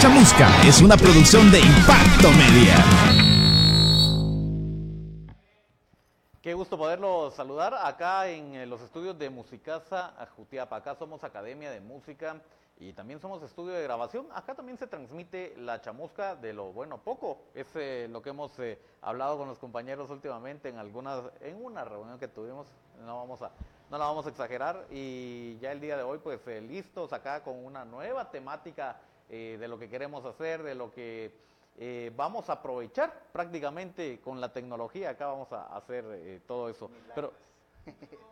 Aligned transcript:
Chamusca 0.00 0.48
es 0.66 0.80
una 0.80 0.96
producción 0.96 1.52
de 1.52 1.60
Impacto 1.60 2.30
Media. 2.30 2.74
Qué 6.40 6.54
gusto 6.54 6.78
poderlo 6.78 7.30
saludar 7.30 7.74
acá 7.74 8.26
en 8.28 8.54
eh, 8.54 8.64
los 8.64 8.80
estudios 8.80 9.18
de 9.18 9.28
Musicasa 9.28 10.14
Jutiapa. 10.34 10.76
Acá 10.76 10.94
somos 10.94 11.22
Academia 11.22 11.70
de 11.70 11.82
Música 11.82 12.40
y 12.78 12.94
también 12.94 13.20
somos 13.20 13.42
estudio 13.42 13.74
de 13.74 13.82
grabación. 13.82 14.26
Acá 14.32 14.54
también 14.54 14.78
se 14.78 14.86
transmite 14.86 15.54
la 15.58 15.82
chamusca 15.82 16.34
de 16.34 16.54
lo 16.54 16.72
bueno 16.72 16.96
poco. 16.96 17.42
Es 17.54 17.66
eh, 17.74 18.08
lo 18.10 18.22
que 18.22 18.30
hemos 18.30 18.58
eh, 18.58 18.78
hablado 19.02 19.36
con 19.36 19.48
los 19.48 19.58
compañeros 19.58 20.08
últimamente 20.08 20.70
en 20.70 20.78
algunas, 20.78 21.24
en 21.42 21.62
una 21.62 21.84
reunión 21.84 22.18
que 22.18 22.26
tuvimos. 22.26 22.66
No 23.04 23.18
vamos 23.18 23.42
a, 23.42 23.50
no 23.90 23.98
la 23.98 24.06
vamos 24.06 24.24
a 24.24 24.30
exagerar. 24.30 24.86
Y 24.90 25.58
ya 25.58 25.72
el 25.72 25.80
día 25.82 25.98
de 25.98 26.04
hoy, 26.04 26.20
pues 26.22 26.40
listos 26.62 27.12
acá 27.12 27.42
con 27.42 27.62
una 27.62 27.84
nueva 27.84 28.30
temática 28.30 28.96
de 29.30 29.68
lo 29.68 29.78
que 29.78 29.88
queremos 29.88 30.24
hacer, 30.24 30.62
de 30.62 30.74
lo 30.74 30.90
que 30.90 31.32
eh, 31.82 32.12
vamos 32.14 32.50
a 32.50 32.54
aprovechar 32.54 33.28
prácticamente 33.32 34.20
con 34.20 34.40
la 34.40 34.52
tecnología, 34.52 35.10
acá 35.10 35.28
vamos 35.28 35.50
a 35.52 35.74
hacer 35.76 36.04
eh, 36.08 36.40
todo 36.46 36.68
eso. 36.68 36.90
Pero, 37.14 37.32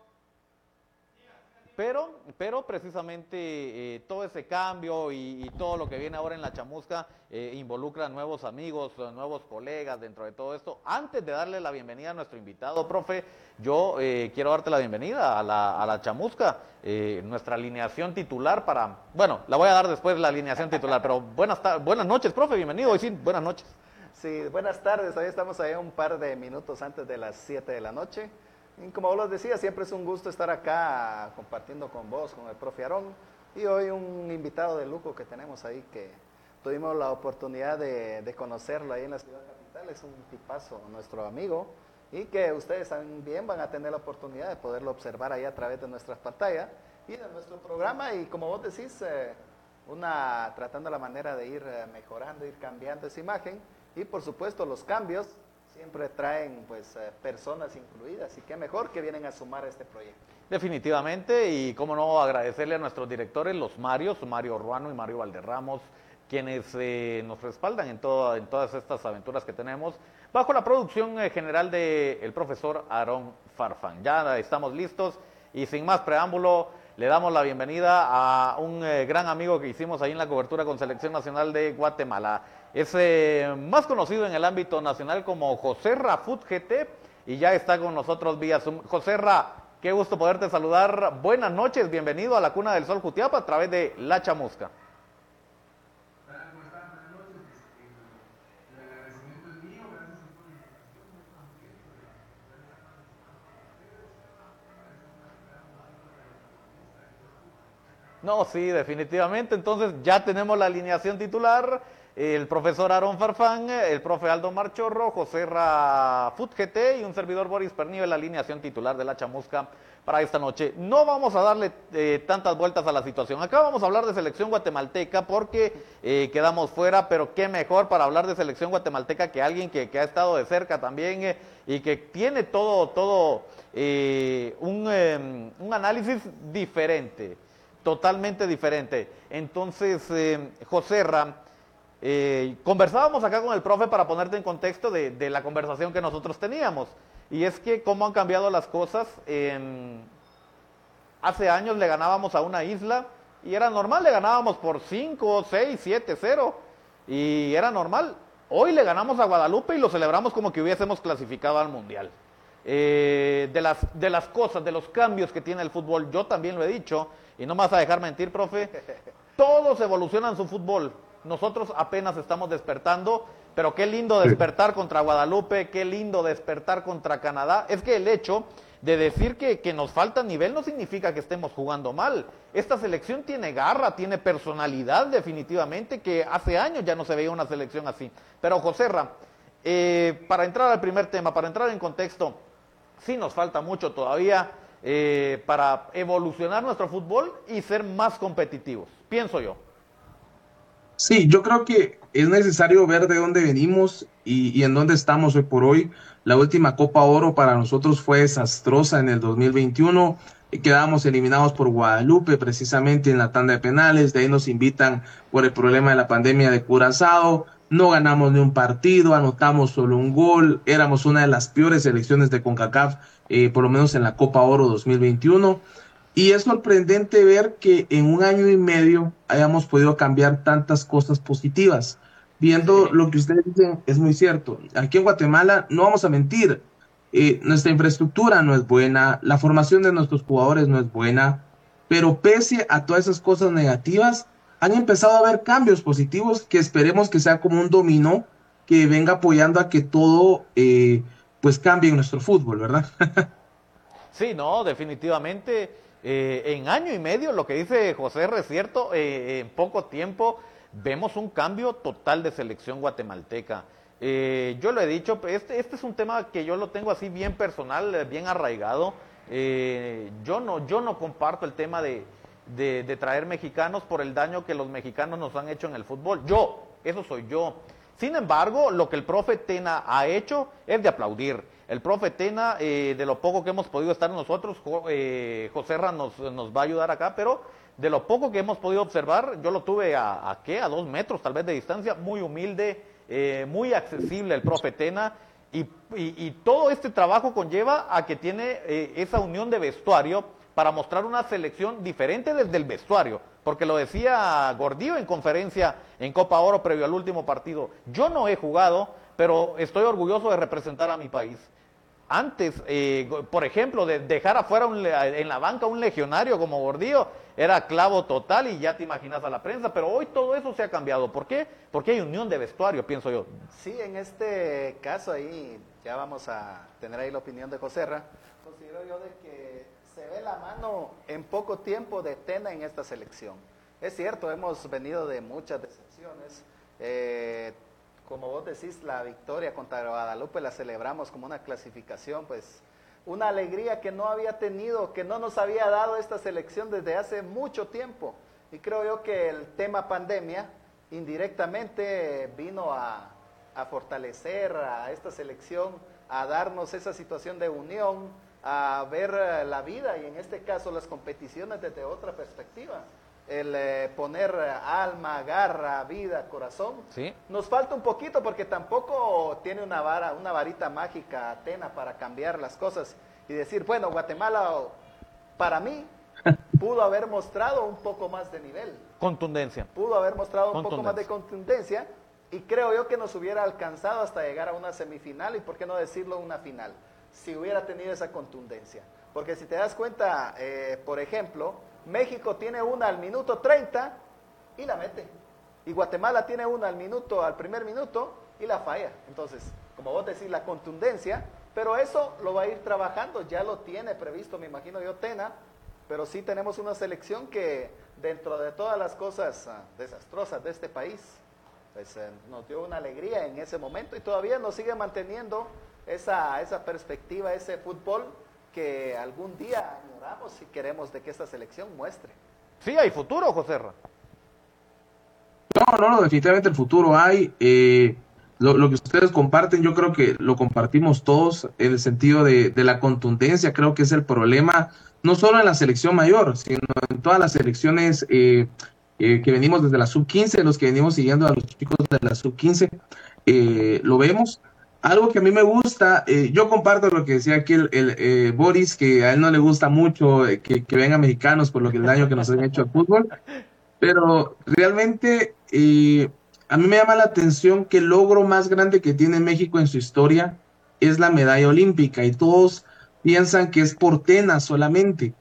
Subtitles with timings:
[1.79, 6.53] pero, pero precisamente eh, todo ese cambio y, todo lo que viene ahora en la
[6.53, 10.81] chamusca eh, involucra nuevos amigos, nuevos colegas dentro de todo esto.
[10.85, 13.23] Antes de darle la bienvenida a nuestro invitado, profe,
[13.59, 16.59] yo eh, quiero darte la bienvenida a la, a la chamusca,
[17.23, 21.61] nuestra alineación titular para, bueno, la voy a dar después la alineación titular, pero buenas,
[21.85, 23.67] buenas noches, profe, bienvenido, hoy sí, buenas noches.
[24.15, 27.81] Sí, buenas tardes, hoy estamos ahí un par de minutos antes de las 7 de
[27.81, 28.29] la noche.
[28.81, 32.47] Y como vos lo decías, siempre es un gusto estar acá compartiendo con vos, con
[32.49, 33.13] el profe Aarón.
[33.57, 36.11] Y hoy un invitado de lujo que tenemos ahí que
[36.63, 39.89] tuvimos la oportunidad de, conocerlo ahí en la ciudad capital.
[39.91, 41.67] Es un tipazo, nuestro amigo.
[42.13, 45.81] Y que ustedes también van a tener la oportunidad de poderlo observar ahí a través
[45.81, 46.69] de nuestras pantallas
[47.09, 48.15] y de nuestro programa.
[48.15, 49.35] Y como vos decís, eh,
[49.89, 53.61] una tratando la manera de ir eh, mejorando, ir cambiando esa imagen.
[53.97, 55.27] Y por supuesto los cambios
[55.75, 59.85] siempre traen pues eh, personas incluidas y qué mejor que vienen a sumar a este
[59.85, 60.19] proyecto.
[60.51, 65.83] Definitivamente y cómo no agradecerle a nuestros directores, los Marios, Mario Ruano y Mario Valderramos,
[66.29, 69.95] quienes eh, nos respaldan en, en todas estas aventuras que tenemos,
[70.33, 74.03] bajo la producción eh, general del profesor Aarón Farfán.
[74.03, 75.19] Ya estamos listos
[75.53, 76.69] y sin más preámbulo,
[76.99, 80.81] le damos la bienvenida a un gran amigo que hicimos ahí en la cobertura con
[80.81, 82.43] Selección Nacional de Guatemala.
[82.75, 86.43] Es eh, más conocido en el ámbito nacional como José Rafut
[87.25, 88.83] y ya está con nosotros vía Zoom.
[88.83, 89.47] José Ra,
[89.81, 91.21] qué gusto poderte saludar.
[91.23, 94.69] Buenas noches, bienvenido a la Cuna del Sol Jutiapa a través de La Chamusca.
[108.29, 109.55] No, sí, definitivamente.
[109.55, 111.81] Entonces ya tenemos la alineación titular
[112.15, 117.71] el profesor Aaron Farfán, el profe Aldo Marchorro, José Rafut GT y un servidor Boris
[117.71, 119.69] Pernillo en la alineación titular de la chamusca
[120.05, 120.75] para esta noche.
[120.77, 123.41] No vamos a darle eh, tantas vueltas a la situación.
[123.41, 125.73] Acá vamos a hablar de selección guatemalteca porque
[126.03, 130.03] eh, quedamos fuera, pero qué mejor para hablar de selección guatemalteca que alguien que, ha
[130.03, 131.37] estado de cerca también eh,
[131.67, 136.21] y que tiene todo, todo un, em, un análisis
[136.53, 137.37] diferente,
[137.89, 139.11] totalmente diferente.
[139.31, 140.03] Entonces,
[140.69, 141.33] José Ram,
[142.03, 146.39] eh, conversábamos acá con el profe para ponerte en contexto de, la conversación que nosotros
[146.39, 146.87] teníamos.
[147.31, 149.09] Y es que cómo han cambiado las cosas.
[151.23, 153.07] hace años le ganábamos a una isla
[153.43, 156.61] y era normal, le ganábamos por 5, 6, 7, 0.
[157.07, 158.17] Y era normal.
[158.51, 162.11] Hoy le ganamos a Guadalupe y lo celebramos como que hubiésemos clasificado al Mundial.
[162.67, 166.57] Eh, de, las, de las cosas, de los cambios que tiene el fútbol, yo también
[166.57, 167.09] lo he dicho,
[167.39, 168.69] y no me vas a dejar mentir, profe,
[169.37, 170.93] todos evolucionan su fútbol
[171.25, 177.67] nosotros apenas estamos despertando, pero qué lindo despertar contra Guadalupe, qué lindo despertar contra Canadá.
[177.69, 178.45] Es que el hecho
[178.83, 182.27] de decir que, nos falta nivel no significa que estemos jugando mal.
[182.55, 187.47] Esta selección tiene garra, tiene personalidad definitivamente, que hace años ya no se veía una
[187.47, 188.11] selección así.
[188.41, 189.11] Pero José Ra,
[189.65, 192.35] eh, para entrar al primer tema, para entrar en contexto,
[193.01, 194.51] sí nos falta mucho todavía
[194.83, 199.57] eh, para evolucionar nuestro fútbol y ser más competitivos, pienso yo.
[200.97, 205.45] Sí, yo creo que es necesario ver de dónde venimos y, en dónde estamos hoy
[205.45, 205.91] por hoy.
[206.25, 210.19] La última Copa Oro para nosotros fue desastrosa en el 2021.
[210.63, 214.13] Quedamos eliminados por Guadalupe precisamente en la tanda de penales.
[214.13, 217.47] De ahí nos invitan por el problema de la pandemia de Curazao.
[217.71, 220.63] No ganamos ni un partido, anotamos solo un gol.
[220.67, 222.97] Éramos una de las peores selecciones de CONCACAF,
[223.29, 225.61] eh, por lo menos en la Copa Oro 2021.
[226.15, 231.21] Y es sorprendente ver que en un año y medio hayamos podido cambiar tantas cosas
[231.21, 231.99] positivas.
[232.41, 234.61] Viendo lo que ustedes dicen, es muy cierto.
[234.75, 236.63] Aquí en Guatemala, no vamos a mentir,
[237.13, 241.45] eh, nuestra infraestructura no es buena, la formación de nuestros jugadores no es buena,
[241.89, 244.27] pero pese a todas esas cosas negativas,
[244.61, 248.25] han empezado a haber cambios positivos que esperemos que sea como un dominó
[248.67, 251.03] que venga apoyando a que todo eh,
[251.41, 252.87] pues cambie en nuestro fútbol, ¿verdad?
[254.13, 255.71] sí, no, definitivamente
[256.03, 258.39] eh, en año y medio, lo que dice José R.
[258.39, 260.39] es cierto, eh, en poco tiempo
[260.73, 263.65] vemos un cambio total de selección guatemalteca.
[264.01, 267.09] Eh, yo lo he dicho, este, este es un tema que yo lo tengo así
[267.09, 268.95] bien personal, bien arraigado.
[269.29, 272.05] Yo, no, yo no comparto el tema de,
[272.57, 276.25] de, traer mexicanos por el daño que los mexicanos nos han hecho en el fútbol.
[276.27, 277.55] Yo, eso soy yo.
[277.97, 281.43] Sin embargo, lo que el profe Tena ha hecho es de aplaudir.
[281.67, 286.61] El profe Tena, de lo poco que hemos podido estar nosotros, José Ra nos, va
[286.61, 287.43] a ayudar acá, pero
[287.77, 290.87] de lo poco que hemos podido observar, yo lo tuve a, a qué, a dos
[290.87, 295.15] metros tal vez de distancia, muy humilde, eh, muy accesible el profe Tena
[295.51, 295.65] y,
[296.45, 300.25] todo este trabajo conlleva a que tiene eh, esa unión de vestuario
[300.59, 306.13] para mostrar una selección diferente desde el vestuario, porque lo decía Gordillo en conferencia en
[306.13, 310.91] Copa Oro previo al último partido, yo no he jugado, pero estoy orgulloso de representar
[310.91, 311.39] a mi país.
[312.09, 317.07] Antes, eh, por ejemplo, de dejar afuera en la banca un legionario como Gordillo,
[317.37, 320.65] era clavo total y ya te imaginas a la prensa, pero hoy todo eso se
[320.65, 321.13] ha cambiado.
[321.13, 321.47] ¿Por qué?
[321.71, 323.27] Porque hay unión de vestuario, pienso yo.
[323.61, 328.03] Sí, en este caso ahí ya vamos a tener ahí la opinión de Joserra.
[328.43, 332.85] Considero yo de que se ve la mano en poco tiempo de Tena en esta
[332.85, 333.35] selección.
[333.81, 336.45] Es cierto, hemos venido de muchas decepciones.
[336.79, 337.53] Eh,
[338.09, 342.63] como vos decís, la victoria contra Guadalupe la celebramos como una clasificación, pues
[343.07, 347.23] una alegría que no había tenido, que no nos había dado esta selección desde hace
[347.23, 348.15] mucho tiempo.
[348.53, 350.49] Y creo yo que el tema pandemia
[350.93, 353.15] indirectamente vino a,
[353.69, 355.75] fortalecer a esta selección,
[356.09, 358.09] a darnos esa situación de unión,
[358.43, 362.85] a ver la vida y en este caso las competiciones desde otra perspectiva
[363.29, 366.77] el eh, poner alma, garra, vida, corazón.
[366.91, 367.15] ¿Sí?
[367.29, 372.39] Nos falta un poquito porque tampoco tiene una vara, una varita mágica Atena para cambiar
[372.39, 372.97] las cosas
[373.29, 374.63] y decir, bueno, Guatemala
[375.37, 375.87] para mí
[376.59, 378.75] pudo haber mostrado un poco más de nivel.
[378.99, 379.67] Contundencia.
[379.75, 381.87] Pudo haber mostrado un poco más de contundencia
[382.31, 385.67] y creo yo que nos hubiera alcanzado hasta llegar a una semifinal y por qué
[385.67, 386.73] no decirlo una final,
[387.13, 388.83] si hubiera tenido esa contundencia.
[389.13, 391.55] Porque si te das cuenta, eh, por ejemplo,
[391.87, 393.97] México tiene una al minuto 30
[394.57, 395.07] y la mete.
[395.67, 398.91] Y Guatemala tiene una al minuto, al primer minuto y la falla.
[399.09, 399.43] Entonces,
[399.77, 401.25] como vos decís, la contundencia,
[401.55, 405.33] pero eso lo va a ir trabajando, ya lo tiene previsto, me imagino yo, Tena,
[405.89, 410.69] pero sí tenemos una selección que dentro de todas las cosas ah, desastrosas de este
[410.69, 411.01] país,
[411.75, 415.49] pues eh, nos dio una alegría en ese momento y todavía nos sigue manteniendo
[415.89, 418.05] esa, esa perspectiva, ese fútbol
[418.55, 422.11] que algún día añoramos y queremos de que esta selección muestre.
[422.61, 423.59] Sí, hay futuro, José.
[425.55, 427.33] No, no, no, definitivamente el futuro hay.
[427.41, 427.97] Eh,
[428.39, 432.79] lo, que ustedes comparten, yo creo que lo compartimos todos en el sentido de, la
[432.79, 433.53] contundencia.
[433.53, 434.71] Creo que es el problema,
[435.03, 438.47] no solo en la selección mayor, sino en todas las selecciones eh,
[438.99, 442.15] eh, que venimos desde la sub-15, los que venimos siguiendo a los chicos de la
[442.15, 442.71] sub-15,
[443.83, 444.41] lo vemos
[444.83, 448.33] algo que a mí me gusta, eh, yo comparto lo que decía aquí el, eh,
[448.35, 451.79] Boris, que a él no le gusta mucho eh, que, vengan mexicanos por lo que
[451.79, 453.09] el daño que nos han hecho al fútbol,
[453.81, 455.35] pero realmente
[456.49, 459.67] a mí me llama la atención que el logro más grande que tiene México en
[459.67, 460.37] su historia
[460.81, 462.65] es la medalla olímpica y todos
[463.03, 465.15] piensan que es por Tena solamente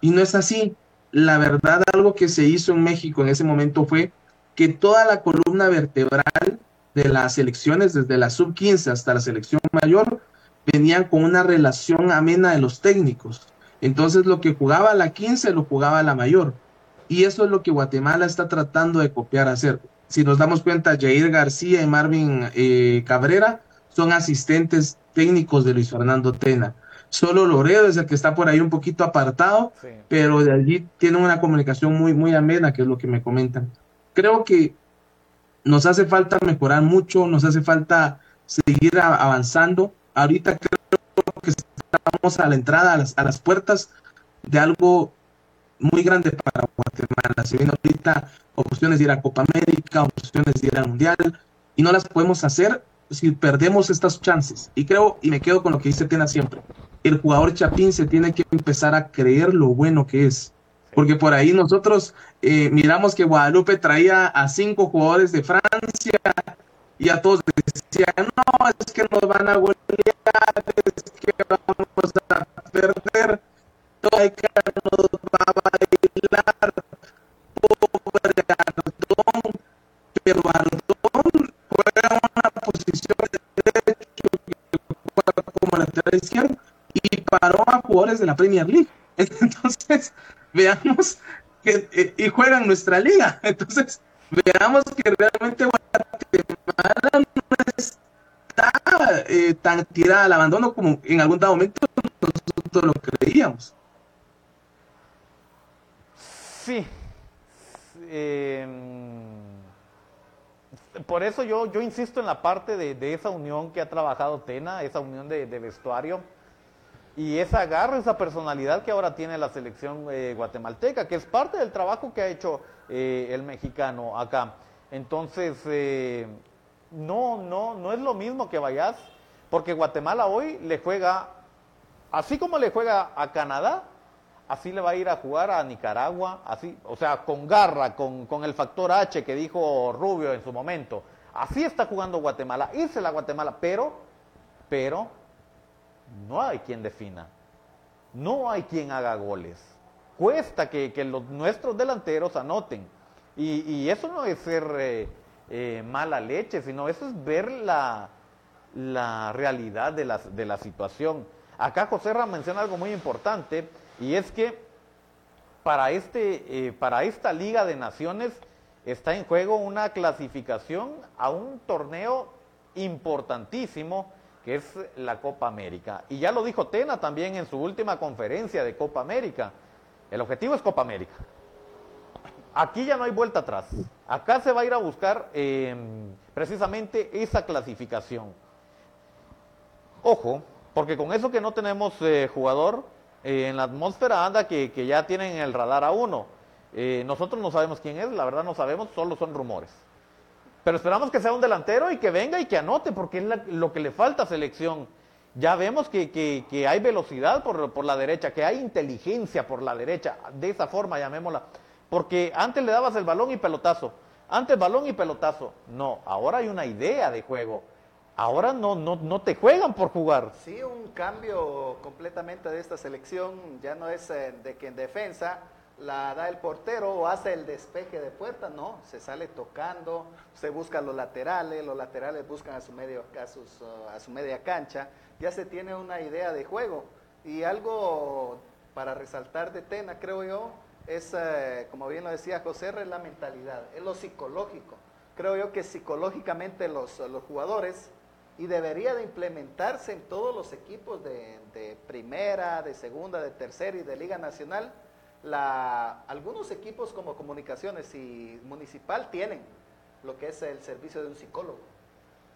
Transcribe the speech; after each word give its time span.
y 0.00 0.10
no 0.10 0.20
es 0.22 0.34
así. 0.34 0.74
La 1.12 1.38
verdad, 1.38 1.82
algo 1.92 2.14
que 2.14 2.28
se 2.28 2.44
hizo 2.44 2.72
en 2.72 2.84
México 2.84 3.22
en 3.22 3.28
ese 3.28 3.42
momento 3.42 3.84
fue 3.84 4.12
que 4.54 4.68
toda 4.68 5.04
la 5.04 5.22
columna 5.22 5.68
vertebral 5.68 6.60
de 6.94 7.08
las 7.08 7.34
selecciones, 7.34 7.92
desde 7.92 8.18
la 8.18 8.30
sub-15 8.30 8.90
hasta 8.90 9.14
la 9.14 9.20
selección 9.20 9.60
mayor, 9.72 10.20
venían 10.66 11.04
con 11.04 11.24
una 11.24 11.42
relación 11.42 12.10
amena 12.10 12.52
de 12.52 12.60
los 12.60 12.80
técnicos. 12.80 13.46
Entonces 13.80 14.26
lo 14.26 14.40
que 14.40 14.54
jugaba 14.54 14.94
la 14.94 15.10
15 15.10 15.52
lo 15.52 15.64
jugaba 15.64 16.02
la 16.02 16.14
mayor. 16.14 16.54
Y 17.08 17.24
eso 17.24 17.44
es 17.44 17.50
lo 17.50 17.62
que 17.62 17.70
Guatemala 17.70 18.26
está 18.26 18.48
tratando 18.48 19.00
de 19.00 19.12
copiar 19.12 19.48
hacer. 19.48 19.80
Si 20.08 20.24
nos 20.24 20.38
damos 20.38 20.62
cuenta, 20.62 20.96
Jair 21.00 21.30
García 21.30 21.82
y 21.82 21.86
Marvin 21.86 22.48
eh, 22.54 23.04
Cabrera 23.06 23.62
son 23.88 24.12
asistentes 24.12 24.98
técnicos 25.12 25.64
de 25.64 25.74
Luis 25.74 25.90
Fernando 25.90 26.32
Tena. 26.32 26.74
Solo 27.08 27.46
Loredo 27.46 27.88
es 27.88 27.96
el 27.96 28.06
que 28.06 28.14
está 28.14 28.34
por 28.34 28.48
ahí 28.48 28.60
un 28.60 28.70
poquito 28.70 29.02
apartado, 29.02 29.72
pero 30.08 30.44
de 30.44 30.52
allí 30.52 30.86
tiene 30.98 31.18
una 31.18 31.40
comunicación 31.40 31.94
muy, 31.94 32.14
muy 32.14 32.34
amena, 32.34 32.72
que 32.72 32.82
es 32.82 32.88
lo 32.88 32.98
que 32.98 33.08
me 33.08 33.20
comentan. 33.20 33.70
Creo 34.12 34.44
que 34.44 34.74
nos 35.64 35.86
hace 35.86 36.06
falta 36.06 36.38
mejorar 36.44 36.82
mucho, 36.82 37.26
nos 37.26 37.44
hace 37.44 37.62
falta 37.62 38.20
seguir 38.46 38.98
avanzando. 38.98 39.92
Ahorita 40.14 40.56
creo 40.56 40.78
que 41.42 41.50
estamos 41.50 42.38
a 42.38 42.48
la 42.48 42.54
entrada, 42.54 42.94
a 42.94 43.24
las, 43.24 43.38
puertas 43.38 43.90
de 44.42 44.58
algo 44.58 45.12
muy 45.78 46.02
grande 46.02 46.32
para 46.32 46.68
Guatemala. 46.76 47.44
Se 47.44 47.56
vienen 47.56 47.74
ahorita 47.82 48.30
opciones 48.54 48.98
de 48.98 49.04
ir 49.04 49.10
a 49.10 49.22
Copa 49.22 49.44
América, 49.52 50.02
opciones 50.02 50.54
de 50.60 50.66
ir 50.66 50.78
al 50.78 50.88
Mundial, 50.88 51.38
y 51.76 51.82
no 51.82 51.92
las 51.92 52.06
podemos 52.06 52.44
hacer 52.44 52.84
si 53.10 53.30
perdemos 53.32 53.90
estas 53.90 54.20
chances. 54.20 54.70
Y 54.74 54.84
creo, 54.84 55.18
y 55.22 55.30
me 55.30 55.40
quedo 55.40 55.62
con 55.62 55.72
lo 55.72 55.78
que 55.78 55.88
dice 55.88 56.06
Tena 56.06 56.26
siempre, 56.26 56.60
el 57.02 57.18
jugador 57.18 57.54
Chapín 57.54 57.92
se 57.92 58.06
tiene 58.06 58.32
que 58.32 58.44
empezar 58.50 58.94
a 58.94 59.08
creer 59.08 59.54
lo 59.54 59.68
bueno 59.68 60.06
que 60.06 60.26
es. 60.26 60.52
Porque 61.00 61.16
por 61.16 61.32
ahí 61.32 61.54
nosotros 61.54 62.14
eh, 62.42 62.68
miramos 62.68 63.14
que 63.14 63.24
Guadalupe 63.24 63.78
traía 63.78 64.26
a 64.26 64.46
cinco 64.48 64.84
jugadores 64.90 65.32
de 65.32 65.42
Francia 65.42 66.20
y 66.98 67.08
a 67.08 67.22
todos 67.22 67.40
decían, 67.64 68.28
no, 68.36 68.68
es 68.68 68.92
que 68.92 69.06
nos 69.10 69.22
van 69.22 69.48
a 69.48 69.56
golear, 69.56 69.78
es 69.96 71.02
que 71.18 71.32
vamos 71.48 72.12
a 72.28 72.44
perder, 72.70 73.40
todo 74.02 74.20
que 74.36 74.48
nos 74.92 75.08
va 75.24 75.38
a 75.46 75.52
bailar, 75.64 76.44
pobre 77.54 78.44
Ardón, 78.58 79.52
pero 80.22 80.42
Ardón 80.52 81.54
juega 81.70 82.20
una 82.36 82.50
posición 82.60 83.16
de 83.32 83.72
derecho 83.72 84.28
como 85.60 85.78
la 85.78 85.86
tradición 85.86 86.58
y 86.92 87.22
paró 87.22 87.64
a 87.66 87.80
jugadores 87.80 88.20
de 88.20 88.26
la 88.26 88.36
Premier 88.36 88.68
League. 88.68 88.88
Entonces, 89.16 90.12
veamos 90.52 91.18
que, 91.62 91.88
eh, 91.92 92.14
y 92.16 92.28
juegan 92.28 92.66
nuestra 92.66 93.00
liga. 93.00 93.40
Entonces, 93.42 94.00
veamos 94.30 94.84
que 94.84 95.14
realmente 95.16 95.64
Guatemala 95.64 97.10
no 97.12 97.24
está 97.68 99.24
eh, 99.28 99.54
tan 99.54 99.84
tirada 99.86 100.24
al 100.24 100.32
abandono 100.32 100.72
como 100.74 101.00
en 101.04 101.20
algún 101.20 101.38
momento 101.40 101.86
nosotros 102.20 102.84
lo 102.84 102.92
creíamos. 102.92 103.74
Sí. 106.64 106.86
Em, 108.08 109.20
por 111.06 111.22
eso 111.22 111.42
yo, 111.42 111.72
yo 111.72 111.80
insisto 111.80 112.20
en 112.20 112.26
la 112.26 112.42
parte 112.42 112.76
de, 112.76 113.14
esa 113.14 113.30
unión 113.30 113.72
que 113.72 113.80
ha 113.80 113.88
trabajado 113.88 114.40
Tena, 114.40 114.82
esa 114.82 115.00
unión 115.00 115.28
de, 115.28 115.46
vestuario 115.46 116.20
y 117.16 117.38
esa 117.38 117.66
garra, 117.66 117.98
esa 117.98 118.16
personalidad 118.16 118.82
que 118.82 118.90
ahora 118.90 119.14
tiene 119.14 119.36
la 119.36 119.48
selección 119.48 120.06
eh, 120.10 120.34
guatemalteca, 120.36 121.08
que 121.08 121.16
es 121.16 121.24
parte 121.24 121.58
del 121.58 121.72
trabajo 121.72 122.12
que 122.14 122.22
ha 122.22 122.28
hecho 122.28 122.60
eh, 122.88 123.28
el 123.30 123.42
mexicano 123.42 124.18
acá. 124.18 124.54
Entonces, 124.90 125.56
eh, 125.66 126.26
no, 126.90 127.38
no, 127.38 127.74
no 127.74 127.92
es 127.92 127.98
lo 127.98 128.14
mismo 128.14 128.48
que 128.48 128.58
vayas, 128.58 128.96
porque 129.50 129.72
Guatemala 129.72 130.26
hoy 130.26 130.58
le 130.62 130.78
juega, 130.78 131.28
así 132.12 132.38
como 132.38 132.58
le 132.58 132.70
juega 132.70 133.10
a 133.16 133.32
Canadá, 133.32 133.84
así 134.48 134.72
le 134.72 134.80
va 134.80 134.90
a 134.90 134.96
ir 134.96 135.08
a 135.08 135.16
jugar 135.16 135.50
a 135.50 135.62
Nicaragua, 135.62 136.40
así, 136.44 136.76
o 136.84 136.96
sea, 136.96 137.18
con 137.18 137.46
garra, 137.46 137.94
con, 137.94 138.26
con 138.26 138.44
el 138.44 138.54
factor 138.54 138.92
H 138.92 139.24
que 139.24 139.34
dijo 139.34 139.92
Rubio 139.92 140.32
en 140.32 140.42
su 140.42 140.52
momento. 140.52 141.02
Así 141.34 141.62
está 141.62 141.86
jugando 141.86 142.18
Guatemala, 142.18 142.70
hice 142.74 143.00
la 143.00 143.10
Guatemala, 143.10 143.56
pero, 143.60 143.92
pero, 144.68 145.19
no 146.28 146.40
hay 146.42 146.58
quien 146.60 146.82
defina, 146.82 147.28
no 148.12 148.50
hay 148.50 148.62
quien 148.64 148.90
haga 148.92 149.14
goles. 149.14 149.58
Cuesta 150.18 150.68
que, 150.68 150.92
los, 151.04 151.24
nuestros 151.24 151.76
delanteros 151.76 152.36
anoten. 152.36 152.86
Y, 153.36 153.88
eso 153.88 154.08
no 154.08 154.24
es 154.24 154.38
ser 154.40 154.64
eh, 154.78 155.08
eh, 155.48 155.82
mala 155.86 156.20
leche, 156.20 156.60
sino 156.60 156.88
eso 156.88 157.08
es 157.08 157.24
ver 157.24 157.50
la, 157.50 158.10
la 158.74 159.32
realidad 159.32 159.92
de 159.92 160.04
la, 160.04 160.18
de 160.18 160.44
la 160.44 160.58
situación. 160.58 161.26
Acá 161.56 161.86
José 161.86 162.12
Ram 162.12 162.30
menciona 162.30 162.60
algo 162.60 162.76
muy 162.76 162.92
importante 162.92 163.68
y 163.98 164.14
es 164.14 164.30
que 164.32 164.58
para, 165.62 165.90
este, 165.90 166.66
eh, 166.68 166.72
para 166.72 167.04
esta 167.04 167.32
Liga 167.32 167.64
de 167.64 167.76
Naciones 167.76 168.32
está 168.86 169.14
en 169.14 169.24
juego 169.24 169.56
una 169.56 169.90
clasificación 169.90 170.92
a 171.18 171.30
un 171.30 171.60
torneo 171.60 172.32
importantísimo 172.74 174.12
que 174.44 174.56
es 174.56 174.78
la 174.96 175.20
Copa 175.20 175.46
América. 175.46 176.04
Y 176.08 176.18
ya 176.18 176.32
lo 176.32 176.42
dijo 176.42 176.68
Tena 176.68 176.98
también 176.98 177.36
en 177.36 177.46
su 177.46 177.58
última 177.58 177.98
conferencia 177.98 178.64
de 178.64 178.76
Copa 178.76 179.00
América. 179.00 179.52
El 180.10 180.20
objetivo 180.20 180.54
es 180.54 180.62
Copa 180.62 180.82
América. 180.82 181.14
Aquí 182.54 182.84
ya 182.84 182.96
no 182.96 183.04
hay 183.04 183.12
vuelta 183.12 183.40
atrás. 183.40 183.66
Acá 184.08 184.40
se 184.40 184.52
va 184.52 184.62
a 184.62 184.64
ir 184.64 184.72
a 184.72 184.78
buscar 184.78 185.30
em, 185.32 186.14
precisamente 186.34 187.10
esa 187.22 187.44
clasificación. 187.44 188.32
Ojo, 190.02 190.42
porque 190.74 190.96
con 190.96 191.12
eso 191.12 191.30
que 191.30 191.40
no 191.40 191.52
tenemos 191.52 191.94
eh, 192.00 192.28
jugador, 192.32 192.84
eh, 193.22 193.48
en 193.48 193.56
la 193.56 193.64
atmósfera 193.64 194.24
anda 194.24 194.48
que, 194.48 194.72
ya 194.86 195.06
tienen 195.06 195.36
el 195.36 195.52
radar 195.52 195.84
a 195.84 195.92
uno. 195.92 196.26
Eh, 196.72 197.02
nosotros 197.06 197.40
no 197.40 197.50
sabemos 197.50 197.80
quién 197.80 197.98
es, 197.98 198.10
la 198.10 198.24
verdad 198.24 198.44
no 198.44 198.54
sabemos, 198.54 198.88
solo 198.94 199.16
son 199.16 199.34
rumores. 199.34 199.70
Pero 200.64 200.76
esperamos 200.76 201.10
que 201.10 201.20
sea 201.20 201.32
un 201.32 201.40
delantero 201.40 201.90
y 201.90 201.98
que 201.98 202.10
venga 202.10 202.38
y 202.40 202.46
que 202.46 202.58
anote, 202.58 202.92
porque 202.92 203.18
es 203.18 203.46
lo 203.48 203.72
que 203.72 203.80
le 203.80 203.90
falta 203.90 204.24
a 204.24 204.26
selección. 204.26 204.86
Ya 205.34 205.56
vemos 205.56 205.88
que, 205.88 206.66
hay 206.68 206.80
velocidad 206.80 207.42
por, 207.42 207.72
por, 207.72 207.84
la 207.84 207.96
derecha, 207.96 208.32
que 208.32 208.44
hay 208.44 208.58
inteligencia 208.58 209.46
por 209.46 209.62
la 209.62 209.74
derecha, 209.74 210.16
de 210.34 210.50
esa 210.50 210.66
forma 210.66 210.98
llamémosla. 210.98 211.44
Porque 211.88 212.32
antes 212.34 212.62
le 212.64 212.72
dabas 212.72 212.94
el 212.96 213.04
balón 213.04 213.30
y 213.30 213.36
pelotazo, 213.36 213.92
antes 214.28 214.58
balón 214.58 214.86
y 214.86 214.92
pelotazo. 214.92 215.52
No, 215.68 216.00
ahora 216.04 216.38
hay 216.38 216.48
una 216.48 216.66
idea 216.66 217.10
de 217.10 217.22
juego. 217.22 217.62
Ahora 218.16 218.52
no, 218.52 218.74
no, 218.74 218.96
no 218.96 219.22
te 219.22 219.34
juegan 219.34 219.72
por 219.72 219.88
jugar. 219.88 220.32
Sí, 220.44 220.62
un 220.62 220.88
cambio 220.92 221.76
completamente 221.82 222.50
de 222.50 222.60
esta 222.60 222.76
selección. 222.76 223.60
Ya 223.62 223.74
no 223.74 223.88
es 223.88 224.10
eh, 224.10 224.34
de 224.42 224.56
que 224.56 224.66
en 224.66 224.76
defensa 224.76 225.38
la 225.80 226.14
da 226.14 226.28
el 226.28 226.38
portero 226.38 226.92
o 226.92 227.06
hace 227.06 227.32
el 227.32 227.46
despeje 227.46 228.00
de 228.00 228.10
puerta, 228.10 228.48
no, 228.48 228.78
se 228.84 229.00
sale 229.00 229.28
tocando, 229.28 230.06
se 230.34 230.50
busca 230.50 230.80
los 230.80 230.94
laterales, 230.94 231.64
los 231.64 231.76
laterales 231.76 232.26
buscan 232.26 232.54
a 232.54 232.60
su, 232.60 232.72
medio, 232.72 233.04
a, 233.18 233.94
a 233.94 234.00
su 234.00 234.10
media 234.10 234.42
cancha, 234.42 234.88
ya 235.18 235.32
se 235.32 235.46
tiene 235.46 235.74
una 235.74 236.00
idea 236.00 236.32
de 236.32 236.44
juego. 236.44 236.84
Y 237.24 237.42
algo 237.42 238.38
para 238.74 238.94
resaltar 238.94 239.52
de 239.52 239.62
Tena, 239.62 239.98
creo 239.98 240.24
yo, 240.24 240.50
es, 240.86 241.14
eh, 241.14 241.66
como 241.70 241.88
bien 241.88 242.04
lo 242.04 242.10
decía 242.10 242.40
José, 242.40 242.68
es 242.68 242.86
la 242.86 242.98
mentalidad, 242.98 243.62
es 243.74 243.82
lo 243.82 243.94
psicológico. 243.94 244.76
Creo 245.16 245.36
yo 245.36 245.52
que 245.52 245.62
psicológicamente 245.62 246.68
los, 246.68 246.98
los 246.98 247.22
jugadores 247.24 247.90
y 248.40 248.46
debería 248.46 248.94
de 248.94 249.02
implementarse 249.02 249.92
en 249.92 250.00
todos 250.08 250.34
los 250.34 250.54
equipos 250.54 251.04
de, 251.04 251.76
primera, 251.86 252.62
de 252.62 252.72
segunda, 252.72 253.20
de 253.20 253.30
tercera 253.30 253.76
y 253.76 253.82
de 253.82 253.96
liga 253.96 254.16
nacional. 254.16 254.72
La, 255.22 256.02
algunos 256.06 256.50
equipos 256.50 256.92
como 256.92 257.14
comunicaciones 257.14 257.94
y 257.94 258.40
municipal 258.44 259.10
tienen 259.10 259.40
lo 260.02 260.16
que 260.18 260.28
es 260.28 260.42
el 260.42 260.62
servicio 260.62 261.02
de 261.02 261.08
un 261.08 261.16
psicólogo. 261.16 261.58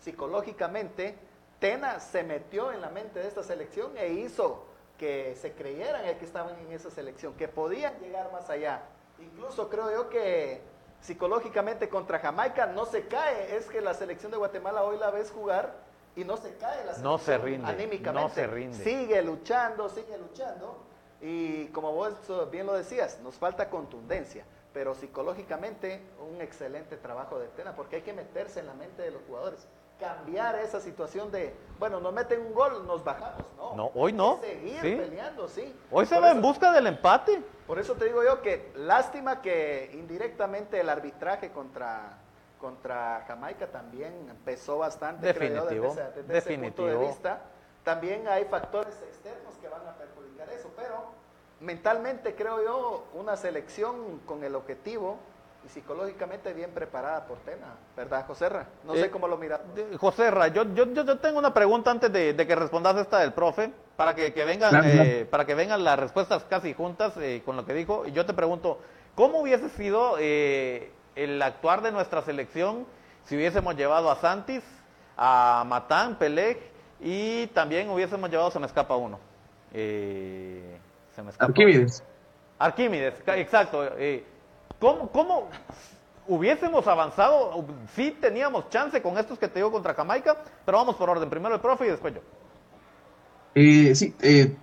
Psicológicamente, 0.01 1.17
Tena 1.61 1.99
se 1.99 2.23
metió 2.23 2.73
en 2.73 2.81
la 2.81 2.91
mente 2.91 3.21
de 3.21 3.29
esta 3.29 3.43
selección 3.43 3.97
e 3.97 4.09
hizo 4.13 4.65
que 4.99 5.35
se 5.37 5.53
creyeran 5.53 6.03
que 6.19 6.25
estaban 6.25 6.55
en 6.59 6.73
esa 6.73 6.91
selección, 6.91 7.35
que 7.35 7.49
podían 7.49 7.99
llegar 8.01 8.31
más 8.33 8.51
allá. 8.51 8.83
Incluso 9.19 9.69
creo 9.69 9.91
yo 9.91 10.09
que 10.09 10.61
psicológicamente 11.01 11.89
contra 11.89 12.19
Jamaica 12.19 12.67
no 12.67 12.87
se 12.87 13.07
cae, 13.07 13.57
es 13.57 13.67
que 13.67 13.81
la 13.81 13.95
selección 13.95 14.31
de 14.31 14.39
Guatemala 14.39 14.85
hoy 14.85 14.99
la 14.99 15.11
ves 15.11 15.31
jugar 15.31 15.75
y 16.17 16.25
no 16.25 16.37
se 16.37 16.55
cae 16.57 16.85
la 16.85 16.97
no 16.99 17.19
se 17.19 17.39
rinde, 17.39 17.69
anímicamente. 17.69 18.29
No 18.29 18.35
se 18.35 18.47
rinde. 18.47 18.85
Sigue 18.85 19.23
luchando, 19.23 19.89
sigue 19.89 20.17
luchando. 20.19 20.79
Y 21.25 21.69
como 21.69 21.93
vos 21.93 22.13
bien 22.51 22.67
lo 22.67 22.75
decías, 22.75 23.19
nos 23.23 23.37
falta 23.37 23.71
contundencia, 23.71 24.45
pero 24.75 24.95
psicológicamente 24.95 26.03
un 26.31 26.43
excelente 26.43 26.99
trabajo 26.99 27.39
de 27.39 27.49
Tena, 27.49 27.75
porque 27.75 27.97
hay 27.97 28.03
que 28.03 28.13
meterse 28.13 28.61
en 28.61 28.67
la 28.67 28.75
mente 28.75 29.01
de 29.01 29.11
los 29.11 29.23
jugadores, 29.27 29.67
cambiar 29.99 30.57
esa 30.57 30.81
situación 30.81 31.33
de, 31.33 31.55
bueno, 31.79 31.99
nos 31.99 32.13
meten 32.13 32.43
un 32.43 32.53
gol, 32.53 32.87
nos 32.87 33.03
bajamos, 33.03 33.47
no. 33.57 33.75
No, 33.75 33.91
hoy 33.95 34.13
no. 34.13 34.39
Seguir 34.43 34.99
peleando, 34.99 35.49
sí. 35.49 35.75
Hoy 35.91 36.05
se 36.05 36.21
va 36.21 36.31
en 36.31 36.43
busca 36.43 36.71
del 36.73 36.89
empate. 36.89 37.43
Por 37.67 37.79
eso 37.79 37.95
te 37.95 38.05
digo 38.05 38.23
yo 38.23 38.43
que 38.43 38.71
lástima 38.77 39.41
que 39.41 39.91
indirectamente 39.95 40.79
el 40.79 40.91
arbitraje 40.91 41.53
contra 41.53 42.19
contra 42.65 43.25
Jamaica 43.29 43.67
también 43.67 44.27
empezó 44.31 44.79
bastante, 44.79 45.27
definitivo, 45.27 45.93
creo 45.93 46.13
desde, 46.17 46.39
ese 46.39 46.59
punto 46.59 46.87
de 46.87 46.97
vista. 46.97 47.43
También 47.83 48.27
hay 48.27 48.47
factores 48.47 48.95
externos 49.03 49.55
que 49.61 49.69
van 49.69 49.87
a 49.87 49.95
perjudicar 49.99 50.49
eso, 50.49 50.71
pero 50.75 51.14
mentalmente 51.65 52.35
creo 52.35 52.63
yo 52.63 53.05
una 53.15 53.37
selección 53.37 54.21
con 54.27 54.45
el 54.45 54.55
objetivo 54.55 55.19
y 55.65 55.69
psicológicamente 55.69 56.53
bien 56.53 56.71
preparada 56.73 57.27
por 57.27 57.39
Tena, 57.39 57.77
¿verdad, 57.97 58.27
Joserra? 58.27 58.67
No 58.85 58.95
sé 58.95 59.07
eh, 59.07 59.11
cómo 59.11 59.27
lo 59.27 59.39
miras. 59.39 59.61
Joserra, 59.99 60.49
yo, 60.49 60.65
yo, 60.75 60.85
yo 60.93 61.19
tengo 61.19 61.39
una 61.39 61.55
pregunta 61.55 61.91
antes 61.91 62.13
de, 62.13 62.37
que 62.37 62.55
respondas 62.55 62.97
esta 62.99 63.21
del 63.21 63.33
profe, 63.33 63.73
para 63.97 64.15
que, 64.15 64.31
vengan, 64.45 64.83
eh, 64.85 65.27
para 65.31 65.47
que 65.47 65.55
vengan 65.55 65.83
las 65.83 65.99
respuestas 65.99 66.45
casi 66.45 66.75
juntas 66.75 67.15
eh, 67.17 67.43
con 67.45 67.57
lo 67.57 67.65
que 67.65 67.73
dijo. 67.73 68.07
Y 68.07 68.13
yo 68.13 68.27
te 68.27 68.35
pregunto, 68.35 68.79
¿cómo 69.15 69.41
hubiese 69.41 69.71
sido 69.71 70.19
el 70.19 71.43
actuar 71.43 71.81
de 71.81 71.93
nuestra 71.93 72.21
selección 72.23 72.87
si 73.25 73.37
hubiésemos 73.37 73.75
llevado 73.75 74.11
a 74.11 74.17
Santis, 74.17 74.63
a 75.17 75.65
Matán, 75.67 76.19
Pelej 76.19 76.59
y 77.01 77.47
también 77.49 77.89
hubiésemos 77.91 78.31
llevado, 78.31 78.51
se 78.51 78.59
me 78.59 78.67
escapa 78.67 78.97
uno. 78.97 79.19
Eh, 79.73 80.79
se 81.15 81.23
me 81.23 81.31
Arquímedes. 81.39 82.03
Arquímedes, 82.59 83.15
exacto. 83.27 83.85
Eh, 83.99 84.25
¿cómo, 84.79 85.09
¿Cómo 85.11 85.49
hubiésemos 86.27 86.87
avanzado? 86.87 87.65
Sí 87.95 88.17
teníamos 88.21 88.69
chance 88.71 89.01
con 89.03 89.19
estos 89.19 89.39
que 89.39 89.49
te 89.49 89.59
digo 89.59 89.71
contra 89.73 89.95
Jamaica, 89.95 90.37
pero 90.65 90.79
vamos 90.79 90.97
por 90.97 91.11
orden. 91.11 91.29
Primero 91.29 91.55
el 91.55 91.61
profe 91.61 91.87
y 91.87 91.91
después 91.91 92.15
yo. 92.15 92.21
Eh, 93.55 93.95
sí, 93.95 94.15
eh, 94.21 94.57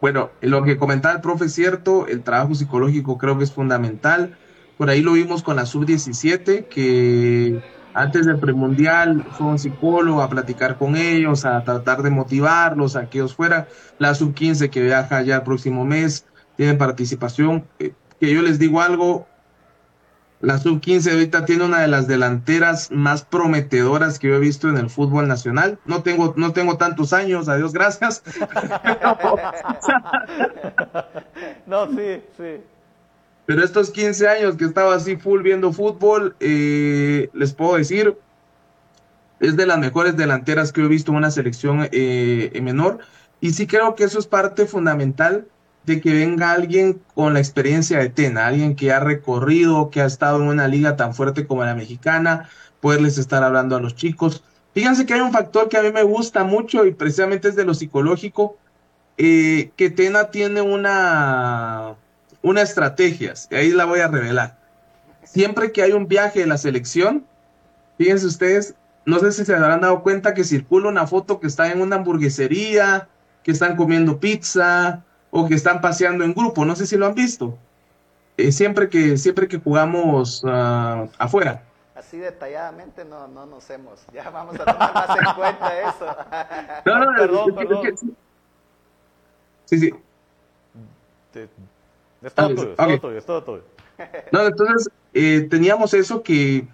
bueno, 0.00 0.30
lo 0.40 0.62
que 0.62 0.76
comentaba 0.76 1.14
el 1.14 1.20
profe 1.20 1.46
es 1.46 1.52
cierto, 1.52 2.06
el 2.06 2.22
trabajo 2.22 2.54
psicológico 2.54 3.18
creo 3.18 3.36
que 3.36 3.44
es 3.44 3.52
fundamental. 3.52 4.36
Por 4.78 4.88
ahí 4.88 5.02
lo 5.02 5.12
vimos 5.12 5.42
con 5.42 5.56
la 5.56 5.66
sub-17, 5.66 6.66
que 6.66 7.62
antes 7.94 8.26
del 8.26 8.38
premundial 8.38 9.24
fue 9.32 9.48
un 9.48 9.58
psicólogo 9.58 10.22
a 10.22 10.28
platicar 10.28 10.76
con 10.76 10.96
ellos, 10.96 11.44
a 11.44 11.62
tratar 11.64 12.02
de 12.02 12.10
motivarlos, 12.10 12.96
a 12.96 13.08
que 13.08 13.18
ellos 13.18 13.34
fueran. 13.34 13.66
La 13.98 14.14
sub-15 14.14 14.70
que 14.70 14.82
viaja 14.82 15.22
ya 15.22 15.36
el 15.36 15.42
próximo 15.42 15.84
mes, 15.84 16.26
tienen 16.56 16.78
participación. 16.78 17.66
Eh, 17.78 17.92
que 18.20 18.32
yo 18.32 18.42
les 18.42 18.58
digo 18.58 18.80
algo, 18.80 19.26
la 20.40 20.58
sub-15 20.58 21.12
ahorita 21.12 21.44
tiene 21.44 21.64
una 21.64 21.80
de 21.80 21.88
las 21.88 22.06
delanteras 22.06 22.90
más 22.90 23.24
prometedoras 23.24 24.18
que 24.18 24.28
yo 24.28 24.34
he 24.34 24.40
visto 24.40 24.68
en 24.68 24.76
el 24.76 24.90
fútbol 24.90 25.26
nacional. 25.26 25.78
No 25.84 26.02
tengo, 26.02 26.34
no 26.36 26.52
tengo 26.52 26.76
tantos 26.76 27.12
años, 27.12 27.48
adiós, 27.48 27.72
gracias. 27.72 28.22
no, 31.66 31.86
sí, 31.88 32.22
sí 32.36 32.62
Pero 33.50 33.64
estos 33.64 33.90
15 33.90 34.28
años 34.28 34.56
que 34.56 34.64
estaba 34.64 34.94
así 34.94 35.16
full 35.16 35.42
viendo 35.42 35.72
fútbol, 35.72 36.36
eh, 36.38 37.30
les 37.34 37.52
puedo 37.52 37.74
decir, 37.74 38.16
es 39.40 39.56
de 39.56 39.66
las 39.66 39.76
mejores 39.80 40.16
delanteras 40.16 40.72
que 40.72 40.82
he 40.82 40.86
visto 40.86 41.10
en 41.10 41.16
una 41.16 41.32
selección 41.32 41.88
eh, 41.90 42.56
menor. 42.62 43.00
Y 43.40 43.50
sí 43.50 43.66
creo 43.66 43.96
que 43.96 44.04
eso 44.04 44.20
es 44.20 44.28
parte 44.28 44.66
fundamental 44.66 45.48
de 45.84 46.00
que 46.00 46.12
venga 46.12 46.52
alguien 46.52 47.02
con 47.16 47.34
la 47.34 47.40
experiencia 47.40 47.98
de 47.98 48.08
Tena, 48.08 48.46
alguien 48.46 48.76
que 48.76 48.92
ha 48.92 49.00
recorrido, 49.00 49.90
que 49.90 50.00
ha 50.00 50.06
estado 50.06 50.40
en 50.40 50.46
una 50.46 50.68
liga 50.68 50.94
tan 50.94 51.12
fuerte 51.12 51.44
como 51.44 51.64
la 51.64 51.74
mexicana, 51.74 52.48
poderles 52.80 53.18
estar 53.18 53.42
hablando 53.42 53.74
a 53.74 53.80
los 53.80 53.96
chicos. 53.96 54.44
Fíjense 54.74 55.06
que 55.06 55.14
hay 55.14 55.22
un 55.22 55.32
factor 55.32 55.68
que 55.68 55.76
a 55.76 55.82
mí 55.82 55.90
me 55.90 56.04
gusta 56.04 56.44
mucho 56.44 56.86
y 56.86 56.94
precisamente 56.94 57.48
es 57.48 57.56
de 57.56 57.64
lo 57.64 57.74
psicológico, 57.74 58.58
eh, 59.18 59.72
que 59.74 59.90
Tena 59.90 60.30
tiene 60.30 60.60
una, 60.60 61.96
una 62.42 62.62
estrategia, 62.62 63.34
y 63.50 63.54
ahí 63.54 63.70
la 63.70 63.84
voy 63.84 64.00
a 64.00 64.08
revelar. 64.08 64.56
Siempre 65.24 65.72
que 65.72 65.82
hay 65.82 65.92
un 65.92 66.08
viaje 66.08 66.40
de 66.40 66.46
la 66.46 66.58
selección, 66.58 67.24
fíjense 67.98 68.26
ustedes, 68.26 68.74
no 69.04 69.18
sé 69.18 69.32
si 69.32 69.44
se 69.44 69.54
habrán 69.54 69.80
dado 69.80 70.02
cuenta 70.02 70.34
que 70.34 70.44
circula 70.44 70.88
una 70.88 71.06
foto 71.06 71.40
que 71.40 71.46
está 71.46 71.70
en 71.70 71.80
una 71.80 71.96
hamburguesería, 71.96 73.08
que 73.42 73.50
están 73.50 73.76
comiendo 73.76 74.20
pizza 74.20 75.02
o 75.30 75.46
que 75.48 75.54
están 75.54 75.80
paseando 75.80 76.24
en 76.24 76.34
grupo. 76.34 76.64
No 76.64 76.76
sé 76.76 76.86
si 76.86 76.96
lo 76.96 77.06
han 77.06 77.14
visto. 77.14 77.56
Eh, 78.36 78.52
siempre, 78.52 78.88
que, 78.88 79.16
siempre 79.16 79.48
que 79.48 79.58
jugamos 79.58 80.42
uh, 80.44 81.08
afuera. 81.18 81.62
Así 81.94 82.16
detalladamente 82.18 83.04
no, 83.04 83.28
no 83.28 83.46
nos 83.46 83.68
hemos. 83.70 84.00
Ya 84.12 84.30
vamos 84.30 84.58
a 84.58 84.64
tomar 84.64 84.94
más 84.94 85.18
en 85.18 85.34
cuenta 85.34 85.80
eso. 85.80 86.16
no, 86.86 86.98
no, 86.98 87.12
no, 87.12 87.16
perdón, 87.18 87.54
perdón. 87.54 88.16
sí, 89.66 89.78
sí. 89.78 89.94
Es 92.22 92.34
todo 92.34 92.54
tuyo, 92.54 92.70
es 92.70 93.00
todo 93.00 93.16
es 93.16 93.26
todo 93.26 93.42
tuyo. 93.42 93.64
No, 94.32 94.46
entonces 94.46 94.90
eh, 95.12 95.46
teníamos 95.50 95.94
eso 95.94 96.22
que 96.22 96.66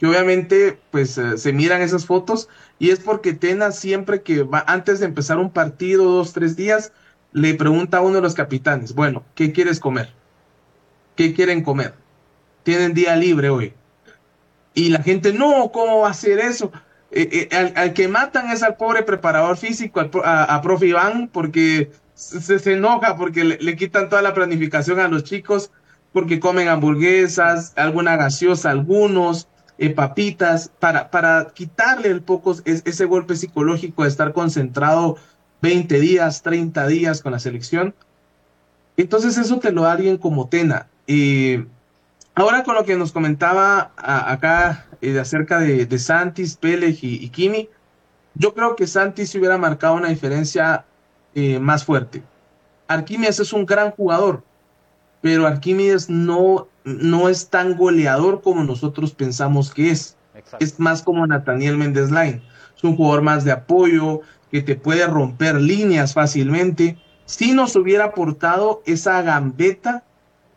que 0.00 0.06
obviamente 0.06 0.78
pues 0.90 1.18
eh, 1.18 1.36
se 1.36 1.52
miran 1.52 1.82
esas 1.82 2.06
fotos 2.06 2.48
y 2.78 2.88
es 2.88 3.00
porque 3.00 3.34
Tena 3.34 3.70
siempre 3.70 4.22
que 4.22 4.42
va, 4.42 4.64
antes 4.66 4.98
de 4.98 5.04
empezar 5.04 5.36
un 5.36 5.50
partido, 5.50 6.04
dos, 6.04 6.32
tres 6.32 6.56
días, 6.56 6.90
le 7.32 7.52
pregunta 7.54 7.98
a 7.98 8.00
uno 8.00 8.14
de 8.14 8.22
los 8.22 8.34
capitanes, 8.34 8.94
bueno, 8.94 9.24
¿qué 9.34 9.52
quieres 9.52 9.78
comer? 9.78 10.14
¿Qué 11.16 11.34
quieren 11.34 11.62
comer? 11.62 11.92
Tienen 12.62 12.94
día 12.94 13.14
libre 13.14 13.50
hoy. 13.50 13.74
Y 14.72 14.88
la 14.88 15.02
gente, 15.02 15.34
no, 15.34 15.70
¿cómo 15.70 16.00
va 16.00 16.10
a 16.10 16.14
ser 16.14 16.38
eso? 16.38 16.72
Eh, 17.10 17.48
eh, 17.52 17.72
al, 17.76 17.92
que 17.92 18.08
matan 18.08 18.50
es 18.50 18.62
al 18.62 18.76
pobre 18.76 19.02
preparador 19.02 19.58
físico, 19.58 20.00
a, 20.24 20.44
a 20.44 20.62
profe 20.62 20.86
Iván, 20.86 21.28
porque 21.28 21.90
se, 22.20 22.58
se 22.58 22.72
enoja, 22.74 23.16
porque 23.16 23.44
le, 23.44 23.58
le, 23.58 23.76
quitan 23.76 24.08
toda 24.08 24.22
la 24.22 24.34
planificación 24.34 25.00
a 25.00 25.08
los 25.08 25.24
chicos, 25.24 25.70
porque 26.12 26.40
comen 26.40 26.68
hamburguesas, 26.68 27.72
alguna 27.76 28.16
gaseosa, 28.16 28.70
algunos, 28.70 29.48
eh, 29.78 29.90
papitas, 29.90 30.70
para, 30.78 31.10
para 31.10 31.52
quitarle 31.54 32.08
el 32.08 32.20
poco 32.22 32.54
ese 32.64 33.04
golpe 33.06 33.34
psicológico 33.34 34.02
de 34.02 34.10
estar 34.10 34.34
concentrado 34.34 35.16
20 35.62 35.98
días, 36.00 36.42
30 36.42 36.86
días 36.86 37.22
con 37.22 37.32
la 37.32 37.38
selección. 37.38 37.94
Entonces 38.98 39.38
eso 39.38 39.58
te 39.58 39.72
lo 39.72 39.82
da 39.82 39.92
alguien 39.92 40.18
como 40.18 40.48
Tena. 40.48 40.88
y 41.06 41.64
ahora 42.34 42.62
con 42.62 42.74
lo 42.74 42.84
que 42.84 42.96
nos 42.96 43.12
comentaba 43.12 43.92
acá 43.96 44.86
eh, 45.00 45.18
acerca 45.18 45.58
de, 45.58 45.86
de, 45.86 45.98
Santis, 45.98 46.56
Pelej 46.56 46.98
y, 47.02 47.28
Kimi, 47.30 47.70
yo 48.34 48.52
creo 48.52 48.76
que 48.76 48.86
Santis 48.86 49.34
hubiera 49.34 49.56
marcado 49.56 49.94
una 49.94 50.08
diferencia 50.08 50.84
eh, 51.34 51.58
más 51.58 51.84
fuerte. 51.84 52.22
Arquímedes 52.88 53.40
es 53.40 53.52
un 53.52 53.66
gran 53.66 53.90
jugador, 53.92 54.42
pero 55.20 55.46
Arquímedes 55.46 56.10
no 56.10 56.68
no 56.84 57.28
es 57.28 57.48
tan 57.48 57.76
goleador 57.76 58.42
como 58.42 58.64
nosotros 58.64 59.12
pensamos 59.12 59.72
que 59.72 59.90
es. 59.90 60.16
Es 60.58 60.78
más 60.78 61.02
como 61.02 61.26
Nathaniel 61.26 61.76
Méndez 61.76 62.10
Line. 62.10 62.42
Es 62.76 62.84
un 62.84 62.96
jugador 62.96 63.22
más 63.22 63.44
de 63.44 63.52
apoyo, 63.52 64.20
que 64.50 64.62
te 64.62 64.74
puede 64.74 65.06
romper 65.06 65.60
líneas 65.60 66.14
fácilmente. 66.14 66.96
Si 67.26 67.52
nos 67.52 67.76
hubiera 67.76 68.06
aportado 68.06 68.82
esa 68.86 69.20
gambeta 69.22 70.04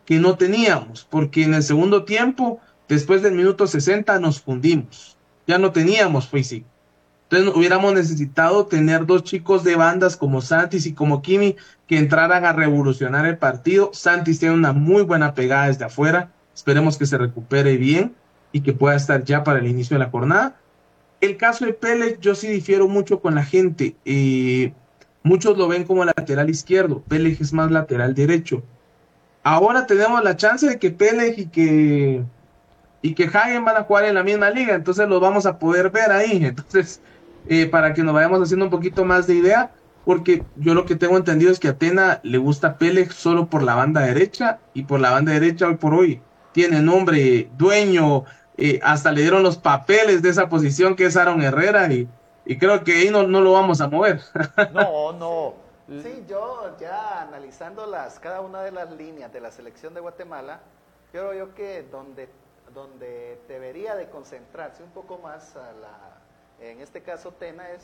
que 0.06 0.18
no 0.18 0.36
teníamos, 0.36 1.06
porque 1.08 1.44
en 1.44 1.54
el 1.54 1.62
segundo 1.62 2.04
tiempo, 2.04 2.60
después 2.88 3.22
del 3.22 3.34
minuto 3.34 3.66
60, 3.66 4.18
nos 4.20 4.40
fundimos. 4.40 5.16
Ya 5.46 5.58
no 5.58 5.72
teníamos 5.72 6.28
físico. 6.28 6.66
Entonces 7.30 7.56
hubiéramos 7.56 7.94
necesitado 7.94 8.66
tener 8.66 9.06
dos 9.06 9.24
chicos 9.24 9.64
de 9.64 9.76
bandas 9.76 10.16
como 10.16 10.40
Santis 10.40 10.86
y 10.86 10.92
como 10.92 11.22
Kimi 11.22 11.56
que 11.86 11.98
entraran 11.98 12.44
a 12.44 12.52
revolucionar 12.52 13.26
el 13.26 13.38
partido. 13.38 13.90
Santis 13.92 14.38
tiene 14.38 14.54
una 14.54 14.72
muy 14.72 15.02
buena 15.02 15.34
pegada 15.34 15.66
desde 15.66 15.84
afuera. 15.84 16.30
Esperemos 16.54 16.98
que 16.98 17.06
se 17.06 17.18
recupere 17.18 17.76
bien 17.76 18.14
y 18.52 18.60
que 18.60 18.72
pueda 18.72 18.94
estar 18.94 19.24
ya 19.24 19.42
para 19.42 19.58
el 19.58 19.66
inicio 19.66 19.94
de 19.94 20.04
la 20.04 20.10
jornada. 20.10 20.56
El 21.20 21.36
caso 21.36 21.64
de 21.64 21.72
Pérez, 21.72 22.18
yo 22.20 22.34
sí 22.34 22.46
difiero 22.48 22.86
mucho 22.88 23.20
con 23.20 23.34
la 23.34 23.44
gente. 23.44 23.96
Eh, 24.04 24.72
muchos 25.22 25.56
lo 25.56 25.66
ven 25.66 25.84
como 25.84 26.04
lateral 26.04 26.50
izquierdo. 26.50 27.00
Pérez 27.02 27.40
es 27.40 27.52
más 27.52 27.70
lateral 27.70 28.14
derecho. 28.14 28.62
Ahora 29.42 29.86
tenemos 29.86 30.22
la 30.22 30.36
chance 30.36 30.68
de 30.68 30.78
que 30.78 30.90
Pérez 30.90 31.38
y 31.38 31.46
que 31.46 32.22
y 33.04 33.14
que 33.14 33.24
Hagen 33.24 33.66
van 33.66 33.76
a 33.76 33.82
jugar 33.82 34.06
en 34.06 34.14
la 34.14 34.22
misma 34.22 34.48
liga, 34.48 34.74
entonces 34.74 35.06
los 35.06 35.20
vamos 35.20 35.44
a 35.44 35.58
poder 35.58 35.90
ver 35.90 36.10
ahí. 36.10 36.42
Entonces, 36.42 37.02
eh, 37.44 37.66
para 37.66 37.94
que 37.94 38.02
nos 38.02 38.14
vayamos 38.14 38.40
haciendo 38.42 38.66
un 38.66 38.70
poquito 38.70 39.04
más 39.04 39.26
de 39.26 39.34
idea, 39.34 39.74
porque 40.02 40.48
yo 40.54 40.74
lo 40.74 40.84
que 40.84 40.96
tengo 40.96 41.16
entendido 41.16 41.50
es 41.52 41.58
que 41.60 41.68
Atena 41.68 42.20
le 42.24 42.38
gusta 42.38 42.78
Pele 42.78 43.08
solo 43.10 43.48
por 43.48 43.62
la 43.62 43.74
banda 43.74 44.02
derecha 44.02 44.62
y 44.72 44.84
por 44.84 45.00
la 45.00 45.10
banda 45.10 45.32
derecha 45.32 45.66
hoy 45.68 45.76
por 45.76 45.94
hoy 45.94 46.26
tiene 46.52 46.80
nombre, 46.82 47.50
dueño, 47.52 48.24
eh, 48.56 48.78
hasta 48.82 49.10
le 49.12 49.22
dieron 49.22 49.42
los 49.42 49.58
papeles 49.58 50.22
de 50.22 50.28
esa 50.30 50.48
posición 50.48 50.94
que 50.96 51.06
es 51.06 51.16
Aaron 51.16 51.42
Herrera 51.42 51.92
y, 51.92 52.12
y 52.44 52.58
creo 52.58 52.84
que 52.84 52.92
ahí 52.94 53.10
no, 53.10 53.24
no 53.26 53.40
lo 53.40 53.52
vamos 53.52 53.80
a 53.80 53.88
mover. 53.88 54.20
No, 54.66 55.12
no. 55.12 55.64
Sí, 55.96 56.24
yo 56.26 56.76
ya 56.78 57.22
analizando 57.22 57.86
las, 57.86 58.18
cada 58.18 58.40
una 58.40 58.62
de 58.62 58.72
las 58.72 58.90
líneas 58.90 59.32
de 59.32 59.40
la 59.40 59.50
selección 59.52 59.94
de 59.94 60.00
Guatemala, 60.00 60.62
creo 61.10 61.34
yo 61.34 61.54
que 61.54 61.82
donde, 61.84 62.34
donde 62.72 63.44
debería 63.46 63.94
de 63.94 64.08
concentrarse 64.08 64.82
un 64.82 64.92
poco 64.92 65.18
más 65.18 65.54
a 65.56 65.72
la 65.72 66.13
en 66.70 66.80
este 66.80 67.02
caso 67.02 67.32
Tena 67.32 67.70
es 67.70 67.82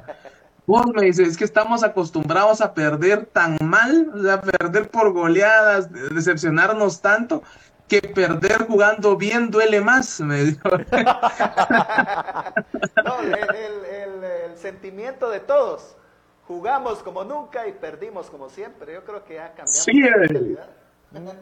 Vos 0.66 0.84
me 0.94 1.06
dice, 1.06 1.22
es 1.22 1.38
que 1.38 1.44
estamos 1.44 1.82
acostumbrados 1.82 2.60
a 2.60 2.74
perder 2.74 3.24
tan 3.24 3.56
mal, 3.62 4.12
a 4.30 4.42
perder 4.42 4.90
por 4.90 5.14
goleadas, 5.14 5.90
decepcionarnos 5.90 7.00
tanto, 7.00 7.42
que 7.88 8.02
perder 8.02 8.66
jugando 8.66 9.16
bien 9.16 9.50
duele 9.50 9.80
más, 9.80 10.20
me 10.20 10.44
dijo. 10.44 10.68
No, 13.02 13.18
el, 13.20 14.56
sentimiento 14.56 15.30
de 15.30 15.40
todos. 15.40 15.96
Jugamos 16.46 17.02
como 17.02 17.24
nunca 17.24 17.66
y 17.66 17.72
perdimos 17.72 18.28
como 18.28 18.50
siempre. 18.50 18.92
Yo 18.92 19.04
creo 19.04 19.24
que 19.24 19.40
ha 19.40 19.48
cambiado. 19.54 19.70
Sí, 19.70 20.02
eh. 20.02 20.56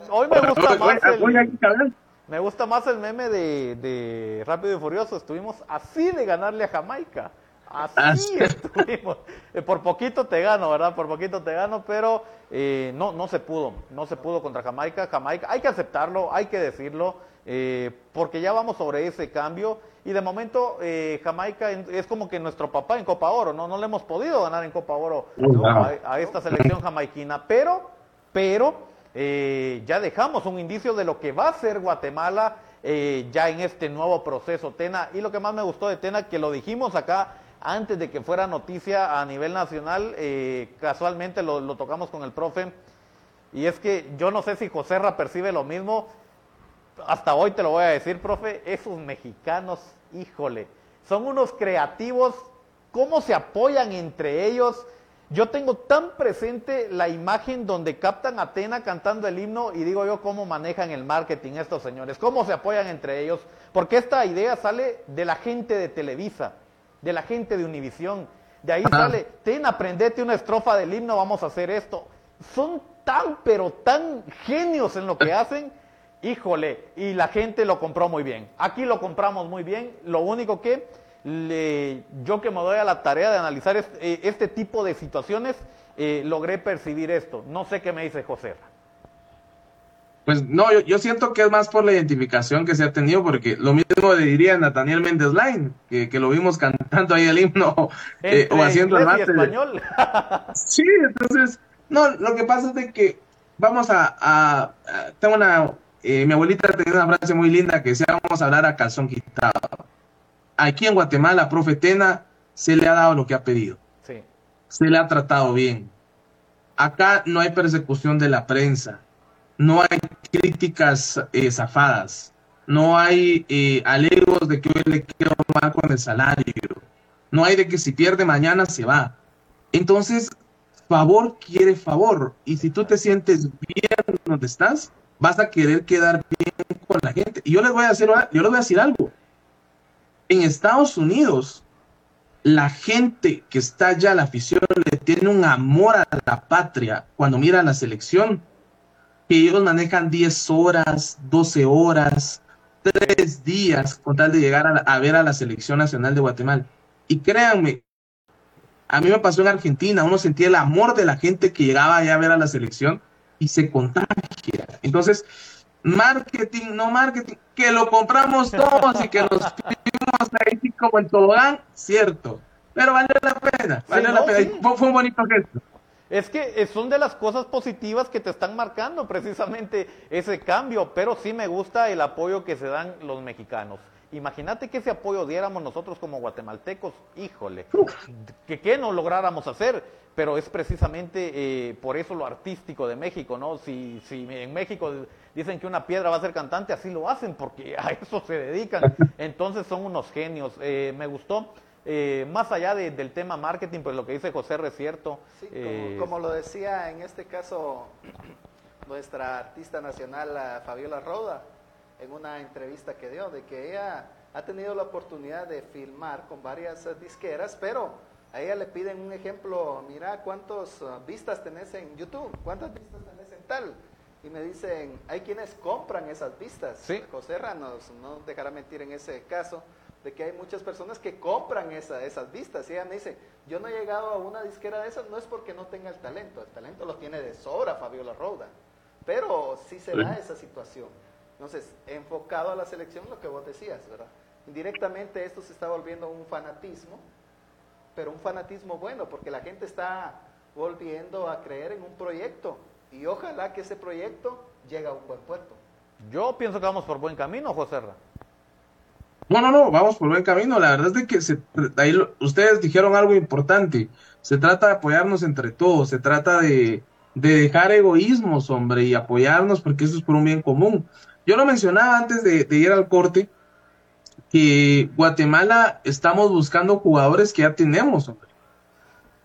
Hoy 0.08 0.28
me 0.28 0.40
gusta 0.40 0.76
más 0.76 1.00
el... 1.02 1.92
Me 2.30 2.38
gusta 2.38 2.64
más 2.64 2.86
el 2.86 2.98
meme 2.98 3.28
de, 3.28 4.44
Rápido 4.46 4.76
y 4.76 4.78
Furioso. 4.78 5.16
Estuvimos 5.16 5.56
así 5.66 6.12
de 6.12 6.24
ganarle 6.24 6.62
a 6.62 6.68
Jamaica. 6.68 7.32
Así 7.68 8.38
estuvimos. 8.38 9.16
Eh, 9.52 9.62
por 9.62 9.82
poquito 9.82 10.24
te 10.28 10.40
gano, 10.40 10.70
¿verdad? 10.70 10.94
Por 10.94 11.08
poquito 11.08 11.42
te 11.42 11.52
gano, 11.52 11.82
pero 11.84 12.22
eh, 12.52 12.92
no, 12.94 13.10
no 13.10 13.26
se 13.26 13.40
pudo. 13.40 13.72
No 13.90 14.06
se 14.06 14.16
pudo 14.16 14.40
contra 14.42 14.62
Jamaica. 14.62 15.08
Jamaica, 15.08 15.48
hay 15.50 15.60
que 15.60 15.66
aceptarlo, 15.66 16.32
hay 16.32 16.46
que 16.46 16.58
decirlo, 16.58 17.16
eh, 17.46 17.90
porque 18.12 18.40
ya 18.40 18.52
vamos 18.52 18.76
sobre 18.76 19.08
ese 19.08 19.32
cambio. 19.32 19.80
Y 20.04 20.12
de 20.12 20.20
momento 20.20 20.78
Jamaica 21.22 21.72
es 21.72 22.06
como 22.06 22.28
que 22.28 22.38
nuestro 22.38 22.70
papá 22.70 22.98
en 22.98 23.04
Copa 23.04 23.30
Oro, 23.32 23.52
¿no? 23.52 23.66
No 23.66 23.76
le 23.76 23.84
hemos 23.86 24.02
podido 24.02 24.44
ganar 24.44 24.64
en 24.64 24.70
Copa 24.70 24.94
Oro 24.94 25.26
a, 26.04 26.20
esta 26.20 26.40
selección 26.40 26.80
jamaiquina, 26.80 27.44
pero, 27.46 27.90
pero 28.32 28.88
ya 29.14 30.00
dejamos 30.00 30.46
un 30.46 30.58
indicio 30.58 30.94
de 30.94 31.04
lo 31.04 31.18
que 31.18 31.32
va 31.32 31.48
a 31.48 31.54
ser 31.54 31.80
Guatemala 31.80 32.56
ya 32.82 33.48
en 33.48 33.60
este 33.60 33.88
nuevo 33.88 34.22
proceso, 34.24 34.72
Tena. 34.72 35.10
Y 35.12 35.20
lo 35.20 35.30
que 35.30 35.40
más 35.40 35.52
me 35.52 35.62
gustó 35.62 35.88
de 35.88 35.96
Tena, 35.96 36.28
que 36.28 36.38
lo 36.38 36.50
dijimos 36.50 36.94
acá 36.94 37.34
antes 37.60 37.98
de 37.98 38.10
que 38.10 38.22
fuera 38.22 38.46
noticia 38.46 39.20
a 39.20 39.26
nivel 39.26 39.52
nacional, 39.52 40.14
eh, 40.16 40.74
casualmente 40.80 41.42
lo, 41.42 41.76
tocamos 41.76 42.08
con 42.08 42.22
el 42.22 42.32
profe, 42.32 42.72
y 43.52 43.66
es 43.66 43.78
que 43.78 44.10
yo 44.16 44.30
no 44.30 44.42
sé 44.42 44.56
si 44.56 44.68
Joserra 44.68 45.16
percibe 45.16 45.52
lo 45.52 45.64
mismo, 45.64 46.08
hasta 47.06 47.34
hoy 47.34 47.50
te 47.50 47.62
lo 47.62 47.70
voy 47.70 47.84
a 47.84 47.88
decir, 47.88 48.20
profe, 48.20 48.62
esos 48.64 48.98
mexicanos, 48.98 49.80
híjole, 50.12 50.68
son 51.06 51.26
unos 51.26 51.52
creativos, 51.52 52.34
cómo 52.92 53.20
se 53.20 53.34
apoyan 53.34 53.92
entre 53.92 54.46
ellos. 54.46 54.86
Yo 55.30 55.48
tengo 55.48 55.76
tan 55.76 56.10
presente 56.16 56.88
la 56.90 57.08
imagen 57.08 57.66
donde 57.66 57.98
captan 57.98 58.38
a 58.38 58.42
Atena 58.42 58.82
cantando 58.82 59.28
el 59.28 59.38
himno 59.38 59.72
y 59.72 59.84
digo 59.84 60.04
yo 60.04 60.20
cómo 60.20 60.44
manejan 60.44 60.90
el 60.90 61.04
marketing 61.04 61.52
estos 61.52 61.82
señores, 61.82 62.18
cómo 62.18 62.44
se 62.44 62.52
apoyan 62.52 62.88
entre 62.88 63.20
ellos, 63.20 63.40
porque 63.72 63.96
esta 63.96 64.26
idea 64.26 64.56
sale 64.56 65.04
de 65.06 65.24
la 65.24 65.36
gente 65.36 65.74
de 65.74 65.88
Televisa 65.88 66.54
de 67.02 67.12
la 67.12 67.22
gente 67.22 67.56
de 67.56 67.64
Univisión. 67.64 68.28
De 68.62 68.72
ahí 68.72 68.84
sale, 68.90 69.26
ten, 69.42 69.64
aprendete 69.64 70.22
una 70.22 70.34
estrofa 70.34 70.76
del 70.76 70.92
himno, 70.92 71.16
vamos 71.16 71.42
a 71.42 71.46
hacer 71.46 71.70
esto. 71.70 72.06
Son 72.54 72.82
tan, 73.04 73.38
pero 73.42 73.70
tan 73.70 74.24
genios 74.44 74.96
en 74.96 75.06
lo 75.06 75.16
que 75.16 75.32
hacen, 75.32 75.72
híjole, 76.22 76.88
y 76.96 77.14
la 77.14 77.28
gente 77.28 77.64
lo 77.64 77.80
compró 77.80 78.08
muy 78.08 78.22
bien. 78.22 78.50
Aquí 78.58 78.84
lo 78.84 79.00
compramos 79.00 79.48
muy 79.48 79.62
bien. 79.62 79.96
Lo 80.04 80.20
único 80.20 80.60
que 80.60 80.88
le, 81.24 82.02
yo 82.24 82.40
que 82.40 82.50
me 82.50 82.60
doy 82.60 82.78
a 82.78 82.84
la 82.84 83.02
tarea 83.02 83.30
de 83.30 83.38
analizar 83.38 83.76
este, 83.76 84.26
este 84.28 84.48
tipo 84.48 84.84
de 84.84 84.94
situaciones, 84.94 85.56
eh, 85.96 86.22
logré 86.24 86.58
percibir 86.58 87.10
esto. 87.10 87.44
No 87.48 87.64
sé 87.64 87.82
qué 87.82 87.92
me 87.92 88.04
dice 88.04 88.22
José. 88.22 88.54
Pues 90.24 90.42
no, 90.42 90.66
yo, 90.80 90.98
siento 90.98 91.32
que 91.32 91.42
es 91.42 91.50
más 91.50 91.68
por 91.68 91.84
la 91.84 91.92
identificación 91.92 92.64
que 92.64 92.74
se 92.74 92.84
ha 92.84 92.92
tenido, 92.92 93.22
porque 93.24 93.56
lo 93.56 93.72
mismo 93.74 94.14
le 94.14 94.24
diría 94.24 94.56
Nathaniel 94.58 95.00
Méndez 95.00 95.32
Line, 95.32 95.72
que, 95.88 96.20
lo 96.20 96.28
vimos 96.28 96.56
cantando 96.56 97.14
ahí 97.14 97.26
el 97.26 97.38
himno 97.38 97.88
eh, 98.22 98.48
o 98.50 98.62
haciendo 98.62 98.98
el 98.98 99.06
máster. 99.06 99.30
español. 99.30 99.82
sí, 100.54 100.84
entonces, 101.06 101.58
no, 101.88 102.10
lo 102.10 102.36
que 102.36 102.44
pasa 102.44 102.68
es 102.68 102.74
de 102.74 102.92
que 102.92 103.18
vamos 103.58 103.88
a, 103.90 104.72
tengo 105.18 105.34
una, 105.34 105.72
eh, 106.02 106.24
mi 106.26 106.32
abuelita 106.32 106.68
tenía 106.72 107.02
una 107.02 107.16
frase 107.16 107.34
muy 107.34 107.50
linda 107.50 107.82
que 107.82 107.90
decía, 107.90 108.06
vamos 108.22 108.40
a 108.40 108.44
hablar 108.44 108.66
a 108.66 108.76
calzón 108.76 109.08
quitado. 109.08 109.60
Aquí 110.62 110.86
en 110.86 110.94
Guatemala, 110.94 111.48
profe 111.48 111.76
Tena, 111.76 112.24
se 112.54 112.76
le 112.76 112.86
ha 112.88 112.94
dado 112.94 113.14
lo 113.14 113.26
que 113.26 113.34
ha 113.34 113.44
pedido. 113.44 113.78
Sí. 114.02 114.22
Se 114.68 114.86
le 114.86 114.98
ha 114.98 115.08
tratado 115.08 115.52
bien. 115.54 115.90
Acá 116.76 117.22
no 117.26 117.40
hay 117.40 117.50
persecución 117.50 118.18
de 118.18 118.28
la 118.28 118.46
prensa 118.46 119.00
no 119.60 119.82
hay 119.82 119.98
críticas 120.32 121.22
eh, 121.34 121.50
zafadas, 121.50 122.32
no 122.66 122.98
hay 122.98 123.44
eh, 123.50 123.82
alegos 123.84 124.48
de 124.48 124.58
que 124.58 124.70
hoy 124.70 124.82
le 124.86 125.02
quiero 125.02 125.34
mal 125.60 125.70
con 125.70 125.92
el 125.92 125.98
salario, 125.98 126.54
no 127.30 127.44
hay 127.44 127.56
de 127.56 127.68
que 127.68 127.76
si 127.76 127.92
pierde 127.92 128.24
mañana 128.24 128.64
se 128.64 128.86
va. 128.86 129.14
Entonces, 129.70 130.30
favor 130.88 131.36
quiere 131.44 131.76
favor, 131.76 132.34
y 132.46 132.56
si 132.56 132.70
tú 132.70 132.86
te 132.86 132.96
sientes 132.96 133.50
bien 133.50 134.18
donde 134.24 134.46
estás, 134.46 134.90
vas 135.18 135.38
a 135.38 135.50
querer 135.50 135.84
quedar 135.84 136.24
bien 136.38 136.54
con 136.88 136.98
la 137.02 137.12
gente. 137.12 137.42
Y 137.44 137.52
yo 137.52 137.60
les 137.60 137.72
voy 137.72 137.84
a, 137.84 137.90
hacer, 137.90 138.08
yo 138.32 138.40
les 138.40 138.50
voy 138.50 138.56
a 138.56 138.60
decir 138.60 138.80
algo. 138.80 139.12
En 140.30 140.42
Estados 140.42 140.96
Unidos, 140.96 141.64
la 142.44 142.70
gente 142.70 143.42
que 143.50 143.58
está 143.58 143.88
allá, 143.88 144.14
la 144.14 144.22
afición, 144.22 144.60
le 144.88 144.96
tiene 144.96 145.28
un 145.28 145.44
amor 145.44 145.96
a 145.96 146.06
la 146.24 146.46
patria 146.46 147.04
cuando 147.16 147.36
mira 147.36 147.64
la 147.64 147.74
selección 147.74 148.40
que 149.28 149.34
ellos 149.34 149.60
manejan 149.64 150.08
10 150.08 150.50
horas, 150.50 151.18
12 151.30 151.64
horas, 151.64 152.42
3 152.84 153.42
días 153.42 153.96
con 153.96 154.14
tal 154.14 154.30
de 154.30 154.38
llegar 154.38 154.84
a, 154.86 154.98
ver 155.00 155.16
a 155.16 155.24
la 155.24 155.32
selección 155.32 155.80
nacional 155.80 156.14
de 156.14 156.20
Guatemala. 156.20 156.64
Y 157.08 157.18
créanme, 157.18 157.82
a 158.86 159.00
mí 159.00 159.10
me 159.10 159.18
pasó 159.18 159.40
en 159.40 159.48
Argentina, 159.48 160.04
uno 160.04 160.16
sentía 160.16 160.46
el 160.46 160.54
amor 160.54 160.94
de 160.94 161.06
la 161.06 161.16
gente 161.16 161.52
que 161.52 161.64
llegaba 161.64 161.96
allá 161.96 162.14
a 162.14 162.18
ver 162.18 162.30
a 162.30 162.38
la 162.38 162.46
selección 162.46 163.02
y 163.40 163.48
se 163.48 163.68
contagia. 163.68 164.68
Entonces, 164.82 165.24
marketing, 165.82 166.68
no 166.74 166.88
marketing, 166.92 167.34
que 167.56 167.72
lo 167.72 167.90
compramos 167.90 168.52
todos 168.52 169.04
y 169.04 169.08
que 169.08 169.22
nos 169.22 169.42
ahí 170.46 170.70
como 170.72 170.98
en 170.98 171.08
tobogán, 171.08 171.60
cierto. 171.74 172.40
Pero 172.74 172.92
vale 172.92 173.08
la 173.22 173.34
pena, 173.34 173.84
vale 173.88 174.12
la 174.12 174.24
pena. 174.24 174.50
Fue 174.76 174.88
un 174.88 174.92
bonito 174.92 175.22
gesto. 175.24 175.60
Es 176.08 176.28
que 176.28 176.66
son 176.66 176.88
de 176.88 176.98
las 176.98 177.14
cosas 177.14 177.44
positivas 177.46 178.08
que 178.08 178.18
te 178.18 178.30
están 178.30 178.56
marcando 178.56 179.06
precisamente 179.06 179.88
ese 180.10 180.40
cambio, 180.40 180.92
pero 180.92 181.16
sí 181.16 181.32
me 181.32 181.46
gusta 181.46 181.88
el 181.90 182.00
apoyo 182.00 182.44
que 182.44 182.56
se 182.56 182.66
dan 182.66 182.94
los 183.02 183.22
mexicanos. 183.22 183.78
Imagínate 184.12 184.68
que 184.68 184.78
ese 184.78 184.90
apoyo 184.90 185.24
diéramos 185.26 185.62
nosotros 185.62 185.98
como 185.98 186.18
guatemaltecos, 186.18 186.94
híjole, 187.16 187.66
que 188.46 188.60
qué 188.60 188.76
no 188.76 188.90
lográramos 188.92 189.46
hacer, 189.46 189.84
pero 190.14 190.36
es 190.36 190.48
precisamente 190.48 191.30
eh, 191.32 191.74
por 191.74 191.96
eso 191.96 192.14
lo 192.14 192.26
artístico 192.26 192.88
de 192.88 192.96
México, 192.96 193.38
¿no? 193.38 193.58
Si, 193.58 194.02
si 194.06 194.26
en 194.28 194.52
México 194.52 194.92
dicen 195.34 195.60
que 195.60 195.66
una 195.66 195.86
piedra 195.86 196.10
va 196.10 196.16
a 196.16 196.20
ser 196.20 196.32
cantante, 196.32 196.72
así 196.72 196.90
lo 196.90 197.08
hacen 197.08 197.34
porque 197.34 197.76
a 197.78 197.90
eso 197.90 198.20
se 198.26 198.34
dedican. 198.34 198.94
Entonces 199.18 199.66
son 199.66 199.84
unos 199.84 200.10
genios. 200.12 200.54
Eh, 200.60 200.94
me 200.96 201.06
gustó. 201.06 201.52
Eh, 201.86 202.26
más 202.30 202.52
allá 202.52 202.74
del 202.74 203.10
tema 203.12 203.38
marketing, 203.38 203.80
pues 203.80 203.96
lo 203.96 204.04
que 204.04 204.12
dice 204.12 204.32
José 204.32 204.58
es 204.62 204.76
cierto. 204.76 205.18
Eh, 205.50 205.96
como, 205.98 206.18
lo 206.18 206.30
decía 206.30 206.90
en 206.90 207.00
este 207.02 207.24
caso 207.24 207.86
nuestra 208.86 209.38
artista 209.38 209.80
nacional 209.80 210.62
Fabiola 210.66 211.00
Roda, 211.00 211.42
en 212.00 212.12
una 212.12 212.40
entrevista 212.40 212.94
que 212.94 213.10
dio, 213.10 213.30
de 213.30 213.44
que 213.44 213.70
ella 213.70 214.10
ha 214.32 214.42
tenido 214.42 214.74
la 214.74 214.84
oportunidad 214.84 215.46
de 215.46 215.62
filmar 215.62 216.26
con 216.28 216.42
varias 216.42 216.88
disqueras, 217.00 217.56
pero 217.60 217.90
a 218.32 218.40
ella 218.40 218.54
le 218.54 218.66
piden 218.66 219.00
un 219.00 219.12
ejemplo, 219.12 219.84
mira 219.88 220.22
cuántas 220.22 220.80
uh, 220.82 221.00
vistas 221.06 221.42
tenés 221.42 221.74
en 221.74 221.96
YouTube, 221.96 222.30
cuántas 222.44 222.72
vistas 222.72 223.00
tenés 223.04 223.32
en 223.32 223.42
tal. 223.46 223.74
Y 224.22 224.28
me 224.28 224.42
dicen, 224.42 225.00
hay 225.08 225.20
quienes 225.20 225.54
compran 225.54 226.08
esas 226.08 226.38
vistas. 226.38 226.78
Sí. 226.78 227.02
José 227.10 227.38
nos, 227.58 227.90
no 228.02 228.20
dejará 228.26 228.50
mentir 228.50 228.82
en 228.82 228.92
ese 228.92 229.22
caso 229.22 229.62
de 230.04 230.12
que 230.12 230.24
hay 230.24 230.32
muchas 230.32 230.62
personas 230.62 230.98
que 230.98 231.18
compran 231.18 231.72
esa, 231.72 232.04
esas 232.04 232.30
vistas. 232.30 232.68
Y 232.68 232.74
ella 232.74 232.84
me 232.84 232.94
dice, 232.94 233.16
yo 233.48 233.58
no 233.58 233.68
he 233.68 233.72
llegado 233.72 234.10
a 234.10 234.18
una 234.18 234.42
disquera 234.42 234.80
de 234.82 234.88
esas, 234.88 235.08
no 235.08 235.16
es 235.16 235.24
porque 235.24 235.54
no 235.54 235.66
tenga 235.66 235.90
el 235.90 235.98
talento, 235.98 236.42
el 236.42 236.48
talento 236.48 236.84
lo 236.84 236.96
tiene 236.96 237.20
de 237.20 237.34
sobra 237.34 237.76
Fabiola 237.76 238.12
Roda, 238.12 238.46
pero 239.04 239.58
sí 239.68 239.80
se 239.80 239.96
da 239.96 240.14
esa 240.14 240.36
situación. 240.36 240.88
Entonces, 241.40 241.74
enfocado 241.86 242.50
a 242.50 242.54
la 242.54 242.66
selección, 242.66 243.02
lo 243.08 243.18
que 243.18 243.26
vos 243.26 243.46
decías, 243.46 243.80
¿verdad? 243.88 244.08
Indirectamente 244.46 245.24
esto 245.24 245.40
se 245.40 245.54
está 245.54 245.68
volviendo 245.68 246.10
un 246.10 246.26
fanatismo, 246.26 246.98
pero 247.96 248.10
un 248.10 248.18
fanatismo 248.18 248.76
bueno, 248.76 249.08
porque 249.08 249.30
la 249.30 249.40
gente 249.40 249.64
está 249.64 250.20
volviendo 250.54 251.30
a 251.30 251.42
creer 251.42 251.72
en 251.72 251.82
un 251.82 251.94
proyecto 251.94 252.58
y 252.92 253.06
ojalá 253.06 253.54
que 253.54 253.62
ese 253.62 253.74
proyecto 253.74 254.38
llegue 254.68 254.86
a 254.86 254.92
un 254.92 255.06
buen 255.08 255.20
puerto. 255.20 255.54
Yo 256.10 256.36
pienso 256.36 256.60
que 256.60 256.66
vamos 256.66 256.84
por 256.84 256.98
buen 256.98 257.16
camino, 257.16 257.54
José. 257.54 257.80
No, 259.30 259.40
no, 259.40 259.50
no, 259.50 259.70
vamos 259.70 259.96
por 259.96 260.10
buen 260.10 260.22
camino. 260.22 260.60
La 260.60 260.72
verdad 260.72 260.88
es 260.88 260.92
de 260.92 261.06
que 261.06 261.22
se, 261.22 261.38
ahí 261.78 261.94
ustedes 262.20 262.60
dijeron 262.60 262.94
algo 262.94 263.14
importante. 263.14 263.88
Se 264.20 264.36
trata 264.36 264.66
de 264.66 264.72
apoyarnos 264.74 265.22
entre 265.22 265.52
todos, 265.52 265.88
se 265.88 266.00
trata 266.00 266.42
de, 266.42 266.82
dejar 267.14 267.72
egoísmos, 267.72 268.50
hombre, 268.50 268.84
y 268.84 268.94
apoyarnos 268.94 269.62
porque 269.62 269.84
eso 269.84 269.96
es 269.96 270.02
por 270.02 270.16
un 270.16 270.24
bien 270.24 270.42
común. 270.42 270.86
Yo 271.30 271.36
lo 271.36 271.46
mencionaba 271.46 271.96
antes 271.96 272.24
de, 272.24 272.56
ir 272.56 272.72
al 272.72 272.88
corte, 272.88 273.28
que 274.32 274.90
Guatemala 274.96 275.80
estamos 275.84 276.28
buscando 276.28 276.80
jugadores 276.80 277.32
que 277.32 277.42
ya 277.42 277.54
tenemos, 277.54 278.08
hombre. 278.08 278.28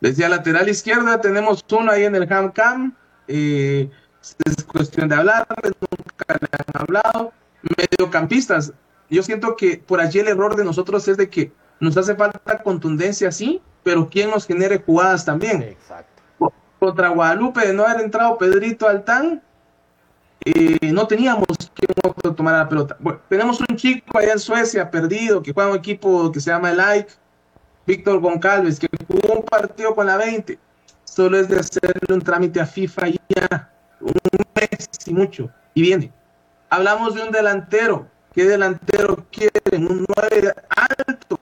Decía 0.02 0.30
lateral 0.30 0.70
izquierda, 0.70 1.20
tenemos 1.20 1.66
uno 1.72 1.92
ahí 1.92 2.04
en 2.04 2.14
el 2.14 2.32
Ham 2.32 2.52
Cam. 2.52 2.96
Eh, 3.28 3.90
es 4.22 4.64
cuestión 4.66 5.10
de 5.10 5.16
hablar, 5.16 5.48
nunca 5.64 6.38
le 6.40 6.48
han 6.52 6.84
hablado. 6.84 7.34
Mediocampistas, 7.76 8.72
yo 9.10 9.24
siento 9.24 9.56
que 9.56 9.80
por 9.80 10.00
allí 10.00 10.20
el 10.20 10.28
error 10.28 10.56
de 10.56 10.64
nosotros 10.64 11.08
es 11.08 11.18
de 11.18 11.28
que 11.28 11.52
nos 11.80 11.98
hace 11.98 12.14
falta 12.14 12.62
contundencia, 12.62 13.32
sí, 13.32 13.64
pero 13.82 14.12
¿quién 14.12 14.30
nos 14.30 14.46
genere 14.46 14.78
jugadas 14.78 15.26
también? 15.26 15.64
Exacto. 15.64 16.22
Contra 16.78 17.10
Guadalupe, 17.10 17.66
de 17.66 17.74
no 17.74 17.84
haber 17.84 18.02
entrado 18.02 18.38
Pedrito 18.38 18.88
Altán, 18.88 19.42
eh, 20.46 20.92
no 20.92 21.08
teníamos 21.08 21.48
que 21.74 21.88
tomar 22.36 22.54
la 22.54 22.70
pelota. 22.70 22.98
tenemos 23.28 23.60
un 23.60 23.76
chico 23.76 24.18
allá 24.20 24.34
en 24.34 24.40
Suecia 24.40 24.92
perdido 24.92 25.42
que 25.42 25.52
juega 25.52 25.72
un 25.72 25.78
equipo 25.78 26.32
que 26.32 26.40
se 26.40 26.52
llama 26.52 26.70
el 26.70 26.78
Like, 26.78 27.12
Víctor 27.88 28.20
Goncalves, 28.20 28.80
que 28.80 28.88
jugó 29.08 29.40
un 29.40 29.44
partido 29.44 29.96
con 29.96 30.06
la 30.06 30.18
20, 30.18 30.60
solo 31.04 31.40
es 31.40 31.50
de 31.50 31.60
hacerle 31.60 32.14
un 32.14 32.22
trámite 32.22 32.60
a 32.60 32.66
FIFA 32.66 33.08
ya, 33.30 33.72
un 34.00 34.14
mes 34.56 34.88
y 35.06 35.14
mucho, 35.14 35.50
y 35.74 35.82
viene. 35.82 36.12
Hablamos 36.70 37.16
de 37.16 37.24
un 37.24 37.32
delantero. 37.32 38.08
¿Qué 38.34 38.44
delantero 38.44 39.26
quieren? 39.32 39.90
Un 39.90 40.06
9 40.16 40.54
alto, 40.70 41.40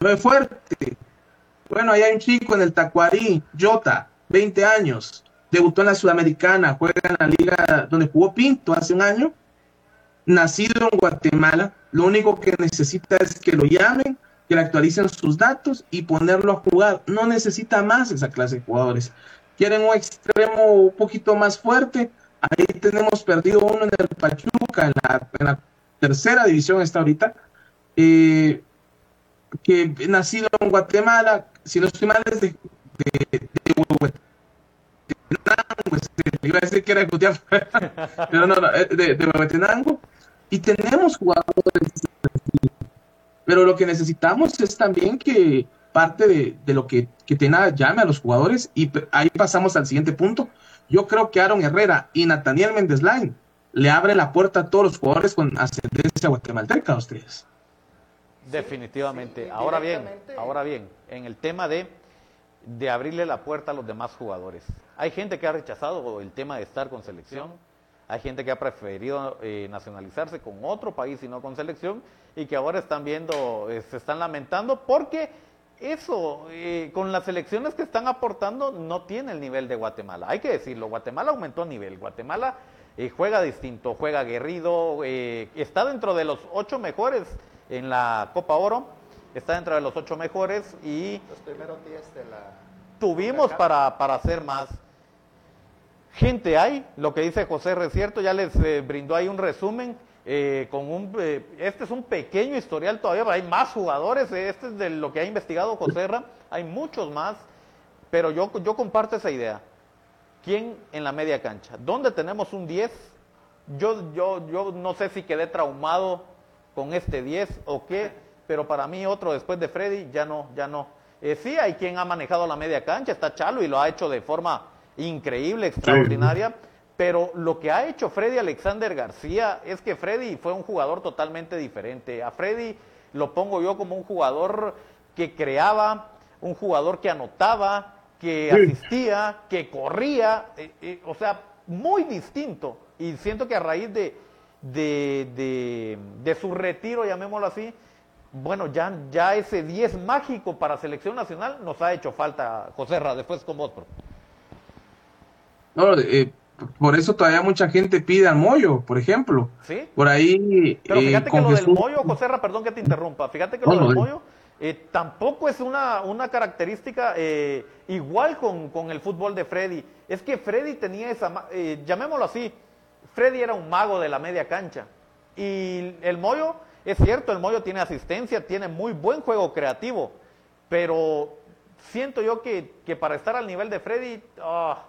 9 0.00 0.16
fuerte. 0.16 0.96
Bueno, 1.68 1.92
hay 1.92 2.02
un 2.12 2.18
chico 2.18 2.54
en 2.54 2.62
el 2.62 2.72
Tacuarí, 2.72 3.42
Jota, 3.58 4.08
20 4.28 4.64
años, 4.64 5.24
debutó 5.50 5.82
en 5.82 5.86
la 5.86 5.94
Sudamericana, 5.94 6.76
juega 6.78 7.00
en 7.04 7.16
la 7.18 7.26
liga 7.26 7.88
donde 7.90 8.08
jugó 8.08 8.34
Pinto 8.34 8.72
hace 8.72 8.94
un 8.94 9.02
año, 9.02 9.32
nacido 10.26 10.88
en 10.92 10.98
Guatemala, 10.98 11.72
lo 11.90 12.04
único 12.04 12.38
que 12.38 12.54
necesita 12.58 13.16
es 13.16 13.38
que 13.40 13.52
lo 13.52 13.64
llamen, 13.64 14.18
que 14.48 14.54
le 14.54 14.60
actualicen 14.60 15.08
sus 15.08 15.36
datos 15.38 15.84
y 15.90 16.02
ponerlo 16.02 16.52
a 16.52 16.56
jugar. 16.56 17.02
No 17.06 17.26
necesita 17.26 17.82
más 17.82 18.10
esa 18.10 18.30
clase 18.30 18.56
de 18.56 18.62
jugadores. 18.62 19.12
Quieren 19.56 19.82
un 19.82 19.94
extremo 19.94 20.64
un 20.64 20.94
poquito 20.94 21.34
más 21.34 21.58
fuerte. 21.58 22.10
Ahí 22.40 22.64
tenemos 22.66 23.24
perdido 23.24 23.60
uno 23.60 23.84
en 23.84 23.90
el 23.98 24.08
Pachuca, 24.08 24.86
en 24.86 24.92
la, 25.46 25.58
tercera 25.98 26.44
división 26.44 26.80
está 26.80 27.00
ahorita, 27.00 27.34
eh, 27.96 28.62
que 29.64 29.92
nacido 30.08 30.46
en 30.60 30.70
Guatemala, 30.70 31.46
si 31.64 31.80
no 31.80 31.88
estoy 31.88 32.08
de, 32.40 32.54
de 33.32 33.48
decir 36.60 36.84
que 36.84 36.94
pero 38.30 38.46
no, 38.46 38.56
no, 38.56 38.72
de, 38.72 39.14
de 39.14 39.98
y 40.50 40.58
tenemos 40.60 41.16
jugadores 41.16 41.58
pero 43.48 43.64
lo 43.64 43.76
que 43.76 43.86
necesitamos 43.86 44.60
es 44.60 44.76
también 44.76 45.18
que 45.18 45.66
parte 45.92 46.28
de, 46.28 46.74
lo 46.74 46.86
que, 46.86 47.08
que 47.24 47.34
Tena 47.34 47.70
llame 47.70 48.02
a 48.02 48.04
los 48.04 48.20
jugadores 48.20 48.70
y 48.74 48.90
ahí 49.10 49.30
pasamos 49.30 49.74
al 49.74 49.86
siguiente 49.86 50.12
punto. 50.12 50.50
Yo 50.90 51.06
creo 51.06 51.30
que 51.30 51.40
Aaron 51.40 51.62
Herrera 51.62 52.10
y 52.12 52.26
Nathaniel 52.26 52.74
Méndez 52.74 53.00
le 53.72 53.90
abre 53.90 54.14
la 54.14 54.32
puerta 54.32 54.60
a 54.60 54.70
todos 54.70 54.84
los 54.84 54.98
jugadores 54.98 55.34
con 55.34 55.56
ascendencia 55.56 56.28
guatemalteca 56.28 56.92
a 56.92 56.98
ustedes. 56.98 57.46
Definitivamente. 58.52 59.50
Ahora 59.50 59.80
bien, 59.80 60.02
ahora 60.36 60.62
bien, 60.62 60.86
en 61.08 61.24
el 61.24 61.34
tema 61.34 61.68
de, 61.68 61.88
de 62.76 62.90
abrirle 62.90 63.26
la 63.26 63.44
puerta 63.44 63.72
a 63.72 63.74
los 63.74 63.86
demás 63.86 64.14
jugadores. 64.16 64.64
Hay 64.96 65.10
gente 65.10 65.38
que 65.38 65.46
ha 65.46 65.52
rechazado 65.52 66.20
el 66.20 66.30
tema 66.32 66.56
de 66.56 66.64
estar 66.64 66.88
con 66.88 67.02
selección 67.02 67.50
hay 68.08 68.20
gente 68.20 68.42
que 68.42 68.50
ha 68.50 68.58
preferido 68.58 69.36
eh, 69.42 69.68
nacionalizarse 69.70 70.40
con 70.40 70.64
otro 70.64 70.92
país 70.92 71.22
y 71.22 71.28
no 71.28 71.42
con 71.42 71.54
selección 71.54 72.02
y 72.34 72.46
que 72.46 72.56
ahora 72.56 72.78
están 72.78 73.04
viendo, 73.04 73.68
eh, 73.70 73.82
se 73.82 73.98
están 73.98 74.18
lamentando 74.18 74.80
porque 74.86 75.30
eso, 75.78 76.46
eh, 76.50 76.90
con 76.94 77.12
las 77.12 77.28
elecciones 77.28 77.74
que 77.74 77.82
están 77.82 78.08
aportando, 78.08 78.72
no 78.72 79.02
tiene 79.02 79.32
el 79.32 79.40
nivel 79.40 79.68
de 79.68 79.76
Guatemala. 79.76 80.26
Hay 80.30 80.40
que 80.40 80.48
decirlo, 80.48 80.88
Guatemala 80.88 81.30
aumentó 81.30 81.66
nivel. 81.66 81.98
Guatemala 81.98 82.54
juega 83.16 83.40
distinto, 83.42 83.94
juega 83.94 84.18
aguerrido, 84.18 85.04
está 85.04 85.84
dentro 85.84 86.16
de 86.16 86.24
los 86.24 86.40
ocho 86.52 86.80
mejores 86.80 87.22
en 87.70 87.88
la 87.88 88.30
Copa 88.34 88.56
Oro, 88.56 88.88
está 89.38 89.54
dentro 89.54 89.74
de 89.74 89.80
los 89.80 89.96
ocho 89.96 90.16
mejores 90.16 90.76
y... 90.82 91.20
Los 91.28 91.38
primeros 91.38 91.84
días 91.86 92.02
de 92.14 92.24
la... 92.24 92.52
Tuvimos 92.98 93.52
para, 93.54 93.96
para 93.96 94.14
hacer 94.14 94.42
más. 94.42 94.68
Gente 96.12 96.58
hay, 96.58 96.84
lo 96.96 97.14
que 97.14 97.20
dice 97.20 97.46
José 97.46 97.74
Recierto, 97.74 98.20
ya 98.20 98.32
les 98.32 98.54
eh, 98.56 98.80
brindó 98.80 99.14
ahí 99.14 99.28
un 99.28 99.38
resumen. 99.38 99.96
Eh, 100.30 100.68
con 100.70 100.90
un, 100.90 101.16
eh, 101.18 101.46
este 101.58 101.84
es 101.84 101.90
un 101.90 102.02
pequeño 102.02 102.54
historial 102.56 103.00
todavía, 103.00 103.24
hay 103.32 103.40
más 103.40 103.70
jugadores, 103.70 104.30
este 104.30 104.66
es 104.66 104.76
de 104.76 104.90
lo 104.90 105.10
que 105.10 105.20
ha 105.20 105.24
investigado 105.24 105.76
José 105.76 106.06
Ra, 106.06 106.24
hay 106.50 106.64
muchos 106.64 107.10
más, 107.10 107.36
pero 108.10 108.30
yo, 108.30 108.52
yo 108.62 108.76
comparto 108.76 109.16
esa 109.16 109.30
idea. 109.30 109.62
¿Quién 110.44 110.76
en 110.92 111.04
la 111.04 111.12
media 111.12 111.40
cancha? 111.40 111.76
¿Dónde 111.78 112.10
tenemos 112.10 112.52
un 112.52 112.66
10? 112.66 112.90
Yo, 113.78 114.12
yo, 114.12 114.46
yo 114.50 114.72
no 114.72 114.92
sé 114.94 115.08
si 115.08 115.22
quedé 115.22 115.46
traumado 115.46 116.24
con 116.74 116.92
este 116.92 117.22
10 117.22 117.60
o 117.64 117.86
qué, 117.86 118.12
pero 118.48 118.66
para 118.66 118.88
mí 118.88 119.06
otro 119.06 119.32
después 119.32 119.60
de 119.60 119.68
Freddy 119.68 120.10
ya 120.10 120.24
no, 120.24 120.48
ya 120.56 120.66
no. 120.66 120.88
sí 121.20 121.56
hay 121.56 121.74
quien 121.74 121.98
ha 121.98 122.04
manejado 122.04 122.46
la 122.46 122.56
media 122.56 122.84
cancha, 122.84 123.12
está 123.12 123.34
Chalo 123.34 123.62
y 123.62 123.68
lo 123.68 123.78
ha 123.78 123.88
hecho 123.88 124.08
de 124.08 124.22
forma 124.22 124.66
increíble, 124.96 125.68
extraordinaria. 125.68 126.54
Pero 126.96 127.30
lo 127.34 127.60
que 127.60 127.70
ha 127.70 127.86
hecho 127.86 128.10
Freddy 128.10 128.38
Alexander 128.38 128.92
García 128.92 129.60
es 129.64 129.80
que 129.80 129.94
Freddy 129.94 130.36
fue 130.36 130.52
un 130.52 130.64
jugador 130.64 131.00
totalmente 131.00 131.56
diferente. 131.56 132.24
A 132.24 132.32
Freddy 132.32 132.76
lo 133.12 133.34
pongo 133.34 133.62
yo 133.62 133.76
como 133.76 133.94
un 133.94 134.02
jugador 134.02 134.74
que 135.14 135.36
creaba, 135.36 136.10
un 136.40 136.54
jugador 136.54 137.00
que 137.00 137.08
anotaba, 137.08 137.94
que 138.18 138.50
asistía, 138.50 139.42
que 139.48 139.70
corría, 139.70 140.46
eh, 140.56 140.72
eh, 140.82 141.00
o 141.06 141.14
sea, 141.14 141.40
muy 141.68 142.02
distinto. 142.02 142.78
Y 142.98 143.12
siento 143.18 143.46
que 143.46 143.54
a 143.54 143.60
raíz 143.60 143.92
de, 143.94 144.16
de, 144.60 145.98
de, 146.24 146.34
su 146.34 146.52
retiro, 146.52 147.04
llamémoslo 147.04 147.46
así, 147.46 147.72
bueno, 148.32 148.66
ya, 148.66 148.92
ya 149.10 149.34
ese 149.36 149.62
10 149.62 149.98
mágico 150.04 150.58
para 150.58 150.76
selección 150.76 151.16
nacional 151.16 151.58
nos 151.64 151.80
ha 151.80 151.92
hecho 151.92 152.12
falta, 152.12 152.70
José 152.76 153.00
Ra, 153.00 153.14
después 153.14 153.42
con 153.42 153.56
vos. 153.56 153.72
No, 155.74 155.94
eh, 155.98 156.32
por 156.78 156.96
eso 156.96 157.14
todavía 157.14 157.40
mucha 157.40 157.68
gente 157.68 158.00
pide 158.00 158.28
al 158.28 158.36
Moyo, 158.36 158.80
por 158.80 158.98
ejemplo. 158.98 159.48
Sí. 159.62 159.88
Por 159.94 160.08
ahí. 160.08 160.78
Pero 160.86 161.00
fíjate 161.00 161.28
eh, 161.28 161.32
que 161.32 161.40
lo 161.40 161.50
del 161.50 161.68
Moyo, 161.68 162.02
José 162.02 162.28
Ra, 162.28 162.40
perdón 162.40 162.64
que 162.64 162.72
te 162.72 162.80
interrumpa. 162.80 163.28
Fíjate 163.28 163.58
que 163.58 163.64
lo 163.64 163.86
del 163.86 163.94
Moyo 163.94 164.20
eh, 164.60 164.88
tampoco 164.90 165.48
es 165.48 165.60
una, 165.60 166.02
una 166.02 166.28
característica 166.28 167.14
igual 167.86 168.38
con, 168.38 168.68
con, 168.70 168.90
el 168.90 169.00
fútbol 169.00 169.34
de 169.34 169.44
Freddy. 169.44 169.84
Es 170.08 170.20
que 170.20 170.36
Freddy 170.36 170.74
tenía 170.74 171.10
esa. 171.10 171.48
llamémoslo 171.86 172.24
así. 172.24 172.52
Freddy 173.14 173.40
era 173.40 173.54
un 173.54 173.70
mago 173.70 174.00
de 174.00 174.08
la 174.08 174.18
media 174.18 174.48
cancha. 174.48 174.86
Y 175.36 175.94
el 176.02 176.18
Moyo, 176.18 176.56
es 176.84 176.96
cierto, 176.98 177.32
el 177.32 177.38
Moyo 177.38 177.62
tiene 177.62 177.80
asistencia, 177.80 178.46
tiene 178.46 178.68
muy 178.68 178.92
buen 178.92 179.20
juego 179.20 179.52
creativo. 179.52 180.12
Pero 180.68 181.38
siento 181.90 182.22
yo 182.22 182.42
que, 182.42 182.72
que 182.84 182.96
para 182.96 183.14
estar 183.14 183.36
al 183.36 183.46
nivel 183.46 183.70
de 183.70 183.80
Freddy. 183.80 184.22
Ah, 184.40 184.84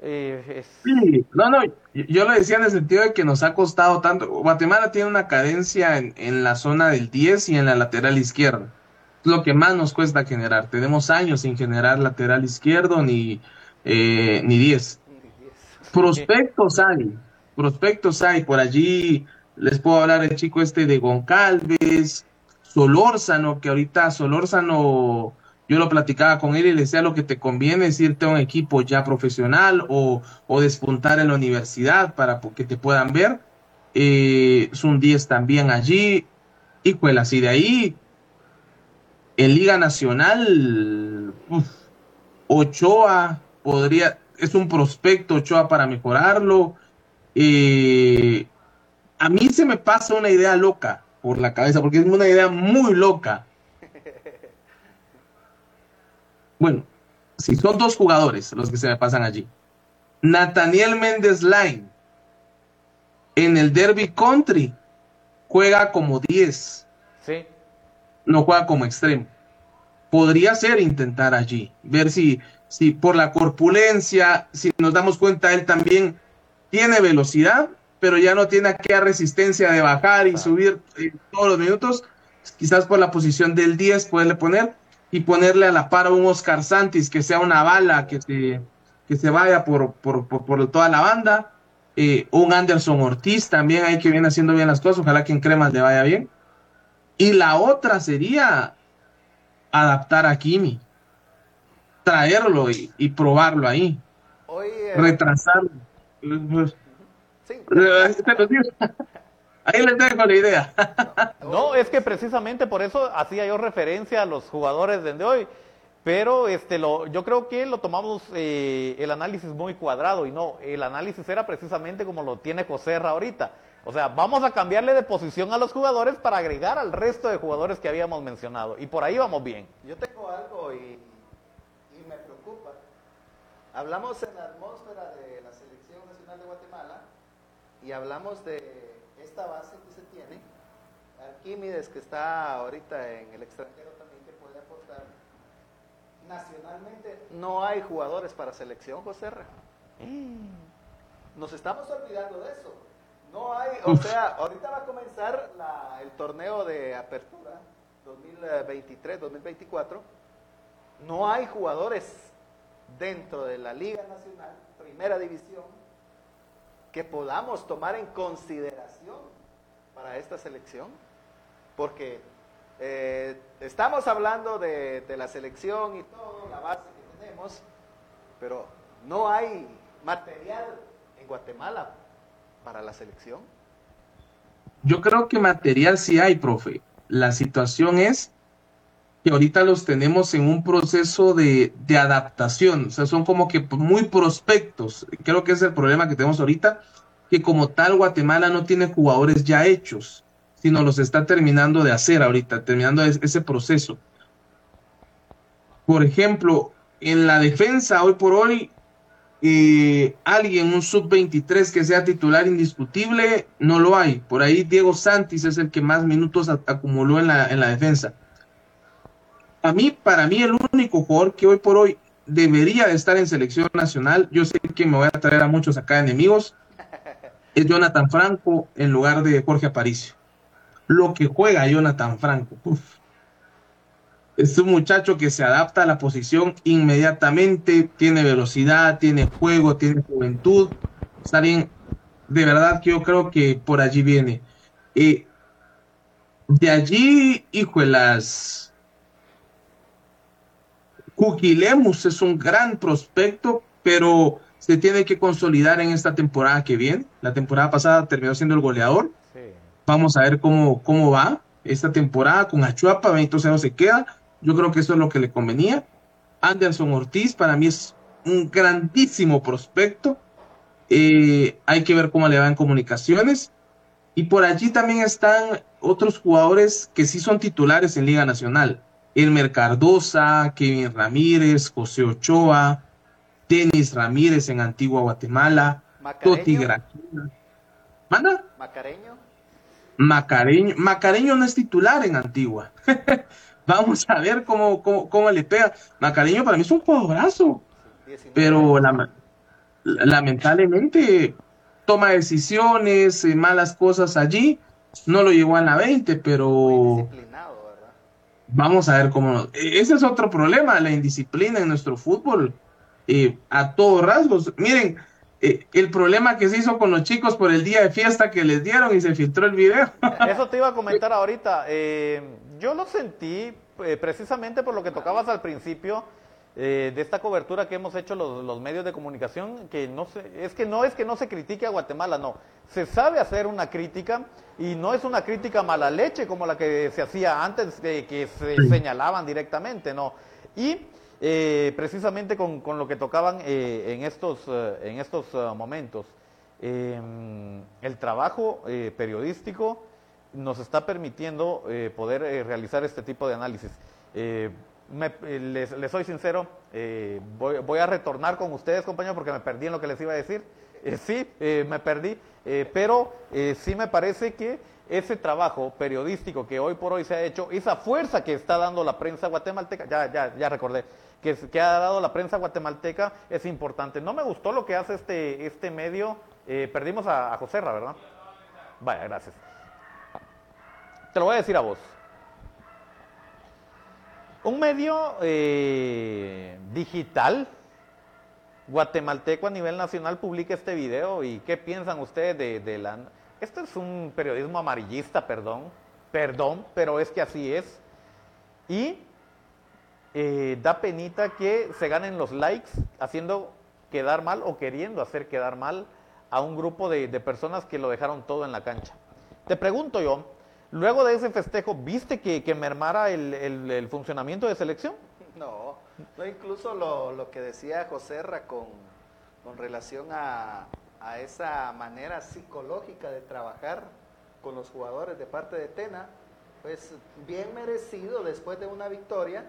eh, 0.00 0.64
sí, 0.82 1.24
no, 1.32 1.48
no, 1.50 1.62
yo 1.94 2.24
lo 2.26 2.32
decía 2.32 2.56
en 2.56 2.64
el 2.64 2.70
sentido 2.70 3.02
de 3.02 3.12
que 3.12 3.24
nos 3.24 3.42
ha 3.42 3.54
costado 3.54 4.00
tanto. 4.00 4.28
Guatemala 4.28 4.92
tiene 4.92 5.08
una 5.08 5.28
cadencia 5.28 5.98
en, 5.98 6.44
la 6.44 6.56
zona 6.56 6.88
del 6.88 7.10
10 7.10 7.48
y 7.50 7.56
en 7.56 7.66
la 7.66 7.74
lateral 7.74 8.18
izquierda. 8.18 8.72
Es 9.24 9.30
lo 9.30 9.42
que 9.42 9.54
más 9.54 9.74
nos 9.76 9.94
cuesta 9.94 10.24
generar. 10.24 10.68
Tenemos 10.68 11.10
años 11.10 11.42
sin 11.42 11.56
generar 11.56 11.98
lateral 11.98 12.44
izquierdo 12.44 13.02
ni, 13.02 13.40
eh, 13.84 14.42
ni 14.44 14.58
10. 14.58 15.00
Prospectos 15.92 16.78
hay, 16.80 17.16
prospectos 17.56 18.20
hay. 18.20 18.44
Por 18.44 18.58
allí 18.58 19.26
les 19.56 19.78
puedo 19.78 20.02
hablar 20.02 20.24
el 20.24 20.36
chico 20.36 20.62
este 20.62 20.86
de 20.86 20.98
Goncalves, 20.98 22.26
Solórzano, 22.62 23.60
que 23.60 23.68
ahorita 23.68 24.10
Solórzano 24.10 25.34
yo 25.68 25.78
lo 25.78 25.88
platicaba 25.88 26.38
con 26.38 26.56
él 26.56 26.66
y 26.66 26.72
le 26.72 26.82
decía 26.82 27.00
lo 27.00 27.14
que 27.14 27.22
te 27.22 27.38
conviene 27.38 27.86
es 27.86 27.98
irte 27.98 28.26
a 28.26 28.28
un 28.28 28.36
equipo 28.36 28.82
ya 28.82 29.02
profesional 29.02 29.84
o, 29.88 30.22
despuntar 30.60 31.18
en 31.18 31.28
la 31.28 31.34
universidad 31.34 32.14
para 32.14 32.40
que 32.54 32.64
te 32.64 32.76
puedan 32.76 33.12
ver. 33.12 33.40
Eh, 33.94 34.68
son 34.72 35.00
10 35.00 35.26
también 35.26 35.70
allí. 35.70 36.26
Híjole, 36.82 37.18
así 37.18 37.40
de 37.40 37.48
ahí, 37.48 37.96
en 39.38 39.54
Liga 39.54 39.78
Nacional, 39.78 41.32
Ochoa 42.46 43.40
podría, 43.62 44.18
es 44.36 44.54
un 44.54 44.68
prospecto 44.68 45.36
Ochoa 45.36 45.66
para 45.68 45.86
mejorarlo. 45.86 46.74
Eh, 47.34 48.46
a 49.24 49.28
mí 49.28 49.48
se 49.48 49.64
me 49.64 49.76
pasa 49.76 50.14
una 50.14 50.28
idea 50.28 50.54
loca 50.56 51.02
por 51.22 51.38
la 51.38 51.54
cabeza, 51.54 51.80
porque 51.80 51.98
es 51.98 52.04
una 52.04 52.28
idea 52.28 52.48
muy 52.48 52.94
loca 52.94 53.46
bueno, 56.58 56.84
si 57.38 57.56
son 57.56 57.78
dos 57.78 57.96
jugadores 57.96 58.52
los 58.52 58.70
que 58.70 58.76
se 58.76 58.88
me 58.88 58.96
pasan 58.96 59.22
allí. 59.22 59.46
Nathaniel 60.22 60.96
Méndez 60.96 61.42
Line 61.42 61.84
en 63.34 63.56
el 63.56 63.72
Derby 63.72 64.08
Country 64.08 64.72
juega 65.48 65.92
como 65.92 66.20
10. 66.20 66.86
Sí. 67.24 67.46
No 68.24 68.44
juega 68.44 68.66
como 68.66 68.84
extremo. 68.84 69.26
Podría 70.10 70.54
ser 70.54 70.80
intentar 70.80 71.34
allí, 71.34 71.72
ver 71.82 72.10
si, 72.10 72.40
si 72.68 72.92
por 72.92 73.16
la 73.16 73.32
corpulencia, 73.32 74.48
si 74.52 74.70
nos 74.78 74.94
damos 74.94 75.18
cuenta, 75.18 75.52
él 75.52 75.66
también 75.66 76.18
tiene 76.70 77.00
velocidad, 77.00 77.68
pero 78.04 78.18
ya 78.18 78.34
no 78.34 78.48
tiene 78.48 78.68
aquella 78.68 79.00
resistencia 79.00 79.72
de 79.72 79.80
bajar 79.80 80.28
y 80.28 80.36
subir 80.36 80.78
eh, 80.98 81.10
todos 81.30 81.48
los 81.48 81.58
minutos. 81.58 82.04
Quizás 82.58 82.84
por 82.84 82.98
la 82.98 83.10
posición 83.10 83.54
del 83.54 83.78
10 83.78 84.08
puede 84.08 84.34
poner 84.34 84.74
y 85.10 85.20
ponerle 85.20 85.68
a 85.68 85.72
la 85.72 85.88
par 85.88 86.08
a 86.08 86.10
un 86.10 86.26
Oscar 86.26 86.62
Santis 86.62 87.08
que 87.08 87.22
sea 87.22 87.40
una 87.40 87.62
bala 87.62 88.06
que 88.06 88.20
se, 88.20 88.60
que 89.08 89.16
se 89.16 89.30
vaya 89.30 89.64
por, 89.64 89.92
por, 89.92 90.28
por, 90.28 90.70
toda 90.70 90.90
la 90.90 91.00
banda. 91.00 91.52
Eh, 91.96 92.28
un 92.30 92.52
Anderson 92.52 93.00
Ortiz 93.00 93.48
también 93.48 93.86
hay 93.86 93.98
que 93.98 94.10
viene 94.10 94.28
haciendo 94.28 94.52
bien 94.52 94.68
las 94.68 94.82
cosas, 94.82 94.98
ojalá 94.98 95.24
que 95.24 95.32
en 95.32 95.40
Cremas 95.40 95.72
le 95.72 95.80
vaya 95.80 96.02
bien. 96.02 96.28
Y 97.16 97.32
la 97.32 97.56
otra 97.56 98.00
sería 98.00 98.74
adaptar 99.72 100.26
a 100.26 100.38
Kimi, 100.38 100.78
traerlo 102.02 102.66
y, 102.70 103.08
probarlo 103.08 103.66
ahí, 103.66 103.98
retrasarlo. 104.94 105.70
Sí. 107.46 107.60
Ahí 109.64 109.82
les 109.82 109.98
dejo 109.98 110.26
la 110.26 110.34
idea. 110.34 110.74
No, 111.44 111.74
es 111.74 111.90
que 111.90 112.00
precisamente 112.00 112.66
por 112.66 112.82
eso 112.82 113.10
hacía 113.14 113.46
yo 113.46 113.58
referencia 113.58 114.22
a 114.22 114.26
los 114.26 114.44
jugadores 114.48 115.04
de 115.04 115.22
hoy. 115.22 115.46
Pero 116.02 116.48
este, 116.48 116.78
lo, 116.78 117.06
yo 117.06 117.24
creo 117.24 117.48
que 117.48 117.64
lo 117.64 117.78
tomamos 117.78 118.22
eh, 118.34 118.96
el 118.98 119.10
análisis 119.10 119.50
muy 119.50 119.74
cuadrado 119.74 120.26
y 120.26 120.32
no, 120.32 120.56
el 120.60 120.82
análisis 120.82 121.26
era 121.28 121.46
precisamente 121.46 122.04
como 122.04 122.22
lo 122.22 122.38
tiene 122.38 122.64
Joserra 122.64 123.10
ahorita. 123.10 123.52
O 123.84 123.92
sea, 123.92 124.08
vamos 124.08 124.42
a 124.42 124.50
cambiarle 124.50 124.94
de 124.94 125.02
posición 125.02 125.52
a 125.52 125.58
los 125.58 125.72
jugadores 125.72 126.16
para 126.16 126.38
agregar 126.38 126.78
al 126.78 126.92
resto 126.92 127.28
de 127.28 127.36
jugadores 127.36 127.78
que 127.78 127.88
habíamos 127.88 128.22
mencionado. 128.22 128.76
Y 128.78 128.86
por 128.86 129.04
ahí 129.04 129.16
vamos 129.16 129.42
bien. 129.44 129.66
Yo 129.84 129.96
tengo 129.96 130.28
algo 130.28 130.72
y, 130.72 130.76
y 130.76 132.08
me 132.08 132.16
preocupa. 132.16 132.72
Hablamos 133.74 134.22
en 134.22 134.34
la 134.34 134.44
atmósfera 134.44 135.12
de 135.12 135.40
la 135.42 135.52
Selección 135.52 136.00
Nacional 136.06 136.38
de 136.38 136.44
Guatemala 136.44 137.00
y 137.84 137.92
hablamos 137.92 138.44
de 138.44 138.94
esta 139.22 139.46
base 139.46 139.76
que 139.86 139.92
se 139.92 140.02
tiene. 140.02 140.40
Arquímedes 141.20 141.88
que 141.88 142.00
está 142.00 142.54
ahorita 142.54 143.12
en 143.12 143.32
el 143.34 143.42
extranjero 143.42 143.94
nacionalmente 146.28 147.26
no 147.30 147.64
hay 147.64 147.82
jugadores 147.82 148.32
para 148.32 148.52
selección, 148.52 149.02
José 149.02 149.26
R. 149.26 149.44
Nos 151.36 151.52
estamos 151.52 151.88
olvidando 151.90 152.40
de 152.40 152.52
eso. 152.52 152.72
No 153.32 153.52
hay, 153.52 153.78
o 153.84 153.96
sea, 153.96 154.28
ahorita 154.36 154.70
va 154.70 154.76
a 154.78 154.84
comenzar 154.84 155.50
el 156.00 156.10
torneo 156.12 156.64
de 156.64 156.94
apertura 156.94 157.60
2023-2024. 158.06 160.00
No 161.06 161.30
hay 161.30 161.46
jugadores 161.46 162.14
dentro 162.98 163.44
de 163.44 163.58
la 163.58 163.74
Liga 163.74 164.04
Nacional, 164.04 164.52
Primera 164.78 165.18
División, 165.18 165.64
que 166.94 167.02
podamos 167.02 167.66
tomar 167.66 167.96
en 167.96 168.06
consideración 168.06 169.16
para 169.96 170.16
esta 170.16 170.38
selección, 170.38 170.86
porque 171.76 172.20
eh, 172.78 173.36
estamos 173.58 174.06
hablando 174.06 174.60
de, 174.60 175.04
la 175.18 175.26
selección 175.26 175.96
y 175.96 176.04
todo, 176.04 176.46
la 176.48 176.60
base 176.60 176.82
que 176.82 177.24
tenemos, 177.24 177.62
pero 178.38 178.66
no 179.08 179.28
hay 179.28 179.66
material 180.04 180.66
en 181.18 181.26
Guatemala 181.26 181.90
para 182.62 182.80
la 182.80 182.92
selección. 182.92 183.40
Yo 184.84 185.00
creo 185.00 185.28
que 185.28 185.40
material 185.40 185.98
sí 185.98 186.20
hay, 186.20 186.36
profe. 186.36 186.80
La 187.08 187.32
situación 187.32 187.98
es 187.98 188.30
que 189.24 189.30
ahorita 189.30 189.64
los 189.64 189.84
tenemos 189.84 190.34
en 190.34 190.42
un 190.48 190.62
proceso 190.62 191.34
de, 191.34 191.72
de, 191.86 191.98
adaptación, 191.98 192.86
o 192.88 192.90
sea, 192.90 193.06
son 193.06 193.24
como 193.24 193.48
que 193.48 193.60
muy 193.60 194.04
prospectos. 194.04 195.06
Creo 195.24 195.42
que 195.42 195.52
es 195.52 195.62
el 195.62 195.72
problema 195.72 196.08
que 196.08 196.14
tenemos 196.14 196.38
ahorita, 196.38 196.82
que 197.30 197.40
como 197.40 197.68
tal 197.68 197.96
Guatemala 197.96 198.50
no 198.50 198.64
tiene 198.64 198.86
jugadores 198.86 199.42
ya 199.42 199.64
hechos 199.66 200.24
sino 200.64 200.82
los 200.82 200.98
está 200.98 201.26
terminando 201.26 201.84
de 201.84 201.92
hacer 201.92 202.22
ahorita, 202.22 202.64
terminando 202.64 203.04
ese 203.04 203.42
proceso. 203.42 203.98
Por 205.84 206.02
ejemplo, 206.02 206.72
en 207.02 207.26
la 207.26 207.38
defensa, 207.38 208.02
hoy 208.02 208.14
por 208.14 208.32
hoy, 208.32 208.70
eh, 209.42 210.16
alguien, 210.24 210.72
un 210.72 210.80
sub-23 210.80 211.70
que 211.70 211.84
sea 211.84 212.02
titular 212.02 212.46
indiscutible, 212.46 213.46
no 213.58 213.78
lo 213.78 213.94
hay. 213.94 214.22
Por 214.26 214.40
ahí 214.40 214.64
Diego 214.64 214.94
Santis 214.94 215.44
es 215.44 215.58
el 215.58 215.70
que 215.70 215.82
más 215.82 216.02
minutos 216.06 216.48
acumuló 216.48 217.18
en 217.18 217.26
la, 217.26 217.48
en 217.48 217.60
la 217.60 217.68
defensa. 217.68 218.14
A 219.64 219.72
mí, 219.72 219.90
para 219.90 220.28
mí, 220.28 220.42
el 220.42 220.56
único 220.72 221.02
jugador 221.02 221.34
que 221.34 221.48
hoy 221.48 221.56
por 221.56 221.76
hoy 221.76 221.98
debería 222.26 222.86
de 222.86 222.94
estar 222.94 223.16
en 223.16 223.26
selección 223.26 223.68
nacional, 223.74 224.28
yo 224.30 224.44
sé 224.44 224.60
que 224.60 224.86
me 224.86 224.96
voy 224.96 225.08
a 225.08 225.20
traer 225.20 225.42
a 225.42 225.48
muchos 225.48 225.76
acá 225.76 225.98
enemigos, 225.98 226.54
es 227.56 227.66
Jonathan 227.66 228.08
Franco 228.08 228.68
en 228.76 228.92
lugar 228.92 229.24
de 229.24 229.42
Jorge 229.42 229.66
Aparicio 229.66 230.14
lo 230.86 231.14
que 231.14 231.26
juega 231.26 231.66
Jonathan 231.66 232.18
Franco. 232.18 232.56
Es 234.36 234.58
un 234.58 234.70
muchacho 234.70 235.16
que 235.16 235.30
se 235.30 235.44
adapta 235.44 235.84
a 235.84 235.86
la 235.86 235.98
posición 235.98 236.54
inmediatamente, 236.64 237.88
tiene 237.96 238.24
velocidad, 238.24 238.98
tiene 238.98 239.26
juego, 239.26 239.76
tiene 239.76 240.02
juventud. 240.02 240.70
Está 241.24 241.40
bien, 241.40 241.70
de 242.28 242.44
verdad 242.44 242.80
que 242.82 242.90
yo 242.90 243.02
creo 243.02 243.30
que 243.30 243.60
por 243.64 243.80
allí 243.80 244.02
viene. 244.02 244.40
Eh, 244.94 245.26
de 246.48 246.70
allí, 246.70 247.46
hijo 247.52 247.80
de 247.80 247.86
las 247.86 248.73
Cuquilemus 251.14 252.06
es 252.06 252.22
un 252.22 252.38
gran 252.38 252.76
prospecto, 252.78 253.62
pero 253.82 254.40
se 254.58 254.76
tiene 254.76 255.04
que 255.04 255.18
consolidar 255.18 255.80
en 255.80 255.90
esta 255.90 256.14
temporada 256.14 256.64
que 256.64 256.76
viene. 256.76 257.04
La 257.20 257.34
temporada 257.34 257.70
pasada 257.70 258.06
terminó 258.06 258.34
siendo 258.34 258.54
el 258.54 258.60
goleador 258.60 259.10
Vamos 259.86 260.16
a 260.16 260.22
ver 260.22 260.40
cómo, 260.40 260.82
cómo 260.82 261.10
va 261.10 261.42
esta 261.62 261.92
temporada 261.92 262.48
con 262.48 262.64
Achuapa. 262.64 263.10
Benito 263.10 263.38
Cero 263.38 263.58
se 263.58 263.72
queda. 263.72 264.06
Yo 264.40 264.54
creo 264.54 264.70
que 264.70 264.80
eso 264.80 264.94
es 264.94 264.98
lo 264.98 265.08
que 265.08 265.18
le 265.18 265.30
convenía. 265.30 265.84
Anderson 266.40 266.92
Ortiz 266.92 267.34
para 267.34 267.56
mí 267.56 267.66
es 267.66 267.94
un 268.24 268.50
grandísimo 268.50 269.42
prospecto. 269.42 270.16
Eh, 270.88 271.58
hay 271.66 271.84
que 271.84 271.94
ver 271.94 272.10
cómo 272.10 272.28
le 272.28 272.38
va 272.38 272.48
en 272.48 272.54
comunicaciones. 272.54 273.52
Y 274.14 274.24
por 274.24 274.44
allí 274.44 274.70
también 274.70 275.00
están 275.00 275.62
otros 275.80 276.18
jugadores 276.18 276.90
que 276.94 277.04
sí 277.04 277.20
son 277.20 277.38
titulares 277.38 277.96
en 277.96 278.06
Liga 278.06 278.24
Nacional. 278.24 278.82
Elmer 279.14 279.52
Cardosa, 279.52 280.52
Kevin 280.54 280.92
Ramírez, 280.92 281.70
José 281.70 282.02
Ochoa, 282.02 282.82
Denis 283.48 283.94
Ramírez 283.94 284.48
en 284.48 284.60
Antigua 284.60 285.00
Guatemala, 285.02 285.82
Toti 286.22 286.58
¿Manda? 288.10 288.44
Macareño. 288.58 289.16
Macareño, 289.96 290.74
Macareño 290.76 291.36
no 291.36 291.44
es 291.44 291.54
titular 291.54 292.04
en 292.04 292.16
Antigua. 292.16 292.72
Vamos 293.66 294.04
a 294.08 294.20
ver 294.20 294.44
cómo, 294.44 294.82
cómo, 294.82 295.30
le 295.30 295.44
pega. 295.44 295.72
Macareño 296.00 296.44
para 296.44 296.56
mí 296.56 296.62
es 296.62 296.70
un 296.70 296.80
jugadorazo, 296.80 297.62
pero 298.34 298.78
lamentablemente 299.84 301.34
toma 301.86 302.10
decisiones, 302.10 303.24
eh, 303.24 303.34
malas 303.34 303.74
cosas 303.74 304.16
allí. 304.16 304.58
No 305.06 305.22
lo 305.22 305.32
llevó 305.32 305.56
a 305.56 305.62
la 305.62 305.76
20, 305.76 306.16
pero 306.16 307.08
vamos 308.54 308.88
a 308.88 308.98
ver 308.98 309.10
cómo. 309.10 309.48
E, 309.52 309.80
ese 309.80 309.94
es 309.94 310.02
otro 310.02 310.30
problema, 310.30 310.80
la 310.80 310.90
indisciplina 310.90 311.60
en 311.60 311.68
nuestro 311.68 311.96
fútbol. 311.96 312.52
Eh, 313.06 313.36
a 313.50 313.74
todos 313.74 314.02
rasgos. 314.02 314.54
Miren, 314.56 314.96
eh, 315.42 315.66
el 315.74 315.90
problema 315.90 316.38
que 316.38 316.48
se 316.48 316.56
hizo 316.56 316.78
con 316.78 316.90
los 316.90 317.02
chicos 317.02 317.36
por 317.36 317.52
el 317.52 317.64
día 317.64 317.82
de 317.82 317.90
fiesta 317.90 318.30
que 318.30 318.44
les 318.44 318.64
dieron 318.64 318.96
y 318.96 319.00
se 319.02 319.14
filtró 319.14 319.44
el 319.44 319.52
video. 319.52 319.90
Eso 320.28 320.48
te 320.48 320.56
iba 320.56 320.68
a 320.68 320.72
comentar 320.72 321.12
ahorita. 321.12 321.66
Eh, 321.68 322.22
yo 322.58 322.72
lo 322.72 322.86
sentí 322.86 323.52
eh, 323.84 323.98
precisamente 324.00 324.62
por 324.62 324.74
lo 324.74 324.82
que 324.82 324.90
tocabas 324.90 325.28
al 325.28 325.42
principio 325.42 326.04
de 326.54 326.94
esta 327.00 327.18
cobertura 327.18 327.68
que 327.68 327.74
hemos 327.74 327.94
hecho 327.96 328.14
los, 328.14 328.60
medios 328.60 328.84
de 328.84 328.92
comunicación, 328.92 329.68
que 329.68 329.88
no 329.88 330.06
se, 330.06 330.44
es 330.44 330.54
que 330.54 330.64
no 330.66 330.84
es 330.84 330.94
que 330.94 331.04
no 331.04 331.16
se 331.16 331.28
critique 331.28 331.66
a 331.66 331.70
Guatemala, 331.70 332.16
no. 332.16 332.36
Se 332.68 332.86
sabe 332.86 333.18
hacer 333.18 333.46
una 333.46 333.68
crítica 333.68 334.26
y 334.58 334.76
no 334.76 334.94
es 334.94 335.02
una 335.02 335.24
crítica 335.24 335.62
mala 335.62 335.90
leche 335.90 336.26
como 336.26 336.46
la 336.46 336.56
que 336.56 336.92
se 336.94 337.02
hacía 337.02 337.44
antes 337.44 337.82
de 337.82 338.06
que 338.06 338.28
se 338.28 338.56
señalaban 338.68 339.26
directamente, 339.26 339.92
no. 339.92 340.14
Y 340.54 340.78
eh, 341.20 341.72
precisamente 341.74 342.36
con, 342.36 342.62
lo 342.66 342.86
que 342.86 342.96
tocaban 342.96 343.38
eh, 343.46 343.94
en 343.94 344.04
estos, 344.04 344.40
eh, 344.46 344.78
en 344.84 345.00
estos 345.00 345.32
momentos. 345.56 346.06
Em, 346.60 347.62
el 347.82 347.98
trabajo 347.98 348.62
periodístico 348.96 349.84
nos 350.32 350.58
está 350.58 350.86
permitiendo 350.86 351.64
poder 351.96 352.46
realizar 352.46 352.84
este 352.84 353.02
tipo 353.02 353.28
de 353.28 353.34
análisis. 353.34 353.70
Les, 355.22 355.90
soy 355.90 356.04
sincero, 356.04 356.46
voy, 357.38 357.58
voy, 357.58 357.78
a 357.78 357.86
retornar 357.86 358.36
con 358.36 358.52
ustedes, 358.52 358.82
compañeros, 358.82 359.14
porque 359.14 359.32
me 359.32 359.40
perdí 359.40 359.66
en 359.66 359.72
lo 359.72 359.80
que 359.80 359.86
les 359.86 360.00
iba 360.00 360.12
a 360.12 360.16
decir. 360.16 360.44
sí, 361.04 361.28
me 361.40 361.78
perdí, 361.78 362.18
pero 362.72 363.12
sí 363.56 363.74
me 363.74 363.88
parece 363.88 364.34
que 364.34 364.58
ese 364.88 365.16
trabajo 365.16 365.72
periodístico 365.78 366.46
que 366.46 366.60
hoy 366.60 366.74
por 366.74 366.92
hoy 366.92 367.04
se 367.04 367.14
ha 367.14 367.22
hecho, 367.22 367.48
esa 367.50 367.76
fuerza 367.76 368.22
que 368.22 368.34
está 368.34 368.58
dando 368.58 368.84
la 368.84 368.98
prensa 368.98 369.28
guatemalteca, 369.28 369.86
ya, 369.86 370.12
ya, 370.12 370.34
ya 370.36 370.48
recordé, 370.48 370.84
que, 371.22 371.34
que 371.34 371.60
ha 371.60 371.78
dado 371.78 372.00
la 372.00 372.12
prensa 372.12 372.36
guatemalteca 372.36 373.12
es 373.30 373.46
importante. 373.46 374.00
No 374.00 374.12
me 374.12 374.22
gustó 374.22 374.52
lo 374.52 374.66
que 374.66 374.76
hace 374.76 374.94
este, 374.94 375.46
este 375.46 375.70
medio, 375.70 376.18
eh, 376.46 376.68
perdimos 376.70 377.06
a, 377.06 377.32
a 377.32 377.38
Joserra, 377.38 377.72
¿verdad? 377.72 377.96
Vaya, 378.80 379.04
gracias. 379.04 379.34
Te 381.12 381.20
lo 381.20 381.26
voy 381.26 381.34
a 381.34 381.38
decir 381.38 381.56
a 381.56 381.60
vos. 381.60 381.78
Un 384.44 384.60
medio 384.60 385.14
eh, 385.22 386.58
digital 386.74 387.48
guatemalteco 388.68 389.46
a 389.46 389.50
nivel 389.50 389.78
nacional 389.78 390.18
publica 390.18 390.52
este 390.52 390.74
video 390.74 391.24
y 391.24 391.38
qué 391.46 391.56
piensan 391.56 391.98
ustedes 391.98 392.62
de, 392.62 392.78
la 392.78 392.98
esto 393.40 393.62
es 393.62 393.74
un 393.74 394.12
periodismo 394.14 394.58
amarillista, 394.58 395.26
perdón, 395.26 395.70
perdón, 396.12 396.66
pero 396.74 397.00
es 397.00 397.10
que 397.10 397.22
así 397.22 397.54
es. 397.54 397.80
Y 398.68 398.98
eh, 400.12 400.58
da 400.62 400.78
penita 400.82 401.30
que 401.30 401.70
se 401.78 401.88
ganen 401.88 402.18
los 402.18 402.30
likes 402.30 402.70
haciendo 403.00 403.50
quedar 403.90 404.22
mal 404.22 404.42
o 404.44 404.58
queriendo 404.58 405.00
hacer 405.00 405.26
quedar 405.26 405.56
mal 405.56 405.86
a 406.28 406.42
un 406.42 406.54
grupo 406.54 406.90
de 406.90 407.08
personas 407.20 407.64
que 407.64 407.78
lo 407.78 407.88
dejaron 407.88 408.26
todo 408.26 408.44
en 408.44 408.52
la 408.52 408.62
cancha. 408.62 408.92
Te 409.46 409.56
pregunto 409.56 410.02
yo, 410.02 410.33
luego 410.74 411.04
de 411.04 411.14
ese 411.14 411.30
festejo, 411.30 411.74
¿viste 411.74 412.20
que, 412.20 412.42
que 412.42 412.54
mermara 412.54 413.10
el, 413.10 413.32
el- 413.32 413.88
funcionamiento 413.88 414.46
de 414.48 414.54
selección? 414.56 414.94
No, 415.36 415.78
no 416.16 416.26
incluso 416.26 416.74
lo, 416.74 417.12
lo 417.12 417.30
que 417.30 417.40
decía 417.40 417.86
José 417.88 418.22
Ra 418.22 418.46
con, 418.46 418.66
con 419.44 419.56
relación 419.56 420.08
a, 420.10 420.66
a 421.00 421.18
esa 421.20 421.72
manera 421.72 422.20
psicológica 422.20 423.10
de 423.10 423.20
trabajar 423.20 423.84
con 424.42 424.54
los 424.56 424.68
jugadores 424.70 425.16
de 425.18 425.26
parte 425.26 425.56
de 425.56 425.68
Tena, 425.68 426.08
pues 426.62 426.94
bien 427.26 427.54
merecido 427.54 428.22
después 428.24 428.58
de 428.58 428.66
una 428.66 428.88
victoria, 428.88 429.44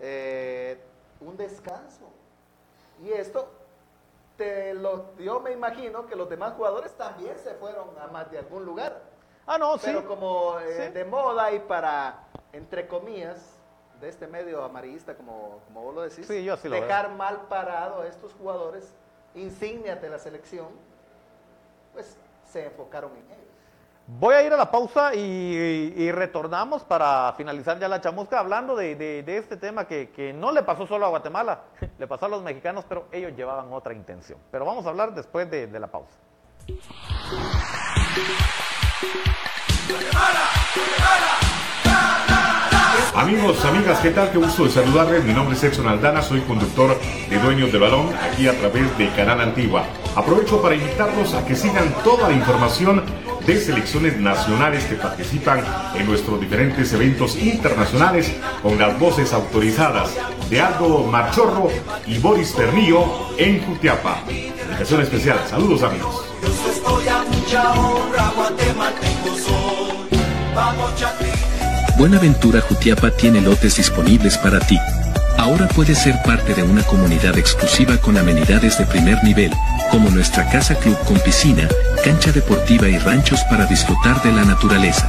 eh, 0.00 0.80
un 1.20 1.36
descanso. 1.36 2.08
Y 3.04 3.12
esto, 3.12 3.48
te 4.36 4.74
lo, 4.74 5.16
yo 5.18 5.40
me 5.40 5.52
imagino 5.52 6.06
que 6.06 6.16
los 6.16 6.28
demás 6.28 6.54
jugadores 6.54 6.92
también 6.92 7.38
se 7.38 7.54
fueron 7.54 7.88
a 8.00 8.08
más 8.08 8.30
de 8.30 8.38
algún 8.38 8.64
lugar. 8.64 9.09
Ah, 9.52 9.58
no, 9.58 9.76
sí. 9.78 9.86
Pero 9.86 10.06
como 10.06 10.60
eh, 10.60 10.86
Sí. 10.86 10.92
de 10.92 11.04
moda 11.04 11.50
y 11.52 11.58
para, 11.58 12.20
entre 12.52 12.86
comillas, 12.86 13.56
de 14.00 14.08
este 14.08 14.28
medio 14.28 14.62
amarillista, 14.62 15.16
como, 15.16 15.58
como 15.66 15.82
vos 15.82 15.94
lo 15.94 16.02
decís, 16.02 16.24
Sí, 16.26 16.44
yo 16.44 16.54
así 16.54 16.68
lo 16.68 16.76
dejar 16.76 17.10
mal 17.10 17.48
parado 17.48 18.02
a 18.02 18.06
estos 18.06 18.32
jugadores 18.34 18.94
insignias 19.34 20.00
de 20.00 20.08
la 20.08 20.18
selección, 20.20 20.68
pues 21.92 22.16
se 22.48 22.66
enfocaron 22.66 23.10
en 23.10 23.24
ellos. 23.24 23.36
Voy 24.06 24.34
a 24.34 24.42
ir 24.42 24.52
a 24.52 24.56
la 24.56 24.70
pausa 24.70 25.14
y, 25.16 25.18
y 25.96 26.10
retornamos 26.12 26.84
para 26.84 27.32
finalizar 27.36 27.78
ya 27.80 27.88
la 27.88 28.00
chamusca 28.00 28.38
hablando 28.38 28.74
de, 28.76 28.94
de- 28.94 29.22
de 29.24 29.36
este 29.36 29.56
tema 29.56 29.86
que, 29.86 30.10
que 30.10 30.32
no 30.32 30.50
le 30.52 30.62
pasó 30.62 30.86
solo 30.86 31.06
a 31.06 31.08
Guatemala, 31.10 31.62
le 31.98 32.06
pasó 32.06 32.26
a 32.26 32.28
los 32.28 32.42
mexicanos, 32.42 32.84
pero 32.88 33.06
ellos 33.10 33.32
llevaban 33.36 33.72
otra 33.72 33.94
intención. 33.94 34.38
Pero 34.52 34.64
vamos 34.64 34.86
a 34.86 34.90
hablar 34.90 35.12
después 35.12 35.50
de, 35.50 35.66
de 35.66 35.80
la 35.80 35.88
pausa. 35.88 36.16
Amigos, 43.14 43.64
amigas, 43.64 43.98
¿qué 44.00 44.10
tal? 44.10 44.30
Qué 44.30 44.38
gusto 44.38 44.64
de 44.64 44.70
saludarles. 44.70 45.24
Mi 45.24 45.32
nombre 45.32 45.56
es 45.56 45.64
Edson 45.64 45.88
Aldana, 45.88 46.20
soy 46.20 46.40
conductor 46.42 46.98
de 47.28 47.38
Dueños 47.38 47.72
del 47.72 47.80
Balón 47.80 48.10
aquí 48.14 48.46
a 48.48 48.58
través 48.58 48.96
de 48.98 49.08
Canal 49.10 49.40
Antigua. 49.40 49.84
Aprovecho 50.14 50.60
para 50.60 50.74
invitarlos 50.74 51.32
a 51.34 51.44
que 51.46 51.54
sigan 51.54 51.94
toda 52.04 52.28
la 52.28 52.34
información 52.34 53.02
de 53.46 53.58
selecciones 53.58 54.18
nacionales 54.18 54.84
que 54.84 54.96
participan 54.96 55.64
en 55.94 56.06
nuestros 56.06 56.38
diferentes 56.40 56.92
eventos 56.92 57.36
internacionales 57.36 58.34
con 58.62 58.78
las 58.78 58.98
voces 58.98 59.32
autorizadas 59.32 60.14
de 60.50 60.60
Aldo 60.60 61.04
Marchorro 61.04 61.68
y 62.06 62.18
Boris 62.18 62.52
Pernillo 62.52 63.04
en 63.38 63.64
Jutiapa. 63.64 64.24
Invitación 64.28 65.00
especial. 65.00 65.38
Saludos 65.48 65.82
amigos. 65.82 66.29
Buenaventura 71.96 72.60
Jutiapa 72.60 73.10
tiene 73.10 73.40
lotes 73.40 73.76
disponibles 73.76 74.38
para 74.38 74.60
ti. 74.60 74.78
Ahora 75.36 75.68
puedes 75.68 75.98
ser 75.98 76.20
parte 76.22 76.54
de 76.54 76.62
una 76.62 76.82
comunidad 76.82 77.38
exclusiva 77.38 77.96
con 77.98 78.18
amenidades 78.18 78.78
de 78.78 78.86
primer 78.86 79.22
nivel, 79.24 79.52
como 79.90 80.10
nuestra 80.10 80.48
casa 80.50 80.74
club 80.76 80.98
con 81.04 81.18
piscina, 81.20 81.68
cancha 82.04 82.32
deportiva 82.32 82.88
y 82.88 82.98
ranchos 82.98 83.40
para 83.50 83.66
disfrutar 83.66 84.22
de 84.22 84.32
la 84.32 84.44
naturaleza. 84.44 85.08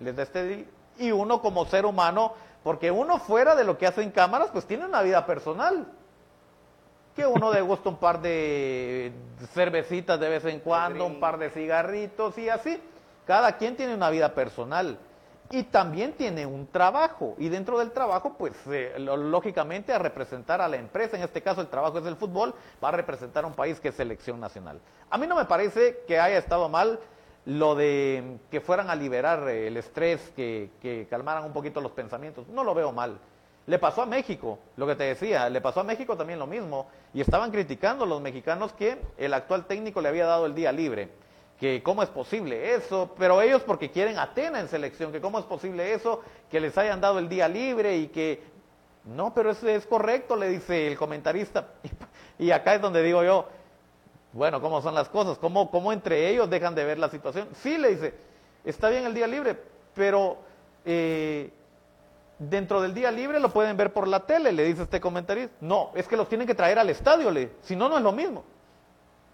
Les 0.00 0.16
da 0.16 0.22
este 0.22 0.44
di- 0.46 0.68
y 0.98 1.12
uno 1.12 1.42
como 1.42 1.66
ser 1.66 1.84
humano, 1.84 2.32
porque 2.62 2.90
uno 2.90 3.18
fuera 3.18 3.54
de 3.54 3.64
lo 3.64 3.76
que 3.76 3.86
hace 3.86 4.02
en 4.02 4.10
cámaras, 4.10 4.48
pues 4.52 4.66
tiene 4.66 4.86
una 4.86 5.02
vida 5.02 5.26
personal. 5.26 5.86
Que 7.14 7.26
uno 7.26 7.50
degusta 7.50 7.88
un 7.88 7.96
par 7.96 8.20
de 8.22 9.12
cervecitas 9.52 10.18
de 10.20 10.28
vez 10.28 10.44
en 10.46 10.60
cuando, 10.60 11.04
un 11.06 11.20
par 11.20 11.38
de 11.38 11.50
cigarritos 11.50 12.38
y 12.38 12.48
así. 12.48 12.80
Cada 13.26 13.56
quien 13.58 13.76
tiene 13.76 13.94
una 13.94 14.08
vida 14.10 14.34
personal 14.34 14.98
y 15.50 15.64
también 15.64 16.12
tiene 16.12 16.46
un 16.46 16.68
trabajo. 16.68 17.34
Y 17.38 17.48
dentro 17.48 17.78
del 17.78 17.90
trabajo, 17.90 18.36
pues 18.38 18.52
eh, 18.68 18.94
lógicamente 18.98 19.92
a 19.92 19.98
representar 19.98 20.60
a 20.60 20.68
la 20.68 20.76
empresa, 20.76 21.16
en 21.16 21.24
este 21.24 21.42
caso 21.42 21.60
el 21.60 21.66
trabajo 21.66 21.98
es 21.98 22.06
el 22.06 22.16
fútbol, 22.16 22.54
va 22.82 22.88
a 22.88 22.92
representar 22.92 23.44
a 23.44 23.48
un 23.48 23.54
país 23.54 23.80
que 23.80 23.88
es 23.88 23.96
selección 23.96 24.38
nacional. 24.38 24.80
A 25.10 25.18
mí 25.18 25.26
no 25.26 25.34
me 25.34 25.44
parece 25.46 26.04
que 26.06 26.20
haya 26.20 26.38
estado 26.38 26.68
mal 26.68 27.00
lo 27.46 27.74
de 27.74 28.38
que 28.50 28.60
fueran 28.60 28.90
a 28.90 28.94
liberar 28.94 29.48
eh, 29.48 29.66
el 29.66 29.76
estrés, 29.76 30.32
que, 30.36 30.70
que 30.80 31.08
calmaran 31.10 31.44
un 31.44 31.52
poquito 31.52 31.80
los 31.80 31.92
pensamientos. 31.92 32.46
No 32.48 32.62
lo 32.62 32.72
veo 32.72 32.92
mal. 32.92 33.18
Le 33.66 33.78
pasó 33.78 34.02
a 34.02 34.06
México, 34.06 34.58
lo 34.76 34.86
que 34.86 34.94
te 34.94 35.04
decía, 35.04 35.48
le 35.50 35.60
pasó 35.60 35.80
a 35.80 35.84
México 35.84 36.16
también 36.16 36.38
lo 36.38 36.46
mismo. 36.46 36.86
Y 37.12 37.20
estaban 37.20 37.50
criticando 37.50 38.06
los 38.06 38.20
mexicanos 38.20 38.72
que 38.72 38.98
el 39.18 39.34
actual 39.34 39.66
técnico 39.66 40.00
le 40.00 40.08
había 40.08 40.26
dado 40.26 40.46
el 40.46 40.54
día 40.54 40.70
libre. 40.70 41.08
Que 41.60 41.82
cómo 41.82 42.02
es 42.02 42.08
posible 42.08 42.74
eso, 42.74 43.14
pero 43.18 43.42
ellos 43.42 43.62
porque 43.62 43.90
quieren 43.90 44.18
Atena 44.18 44.60
en 44.60 44.68
selección, 44.68 45.12
que 45.12 45.20
cómo 45.20 45.38
es 45.38 45.44
posible 45.44 45.92
eso, 45.92 46.22
que 46.50 46.58
les 46.58 46.76
hayan 46.78 47.00
dado 47.00 47.18
el 47.18 47.28
día 47.28 47.46
libre 47.48 47.98
y 47.98 48.08
que... 48.08 48.42
No, 49.04 49.34
pero 49.34 49.50
eso 49.50 49.68
es 49.68 49.86
correcto, 49.86 50.36
le 50.36 50.48
dice 50.48 50.88
el 50.88 50.96
comentarista. 50.96 51.68
Y 52.38 52.52
acá 52.52 52.74
es 52.74 52.80
donde 52.80 53.02
digo 53.02 53.22
yo, 53.22 53.46
bueno, 54.32 54.62
¿cómo 54.62 54.80
son 54.80 54.94
las 54.94 55.10
cosas? 55.10 55.36
¿Cómo, 55.36 55.70
¿Cómo 55.70 55.92
entre 55.92 56.30
ellos 56.30 56.48
dejan 56.48 56.74
de 56.74 56.86
ver 56.86 56.98
la 56.98 57.10
situación? 57.10 57.48
Sí, 57.62 57.76
le 57.76 57.90
dice, 57.90 58.14
está 58.64 58.88
bien 58.88 59.04
el 59.04 59.12
día 59.12 59.26
libre, 59.26 59.58
pero 59.94 60.38
eh, 60.86 61.50
dentro 62.38 62.80
del 62.80 62.94
día 62.94 63.10
libre 63.10 63.38
lo 63.40 63.52
pueden 63.52 63.76
ver 63.76 63.92
por 63.92 64.08
la 64.08 64.20
tele, 64.20 64.52
le 64.52 64.64
dice 64.64 64.84
este 64.84 65.00
comentarista. 65.00 65.54
No, 65.60 65.90
es 65.94 66.08
que 66.08 66.16
los 66.16 66.30
tienen 66.30 66.46
que 66.46 66.54
traer 66.54 66.78
al 66.78 66.88
estadio, 66.88 67.30
si 67.60 67.76
no, 67.76 67.90
no 67.90 67.98
es 67.98 68.02
lo 68.02 68.12
mismo. 68.12 68.42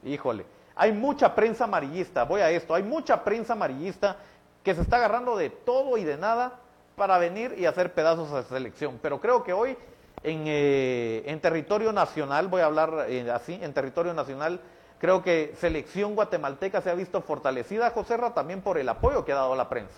Híjole, 0.03 0.45
hay 0.77 0.93
mucha 0.93 1.35
prensa 1.35 1.65
amarillista, 1.65 2.25
voy 2.25 2.43
a 2.43 2.51
esto, 2.51 2.75
hay 2.75 2.83
mucha 2.83 3.25
prensa 3.25 3.55
amarillista 3.55 4.17
que 4.63 4.75
se 4.75 4.83
está 4.83 4.97
agarrando 4.97 5.37
de 5.37 5.49
todo 5.49 5.97
y 5.97 6.05
de 6.05 6.19
nada 6.19 6.61
para 6.97 7.19
venir 7.19 7.55
y 7.59 7.65
hacer 7.65 7.95
pedazos 7.95 8.31
a 8.33 8.43
selección. 8.43 8.99
Pero 9.01 9.21
creo 9.21 9.43
que 9.43 9.55
hoy 9.55 9.77
en, 10.23 10.43
eh, 10.47 11.39
territorio 11.41 11.93
nacional, 11.93 12.49
voy 12.49 12.61
a 12.61 12.67
hablar 12.67 13.07
eh, 13.09 13.31
así, 13.31 13.59
en 13.63 13.73
territorio 13.73 14.13
nacional, 14.13 14.61
creo 14.99 15.23
que 15.23 15.55
selección 15.59 16.15
guatemalteca 16.15 16.83
se 16.83 16.91
ha 16.91 16.95
visto 16.95 17.23
fortalecida, 17.23 17.91
Joserra, 17.91 18.35
también 18.35 18.61
por 18.61 18.77
el 18.77 18.89
apoyo 18.89 19.25
que 19.25 19.33
ha 19.33 19.37
dado 19.37 19.57
la 19.57 19.69
prensa. 19.69 19.95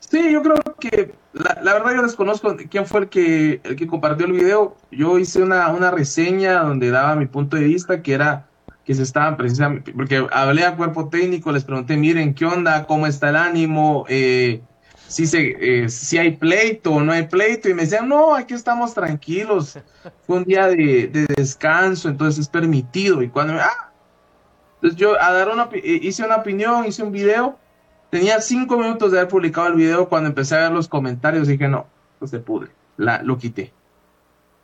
Sí, 0.00 0.32
yo 0.32 0.42
creo 0.42 0.56
que 0.80 1.14
la, 1.34 1.58
la, 1.62 1.74
verdad 1.74 1.96
yo 1.96 2.02
desconozco 2.02 2.56
quién 2.70 2.86
fue 2.86 3.00
el 3.00 3.08
que, 3.08 3.60
el 3.62 3.76
que 3.76 3.86
compartió 3.86 4.26
el 4.26 4.32
video. 4.32 4.76
Yo 4.90 5.18
hice 5.18 5.42
una, 5.42 5.68
una 5.68 5.90
reseña 5.90 6.62
donde 6.62 6.90
daba 6.90 7.14
mi 7.16 7.26
punto 7.26 7.56
de 7.56 7.64
vista, 7.64 8.00
que 8.02 8.14
era 8.14 8.47
que 8.88 8.94
se 8.94 9.02
estaban 9.02 9.36
precisamente, 9.36 9.92
porque 9.92 10.26
hablé 10.32 10.64
a 10.64 10.74
cuerpo 10.74 11.10
técnico, 11.10 11.52
les 11.52 11.62
pregunté, 11.62 11.94
miren, 11.98 12.32
¿qué 12.32 12.46
onda? 12.46 12.86
¿Cómo 12.86 13.06
está 13.06 13.28
el 13.28 13.36
ánimo? 13.36 14.06
Eh, 14.08 14.62
si, 15.08 15.26
se, 15.26 15.56
eh, 15.60 15.90
si 15.90 16.16
hay 16.16 16.38
pleito 16.38 16.92
o 16.92 17.02
no 17.02 17.12
hay 17.12 17.26
pleito, 17.26 17.68
y 17.68 17.74
me 17.74 17.82
decían, 17.82 18.08
no, 18.08 18.34
aquí 18.34 18.54
estamos 18.54 18.94
tranquilos, 18.94 19.78
fue 20.26 20.38
un 20.38 20.44
día 20.44 20.68
de, 20.68 21.06
de 21.06 21.26
descanso, 21.36 22.08
entonces 22.08 22.40
es 22.40 22.48
permitido, 22.48 23.20
y 23.22 23.28
cuando 23.28 23.52
me, 23.52 23.60
ah, 23.60 23.92
entonces 24.76 24.98
yo 24.98 25.22
a 25.22 25.34
dar 25.34 25.50
una, 25.50 25.68
eh, 25.70 26.00
hice 26.02 26.24
una 26.24 26.36
opinión, 26.36 26.86
hice 26.86 27.02
un 27.02 27.12
video, 27.12 27.58
tenía 28.08 28.40
cinco 28.40 28.78
minutos 28.78 29.12
de 29.12 29.18
haber 29.18 29.30
publicado 29.30 29.66
el 29.66 29.74
video, 29.74 30.08
cuando 30.08 30.30
empecé 30.30 30.54
a 30.54 30.60
ver 30.60 30.72
los 30.72 30.88
comentarios 30.88 31.46
dije, 31.46 31.68
no, 31.68 31.86
pues 32.18 32.30
se 32.30 32.38
pudre, 32.38 32.70
la, 32.96 33.22
lo 33.22 33.36
quité, 33.36 33.70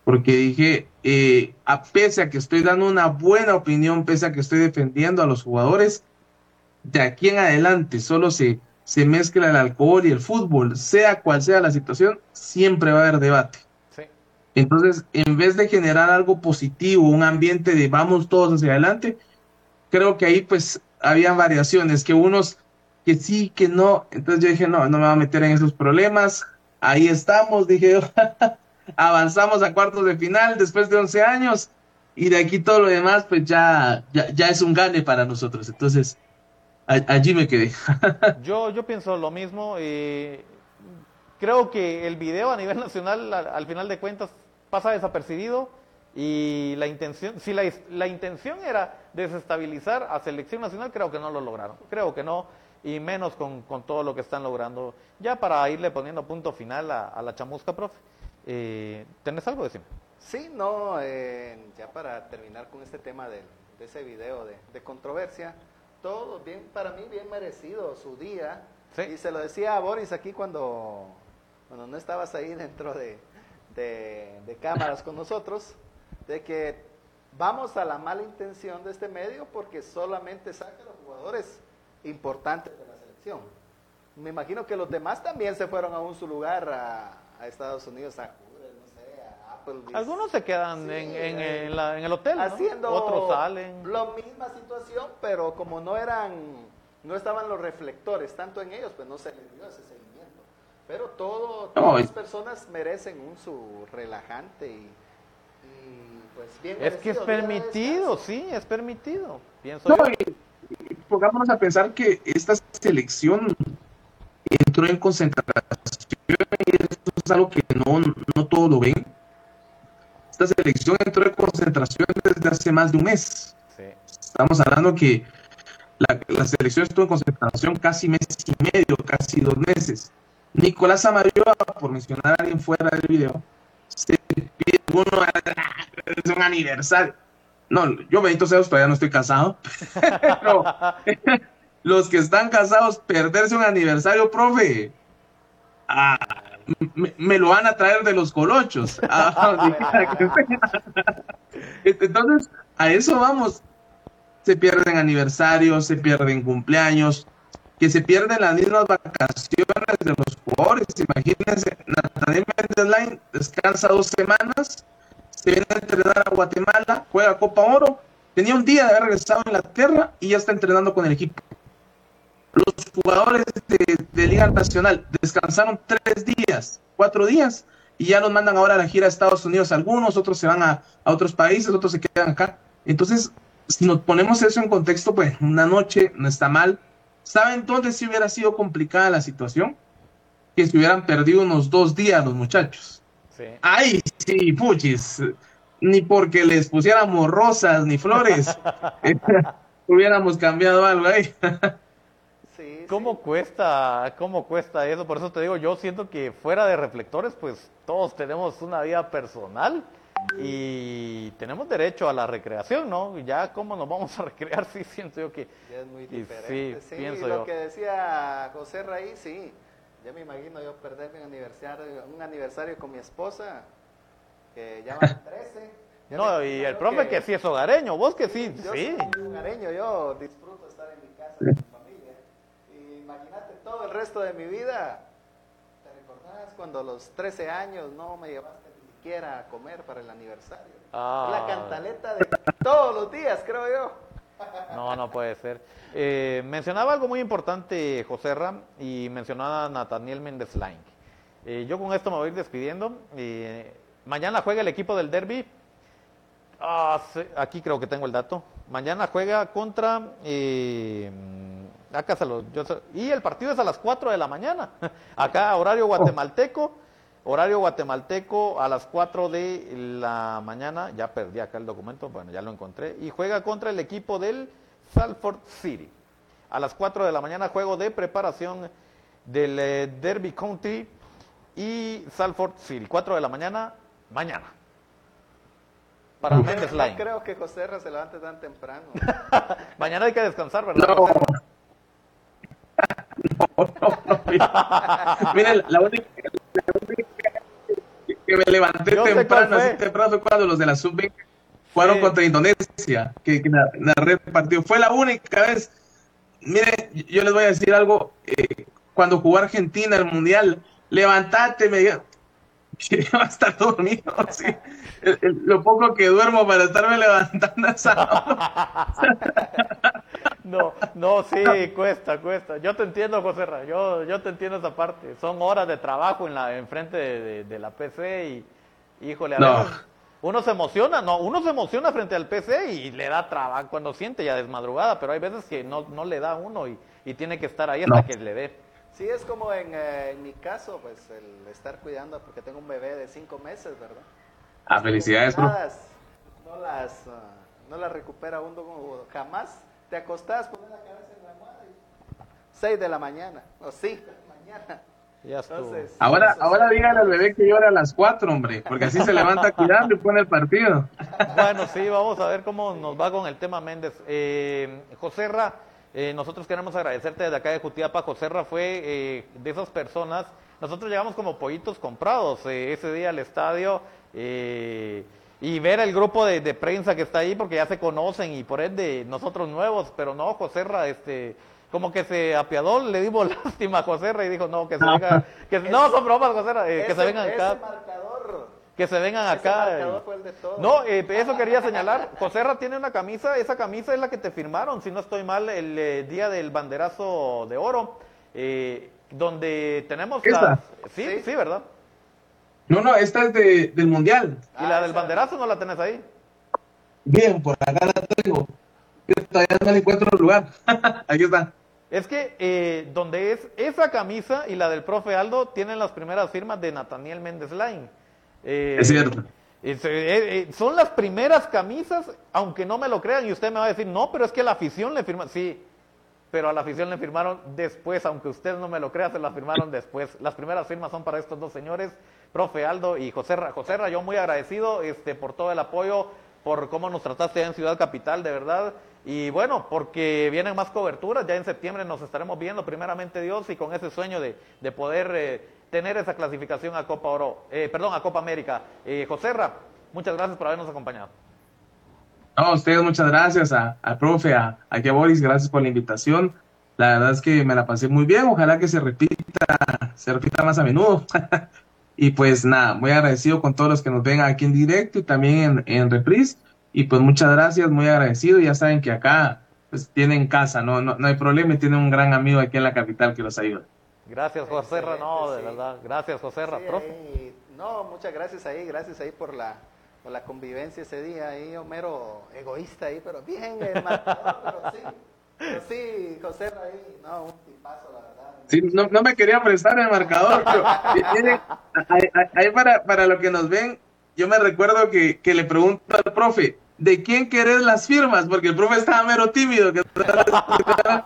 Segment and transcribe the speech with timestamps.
[0.04, 4.40] porque dije, eh, a pese a que estoy dando una buena opinión, pese a que
[4.40, 6.04] estoy defendiendo a los jugadores,
[6.82, 11.42] de aquí en adelante solo se se mezcla el alcohol y el fútbol, sea cual
[11.42, 13.58] sea la situación, siempre va a haber debate.
[13.96, 14.02] Sí.
[14.54, 19.16] Entonces, en vez de generar algo positivo, un ambiente de vamos todos hacia adelante,
[19.90, 22.58] creo que ahí pues habían variaciones, que unos
[23.06, 24.06] que sí, que no.
[24.10, 26.46] Entonces yo dije, no, no me voy a meter en esos problemas.
[26.80, 28.00] Ahí estamos, dije,
[28.96, 31.70] avanzamos a cuartos de final después de 11 años
[32.16, 35.68] y de aquí todo lo demás pues ya, ya, ya es un gane para nosotros.
[35.68, 36.16] Entonces,
[36.86, 37.72] allí me quedé.
[38.42, 39.76] yo, yo pienso lo mismo.
[39.78, 40.44] Eh,
[41.40, 44.30] creo que el video a nivel nacional, al, final de cuentas,
[44.70, 45.68] pasa desapercibido.
[46.16, 51.28] Y la intención, si la, la, intención era desestabilizar a selección nacional, creo que no
[51.30, 51.76] lo lograron.
[51.90, 52.46] Creo que no,
[52.84, 54.94] y menos con, con todo lo que están logrando.
[55.18, 57.96] Ya para irle poniendo punto final a, a la chamusca, profe.
[58.46, 59.82] Eh, ¿Tenés algo de decir?
[60.18, 63.42] Sí, no, eh, ya para terminar con este tema de,
[63.78, 65.54] de ese video de, de controversia,
[66.02, 68.62] todo bien, para mí bien merecido su día.
[69.10, 71.08] Y se lo decía a Boris aquí cuando,
[71.66, 73.18] cuando no estabas ahí dentro de,
[73.74, 75.74] de, cámaras con nosotros,
[76.28, 76.84] de que
[77.36, 81.58] vamos a la mala intención de este medio porque solamente saca a los jugadores
[82.04, 83.40] importantes de la selección.
[84.16, 88.18] Me imagino que los demás también se fueron a su lugar a, a Estados Unidos
[88.18, 88.34] a
[89.92, 93.90] algunos se quedan en, en, en, el hotel, haciendo otros salen.
[93.90, 96.32] La misma situación, pero como no eran,
[97.02, 100.42] no estaban los reflectores tanto en ellos, pues no se les dio ese seguimiento.
[100.86, 104.90] Pero todo, todas las personas merecen un su relajante y,
[106.36, 109.40] pues bien Es que es permitido, sí, es permitido.
[109.62, 109.96] Pienso no,
[111.08, 113.56] pongámonos a pensar que esta selección
[114.66, 115.64] entró en concentración
[117.24, 118.00] es algo que no,
[118.34, 119.04] no todos lo ven
[120.34, 123.54] esta selección entró en concentración desde hace más de un mes.
[124.08, 125.24] Estamos hablando que
[125.98, 130.10] la, selección estuvo en concentración casi mes y medio, casi dos meses.
[130.52, 133.40] Nicolás Amarioa, por mencionar a alguien fuera del video,
[133.86, 135.04] se pide uno,
[136.06, 137.14] es un aniversario.
[137.70, 139.56] No, yo bendito sea todavía no estoy casado,
[140.00, 140.64] pero
[141.84, 144.90] los que están casados, perderse un aniversario, profe.
[145.86, 146.18] Ah,
[146.94, 149.00] me, lo van a traer de los colochos.
[149.10, 149.76] Ah,
[151.84, 153.62] Entonces, a eso vamos.
[154.42, 157.26] Se pierden aniversarios, se pierden cumpleaños,
[157.78, 160.86] que se pierden las mismas vacaciones de los jugadores.
[160.96, 162.44] Imagínense, Nathaniel
[162.76, 164.84] Mendes descansa dos semanas,
[165.30, 168.00] se viene a entrenar a Guatemala, juega Copa Oro,
[168.34, 171.42] tenía un día de haber regresado a Inglaterra y ya está entrenando con el equipo.
[172.54, 173.44] Los jugadores
[174.12, 177.64] de, Liga Nacional descansaron tres días, cuatro días,
[177.98, 180.62] y ya nos mandan ahora a la gira a Estados Unidos algunos, otros se van
[180.62, 182.58] a, otros países, otros se quedan acá.
[182.84, 183.32] Entonces,
[183.68, 186.78] si nos ponemos eso en contexto, pues una noche no está mal.
[187.22, 189.76] ¿Saben dónde si hubiera sido complicada la situación?
[190.56, 193.02] Que se hubieran perdido unos dos días los muchachos.
[193.36, 193.44] Sí.
[193.62, 195.22] Ay, sí, puchis.
[195.80, 198.56] Ni porque les pusiéramos rosas ni flores.
[199.86, 201.34] hubiéramos cambiado algo ahí.
[202.88, 205.06] ¿Cómo cuesta, cómo cuesta eso?
[205.06, 209.10] Por eso te digo, yo siento que fuera de reflectores, pues todos tenemos una vida
[209.10, 209.84] personal
[210.38, 213.18] y tenemos derecho a la recreación, ¿no?
[213.18, 215.46] Ya cómo nos vamos a recrear, sí, siento yo que...
[215.70, 219.52] Ya es muy diferente, sí, pienso lo que decía José Raíz, sí,
[220.04, 223.62] ya me imagino yo perder mi aniversario, un aniversario con mi esposa,
[224.54, 225.70] que ya van 13.
[226.10, 227.20] no, y el profe que...
[227.20, 228.96] sí es hogareño, vos que sí, yo sí.
[229.14, 231.73] Soy hogareño, yo disfruto estar en mi casa
[233.64, 235.00] todo el resto de mi vida.
[235.82, 240.00] ¿Te recordás cuando a los 13 años no me llevaste ni siquiera a comer para
[240.00, 240.74] el aniversario?
[240.92, 241.44] La ah.
[241.48, 242.26] cantaleta de
[242.62, 243.92] todos los días, creo yo.
[244.74, 245.60] No, no puede ser.
[245.94, 250.76] Eh, mencionaba algo muy importante José Ram y mencionaba a Nathaniel Méndez Lang.
[251.46, 252.98] Eh, yo con esto me voy a ir despidiendo.
[253.16, 253.72] Eh,
[254.04, 255.46] mañana juega el equipo del Derby.
[256.60, 258.42] Ah, sí, aquí creo que tengo el dato.
[258.68, 260.02] Mañana juega contra.
[261.94, 264.70] Acá se lo- yo se- y el partido es a las 4 de la mañana.
[265.16, 266.72] Acá, horario guatemalteco.
[267.26, 269.66] Horario guatemalteco a las 4 de
[270.00, 270.90] la mañana.
[270.96, 272.08] Ya perdí acá el documento.
[272.10, 272.96] Bueno, ya lo encontré.
[273.00, 274.50] Y juega contra el equipo del
[274.92, 275.90] Salford City.
[276.50, 278.70] A las 4 de la mañana, juego de preparación
[279.24, 280.86] del eh, Derby County
[281.56, 282.84] y Salford City.
[282.86, 283.72] 4 de la mañana,
[284.10, 284.52] mañana.
[286.20, 286.96] Para Mendes No Line.
[286.96, 287.80] creo que José R.
[287.80, 288.82] se levante tan temprano.
[289.78, 290.88] Mañana hay que descansar, ¿verdad?
[290.88, 291.06] No.
[293.56, 293.72] José?
[295.34, 296.04] Miren, la única,
[296.54, 297.06] la única
[298.26, 301.12] que me levanté Yo temprano, así temprano fue cuando los de la sub-20
[301.72, 302.00] jugaron Sí.
[302.02, 304.62] contra Indonesia, que, que na- narré el partido.
[304.62, 305.70] Fue la única vez.
[306.40, 308.12] Miren, yo les voy a decir algo.
[308.26, 311.78] eh, cuando jugó Argentina el Mundial, levantate, me
[312.78, 314.14] que iba a estar dormido.
[314.30, 314.44] sí.
[315.02, 317.94] El- el- lo poco que duermo para estarme levantando esa.
[320.44, 321.42] No, no, sí,
[321.74, 322.58] cuesta, cuesta.
[322.58, 325.16] Yo te entiendo, José Ra, yo, yo te entiendo esa parte.
[325.18, 328.44] Son horas de trabajo en la enfrente de, de- de la PC
[329.00, 329.58] y, híjole, a No.
[329.64, 329.84] veces
[330.20, 333.94] uno se emociona, no, uno se emociona frente al PC y le da trabajo cuando
[333.94, 337.14] siente ya desmadrugada, pero hay veces que no, no le da a uno y, y
[337.14, 338.06] tiene que estar ahí hasta No.
[338.06, 338.56] que le dé.
[338.94, 342.68] Sí, es como en, eh, en mi caso, pues el estar cuidando, porque tengo un
[342.68, 344.02] bebé de cinco meses, ¿verdad?
[344.66, 345.46] Ah, felicidades, bro.
[345.48, 345.88] Las-
[346.46, 347.32] No las, ah,
[347.70, 348.62] no las recupera uno
[349.12, 349.60] jamás.
[349.90, 354.02] Te acostás, pones la cabeza en la almohada y 6 de la mañana, o 5
[354.04, 354.82] de la mañana.
[355.24, 355.56] Ya estuvo.
[355.58, 356.74] Entonces, Ahora, eso ahora sí.
[356.76, 359.98] díganle al bebé que llora a las cuatro, hombre, porque así se levanta cuidando y
[359.98, 360.86] pone el partido.
[361.34, 363.98] Bueno, sí, vamos a ver cómo nos va con el tema Méndez.
[364.06, 365.54] Eh, José Ra,
[365.94, 368.02] eh, nosotros queremos agradecerte desde acá de Jutiapa.
[368.02, 370.26] José fue eh, de esas personas.
[370.60, 373.80] Nosotros llegamos como pollitos comprados eh, ese día al estadio
[374.12, 375.04] eh,
[375.40, 378.44] y ver el grupo de, de prensa que está ahí porque ya se conocen y
[378.44, 381.36] por ende nosotros nuevos, pero no, José este,
[381.70, 385.24] como que se apiadó, le dimos lástima a José y dijo, no, que se venga,
[385.50, 387.58] que, no, son bromas, José eh, que Ese- se vengan acá.
[387.60, 389.56] Marcador, Que se vengan acá.
[389.56, 390.58] marcador y- fue el de todos.
[390.58, 392.10] No, eh, eso quería señalar.
[392.18, 395.48] Joserra tiene una camisa, esa camisa es la que te firmaron, si no estoy mal,
[395.48, 398.00] el eh, día del banderazo de oro,
[398.34, 400.42] eh, donde tenemos ¿Esta?
[400.42, 400.58] las...
[400.94, 401.22] Sí, Sí.
[401.24, 401.62] sí, ¿verdad?
[402.66, 404.38] No, no, esta es de, del mundial.
[404.40, 406.02] Y Ah, la del esa- banderazo no la tenés ahí.
[407.04, 408.46] Bien, por acá la tengo.
[409.06, 410.46] Yo todavía no le encuentro lugar.
[411.06, 411.52] Aquí está.
[411.90, 416.30] Es que eh, donde es esa camisa y la del profe Aldo tienen las primeras
[416.30, 417.88] firmas de Nathaniel Méndez Line.
[418.44, 419.22] Eh, Es cierto.
[419.62, 423.66] eh, eh, son las primeras camisas, aunque no me lo crean, y usted me va
[423.66, 425.28] a decir, no, pero es que la afición le firma.
[425.28, 425.62] Sí,
[426.30, 429.30] pero a la afición le firmaron después, aunque usted no me lo crea, se la
[429.30, 430.16] firmaron después.
[430.20, 431.92] Las primeras firmas son para estos dos señores,
[432.32, 433.52] profe Aldo y José Ra.
[433.52, 436.08] José Ra, yo muy agradecido este, por todo el apoyo,
[436.42, 438.74] por cómo nos trataste en Ciudad Capital, de verdad.
[439.06, 443.54] Y bueno, porque vienen más coberturas, ya en septiembre nos estaremos viendo, primeramente Dios, y
[443.56, 447.94] con ese sueño de, de poder eh, tener esa clasificación a Copa Oro, eh, perdón,
[447.94, 448.62] a Copa América.
[448.86, 449.54] Eh, José Ra,
[449.92, 451.08] muchas gracias por habernos acompañado.
[452.36, 456.32] No, a ustedes muchas gracias, a- al profe, a, a Boris, gracias por la invitación.
[456.76, 459.56] La verdad es que me la pasé muy bien, ojalá que se repita,
[459.96, 461.04] se repita más a menudo.
[461.96, 465.02] y pues nada, muy agradecido con todos los que nos ven aquí en directo y
[465.02, 466.38] también en, en reprise.
[466.72, 468.38] Y pues muchas gracias, muy agradecido.
[468.38, 471.90] Ya saben que acá pues tienen casa, no, no, no hay problema y tienen un
[471.90, 473.62] gran amigo aquí en la capital que los ayuda.
[474.06, 475.44] Gracias, José Ra, no, de sí.
[475.46, 475.76] verdad.
[475.82, 476.86] Gracias, José Ra, Sí, profe.
[476.90, 479.54] ahí- no, muchas gracias ahí, gracias ahí por la,
[480.02, 484.78] por la convivencia ese día ahí, Homero egoísta ahí, pero bien el marcador, pero sí,
[485.38, 488.34] pero sí, José ahí, no, un tipazo la verdad.
[488.48, 490.64] Sí, no, no me quería prestar el marcador, pero
[491.14, 491.40] miren,
[491.88, 493.78] ahí, ahí- ahí para, para lo que nos ven,
[494.16, 498.26] yo me recuerdo que, que le pregunto al profe, ¿de quién querés las firmas?
[498.26, 499.72] Porque el profe estaba mero tímido.
[499.72, 499.82] que-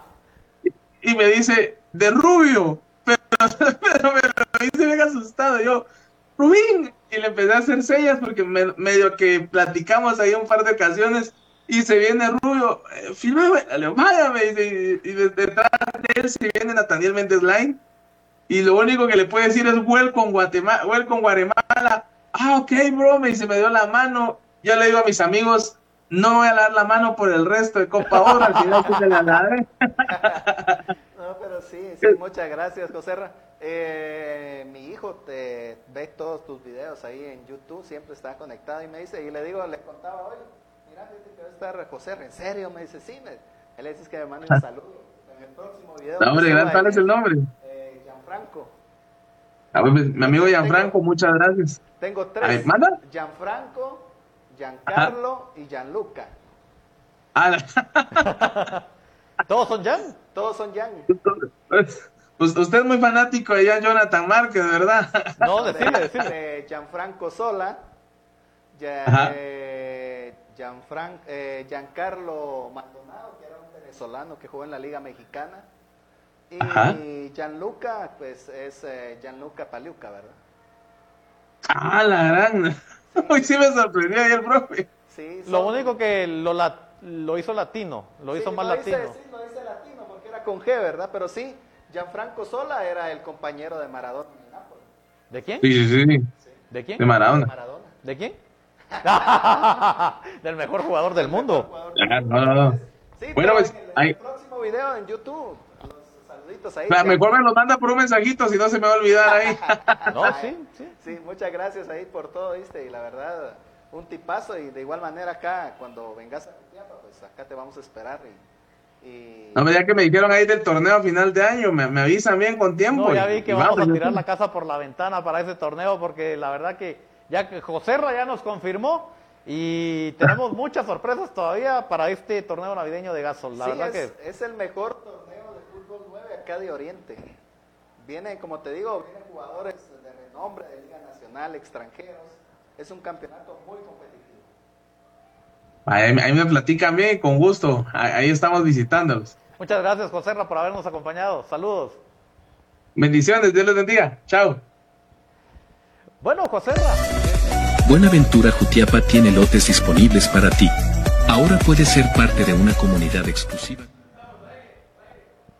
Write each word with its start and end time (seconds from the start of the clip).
y 1.02 1.14
me 1.14 1.26
dice, 1.26 1.78
de 1.92 2.10
Rubio. 2.10 2.80
Pero, 3.38 3.78
pero 3.80 4.12
me 4.12 4.20
lo 4.22 4.70
dice 4.72 4.86
bien 4.86 5.00
asustado. 5.00 5.60
Yo, 5.60 5.86
Rubín. 6.36 6.92
Y 7.10 7.16
le 7.20 7.28
empecé 7.28 7.52
a 7.52 7.58
hacer 7.58 7.82
señas 7.82 8.18
porque 8.20 8.44
me- 8.44 8.74
medio 8.76 9.16
que 9.16 9.40
platicamos 9.40 10.20
ahí 10.20 10.34
un 10.34 10.46
par 10.46 10.64
de 10.64 10.72
ocasiones. 10.72 11.32
Y 11.66 11.82
se 11.82 11.98
viene 11.98 12.30
Rubio, 12.42 12.82
eh, 12.94 13.92
vaya, 13.94 14.30
me 14.30 14.44
dice, 14.44 15.00
y, 15.04 15.08
y 15.08 15.12
de- 15.12 15.28
detrás 15.28 15.68
de 16.02 16.20
él 16.20 16.28
se 16.30 16.50
viene 16.52 16.74
Nathaniel 16.74 17.14
Méndez 17.14 17.42
Line. 17.42 17.76
Y 18.48 18.62
lo 18.62 18.76
único 18.76 19.06
que 19.06 19.16
le 19.16 19.26
puede 19.26 19.48
decir 19.48 19.66
es 19.66 19.74
welcome 19.86 20.32
Guatemala, 20.32 20.86
welcome 20.86 21.20
Guatemala. 21.20 22.06
Ah, 22.32 22.56
ok, 22.58 22.72
bro, 22.92 23.18
me 23.18 23.28
dice, 23.28 23.46
me 23.46 23.56
dio 23.56 23.68
la 23.68 23.86
mano. 23.86 24.38
Ya 24.62 24.76
le 24.76 24.86
digo 24.86 24.98
a 24.98 25.04
mis 25.04 25.20
amigos, 25.20 25.76
no 26.10 26.36
voy 26.36 26.48
a 26.48 26.54
dar 26.54 26.72
la 26.72 26.84
mano 26.84 27.14
por 27.16 27.30
el 27.32 27.44
resto 27.46 27.78
de 27.78 27.88
Copa 27.88 28.20
Oro, 28.22 28.44
al 28.44 28.56
final 28.56 28.84
se 28.98 29.06
la 29.06 29.22
daré. 29.22 29.66
Sí, 31.70 31.94
sí, 32.00 32.06
muchas 32.18 32.48
gracias, 32.48 32.90
José 32.90 33.14
Ra. 33.14 33.32
Eh, 33.60 34.66
mi 34.72 34.86
hijo 34.86 35.14
te 35.26 35.78
ve 35.88 36.06
todos 36.06 36.46
tus 36.46 36.62
videos 36.62 37.04
ahí 37.04 37.24
en 37.24 37.46
YouTube, 37.46 37.84
siempre 37.84 38.14
está 38.14 38.36
conectado 38.36 38.82
y 38.82 38.86
me 38.86 39.00
dice, 39.00 39.22
y 39.22 39.30
le 39.30 39.42
digo, 39.42 39.66
le 39.66 39.78
contaba 39.80 40.28
hoy, 40.28 40.36
mira, 40.88 41.06
fíjate 41.06 41.30
que 41.34 41.42
va 41.42 41.48
a 41.48 41.50
estar 41.50 41.90
José, 41.90 42.12
¿en 42.12 42.32
serio? 42.32 42.70
Me 42.70 42.82
dice, 42.82 43.00
sí, 43.00 43.20
me, 43.24 43.32
él 43.32 43.84
le 43.84 43.94
dice 43.94 44.08
que 44.08 44.18
me 44.18 44.26
mande 44.26 44.46
un 44.48 44.60
saludo. 44.60 45.08
En 45.36 45.44
el 45.44 45.50
próximo 45.50 45.94
video. 45.94 46.18
No, 46.20 46.30
hombre, 46.30 46.46
que 46.46 46.52
suba 46.58 46.72
¿cuál 46.72 46.86
es 46.86 46.96
el 46.96 47.06
nombre? 47.06 47.36
Eh, 47.64 48.00
Gianfranco. 48.04 48.68
A 49.72 49.82
ver, 49.82 49.92
mi 49.92 50.24
amigo 50.24 50.46
Gianfranco, 50.46 51.00
muchas 51.00 51.32
gracias. 51.34 51.80
Tengo 52.00 52.24
ver, 52.24 52.32
tres. 52.32 52.66
¿manda? 52.66 52.98
Gianfranco, 53.10 54.00
Giancarlo 54.56 55.52
y 55.56 55.66
Gianluca. 55.66 56.28
Ah, 57.34 57.56
¿Todos 59.46 59.68
son 59.68 59.84
Jan? 59.84 60.16
Todos 60.34 60.56
son 60.56 60.72
Gian. 60.74 60.90
pues, 61.68 62.10
pues 62.36 62.56
usted 62.56 62.78
es 62.78 62.84
muy 62.84 62.98
fanático 62.98 63.54
de 63.54 63.66
Jan 63.66 63.82
Jonathan 63.82 64.26
Márquez, 64.28 64.64
¿verdad? 64.70 65.08
No, 65.40 65.62
decirle, 65.64 66.00
decirle. 66.00 66.30
De 66.30 66.64
Gianfranco 66.68 67.30
Sola, 67.30 67.78
Gia- 68.78 69.06
Ajá. 69.06 69.30
eh, 69.34 70.34
Gianfran- 70.56 71.20
eh, 71.26 71.66
Giancarlo 71.68 72.70
Maldonado, 72.74 73.36
que 73.40 73.46
era 73.46 73.56
un 73.58 73.72
venezolano 73.80 74.38
que 74.38 74.48
jugó 74.48 74.64
en 74.64 74.70
la 74.70 74.78
Liga 74.78 75.00
Mexicana. 75.00 75.64
Y 76.50 76.58
Ajá. 76.60 76.94
Gianluca, 77.34 78.10
pues 78.18 78.48
es 78.48 78.82
eh, 78.84 79.18
Gianluca 79.20 79.66
Paliuca, 79.66 80.10
¿verdad? 80.10 80.30
Ah, 81.68 82.02
la 82.04 82.22
gran. 82.28 82.74
Hoy 83.28 83.42
sí 83.44 83.58
me 83.58 83.66
sorprendió 83.72 84.22
ahí 84.22 84.32
el 84.32 84.42
profe. 84.42 84.88
Sí, 85.14 85.42
Lo 85.48 85.66
único 85.66 85.96
que 85.98 86.26
lo, 86.26 86.54
la- 86.54 86.88
lo 87.02 87.36
hizo 87.38 87.52
latino, 87.52 88.04
lo 88.24 88.34
Sí, 88.34 88.40
hizo 88.40 88.52
más 88.52 88.66
lo 88.66 88.74
latino. 88.76 88.96
sí, 88.98 89.04
hice 89.10 89.27
era 89.27 89.27
con 90.48 90.60
G, 90.60 90.66
¿verdad? 90.66 91.10
Pero 91.12 91.28
sí, 91.28 91.54
Gianfranco 91.92 92.46
Sola 92.46 92.84
era 92.86 93.12
el 93.12 93.20
compañero 93.20 93.78
de 93.78 93.86
Maradona 93.86 94.30
en. 94.30 95.34
¿De 95.34 95.42
quién? 95.42 95.60
Sí, 95.60 95.86
sí, 95.86 96.04
sí. 96.06 96.24
¿De 96.70 96.84
quién? 96.86 96.96
De 96.96 97.04
Maradona. 97.04 97.44
Maradona. 97.44 97.84
¿De 98.02 98.16
quién? 98.16 98.32
Del 100.42 100.56
mejor 100.56 100.82
jugador 100.82 101.12
del 101.12 101.28
mundo. 101.28 101.70
Ah, 102.10 102.20
no, 102.22 102.46
no, 102.46 102.54
no. 102.54 102.78
Sí, 103.20 103.26
Bueno, 103.34 103.52
pues, 103.52 103.74
en 103.74 104.08
el, 104.08 104.14
próximo 104.14 104.60
video 104.60 104.96
en 104.96 105.06
YouTube, 105.06 105.58
los 105.82 106.26
saluditos 106.26 106.76
ahí. 106.78 106.88
Gian- 106.88 107.06
mejor 107.06 107.32
me 107.32 107.44
lo 107.44 107.52
manda 107.52 107.76
por 107.76 107.90
un 107.90 107.98
mensajito, 107.98 108.48
si 108.48 108.56
no 108.56 108.70
se 108.70 108.78
me 108.78 108.86
va 108.86 108.94
a 108.94 108.96
olvidar 108.96 109.28
ahí. 109.28 109.58
No, 110.14 110.32
sí, 110.40 110.66
sí. 110.78 110.92
Sí, 111.04 111.20
muchas 111.26 111.52
gracias 111.52 111.90
ahí 111.90 112.06
por 112.06 112.32
todo, 112.32 112.54
¿viste? 112.54 112.86
Y 112.86 112.88
la 112.88 113.02
verdad, 113.02 113.52
un 113.92 114.06
tipazo. 114.06 114.56
Y 114.56 114.70
de 114.70 114.80
igual 114.80 115.02
manera 115.02 115.32
acá, 115.32 115.74
cuando 115.78 116.14
vengas 116.14 116.46
a 116.46 116.52
Tiapa, 116.72 116.94
pues 117.02 117.22
acá 117.22 117.44
te 117.44 117.54
vamos 117.54 117.76
a 117.76 117.80
esperar. 117.80 118.20
Y, 118.24 118.57
y- 119.02 119.52
No, 119.54 119.70
ya 119.70 119.84
que 119.84 119.94
me 119.94 120.02
dijeron 120.02 120.30
ahí 120.30 120.46
del 120.46 120.62
torneo 120.62 120.96
a 120.96 121.02
final 121.02 121.32
de 121.32 121.42
año, 121.42 121.72
me, 121.72 121.86
me 121.88 122.00
avisan 122.02 122.38
bien 122.38 122.56
con 122.58 122.76
tiempo. 122.76 123.08
No, 123.08 123.14
ya 123.14 123.26
vi 123.26 123.42
que 123.42 123.52
y 123.52 123.54
vamos 123.54 123.78
a 123.78 123.86
tirar 123.92 124.12
la 124.12 124.22
casa 124.24 124.52
por 124.52 124.64
la 124.66 124.78
ventana 124.78 125.22
para 125.24 125.40
ese 125.40 125.54
torneo 125.54 125.98
porque 125.98 126.36
la 126.36 126.50
verdad 126.50 126.76
que 126.76 126.98
ya 127.28 127.48
que 127.48 127.60
José 127.60 127.98
ya 128.12 128.24
nos 128.24 128.42
confirmó 128.42 129.10
y 129.46 130.12
tenemos 130.12 130.52
muchas 130.52 130.84
sorpresas 130.86 131.32
todavía 131.32 131.88
para 131.88 132.10
este 132.10 132.42
torneo 132.42 132.74
navideño 132.74 133.12
de 133.14 133.22
Gasol. 133.22 133.58
La 133.58 133.64
sí, 133.64 133.70
verdad 133.72 133.96
es, 133.96 134.12
que 134.12 134.28
es 134.28 134.42
el 134.42 134.54
mejor 134.54 135.02
torneo 135.02 135.54
de 135.54 135.60
fútbol 135.72 136.06
9 136.10 136.34
acá 136.42 136.58
de 136.58 136.70
Oriente. 136.70 137.16
Vienen, 138.06 138.38
como 138.38 138.60
te 138.60 138.72
digo, 138.72 139.02
vienen 139.04 139.22
jugadores 139.30 139.74
de 140.02 140.12
renombre, 140.26 140.66
de 140.68 140.82
Liga 140.82 140.98
Nacional, 141.06 141.54
extranjeros. 141.54 142.16
Es 142.76 142.90
un 142.90 143.00
campeonato 143.00 143.58
muy 143.66 143.78
competitivo. 143.78 144.17
Ahí, 145.90 146.16
ahí 146.18 146.32
me 146.32 146.46
platican 146.46 146.96
bien, 146.96 147.18
con 147.18 147.38
gusto. 147.38 147.86
Ahí, 147.92 148.12
ahí 148.12 148.30
estamos 148.30 148.62
visitándolos. 148.64 149.36
muchas 149.58 149.82
gracias 149.82 150.10
José 150.10 150.34
por 150.34 150.58
habernos 150.58 150.86
acompañado. 150.86 151.44
Saludos. 151.48 151.92
Bendiciones, 152.94 153.52
Dios 153.52 153.64
les 153.64 153.74
bendiga. 153.74 154.18
Chao. 154.26 154.60
Bueno, 156.20 156.44
José 156.46 156.72
Buenaventura 157.88 158.50
Jutiapa 158.50 159.00
tiene 159.00 159.30
lotes 159.30 159.68
disponibles 159.68 160.28
para 160.28 160.50
ti. 160.50 160.68
Ahora 161.28 161.58
puedes 161.64 161.88
ser 161.88 162.04
parte 162.16 162.44
de 162.44 162.52
una 162.52 162.74
comunidad 162.74 163.28
exclusiva. 163.28 163.87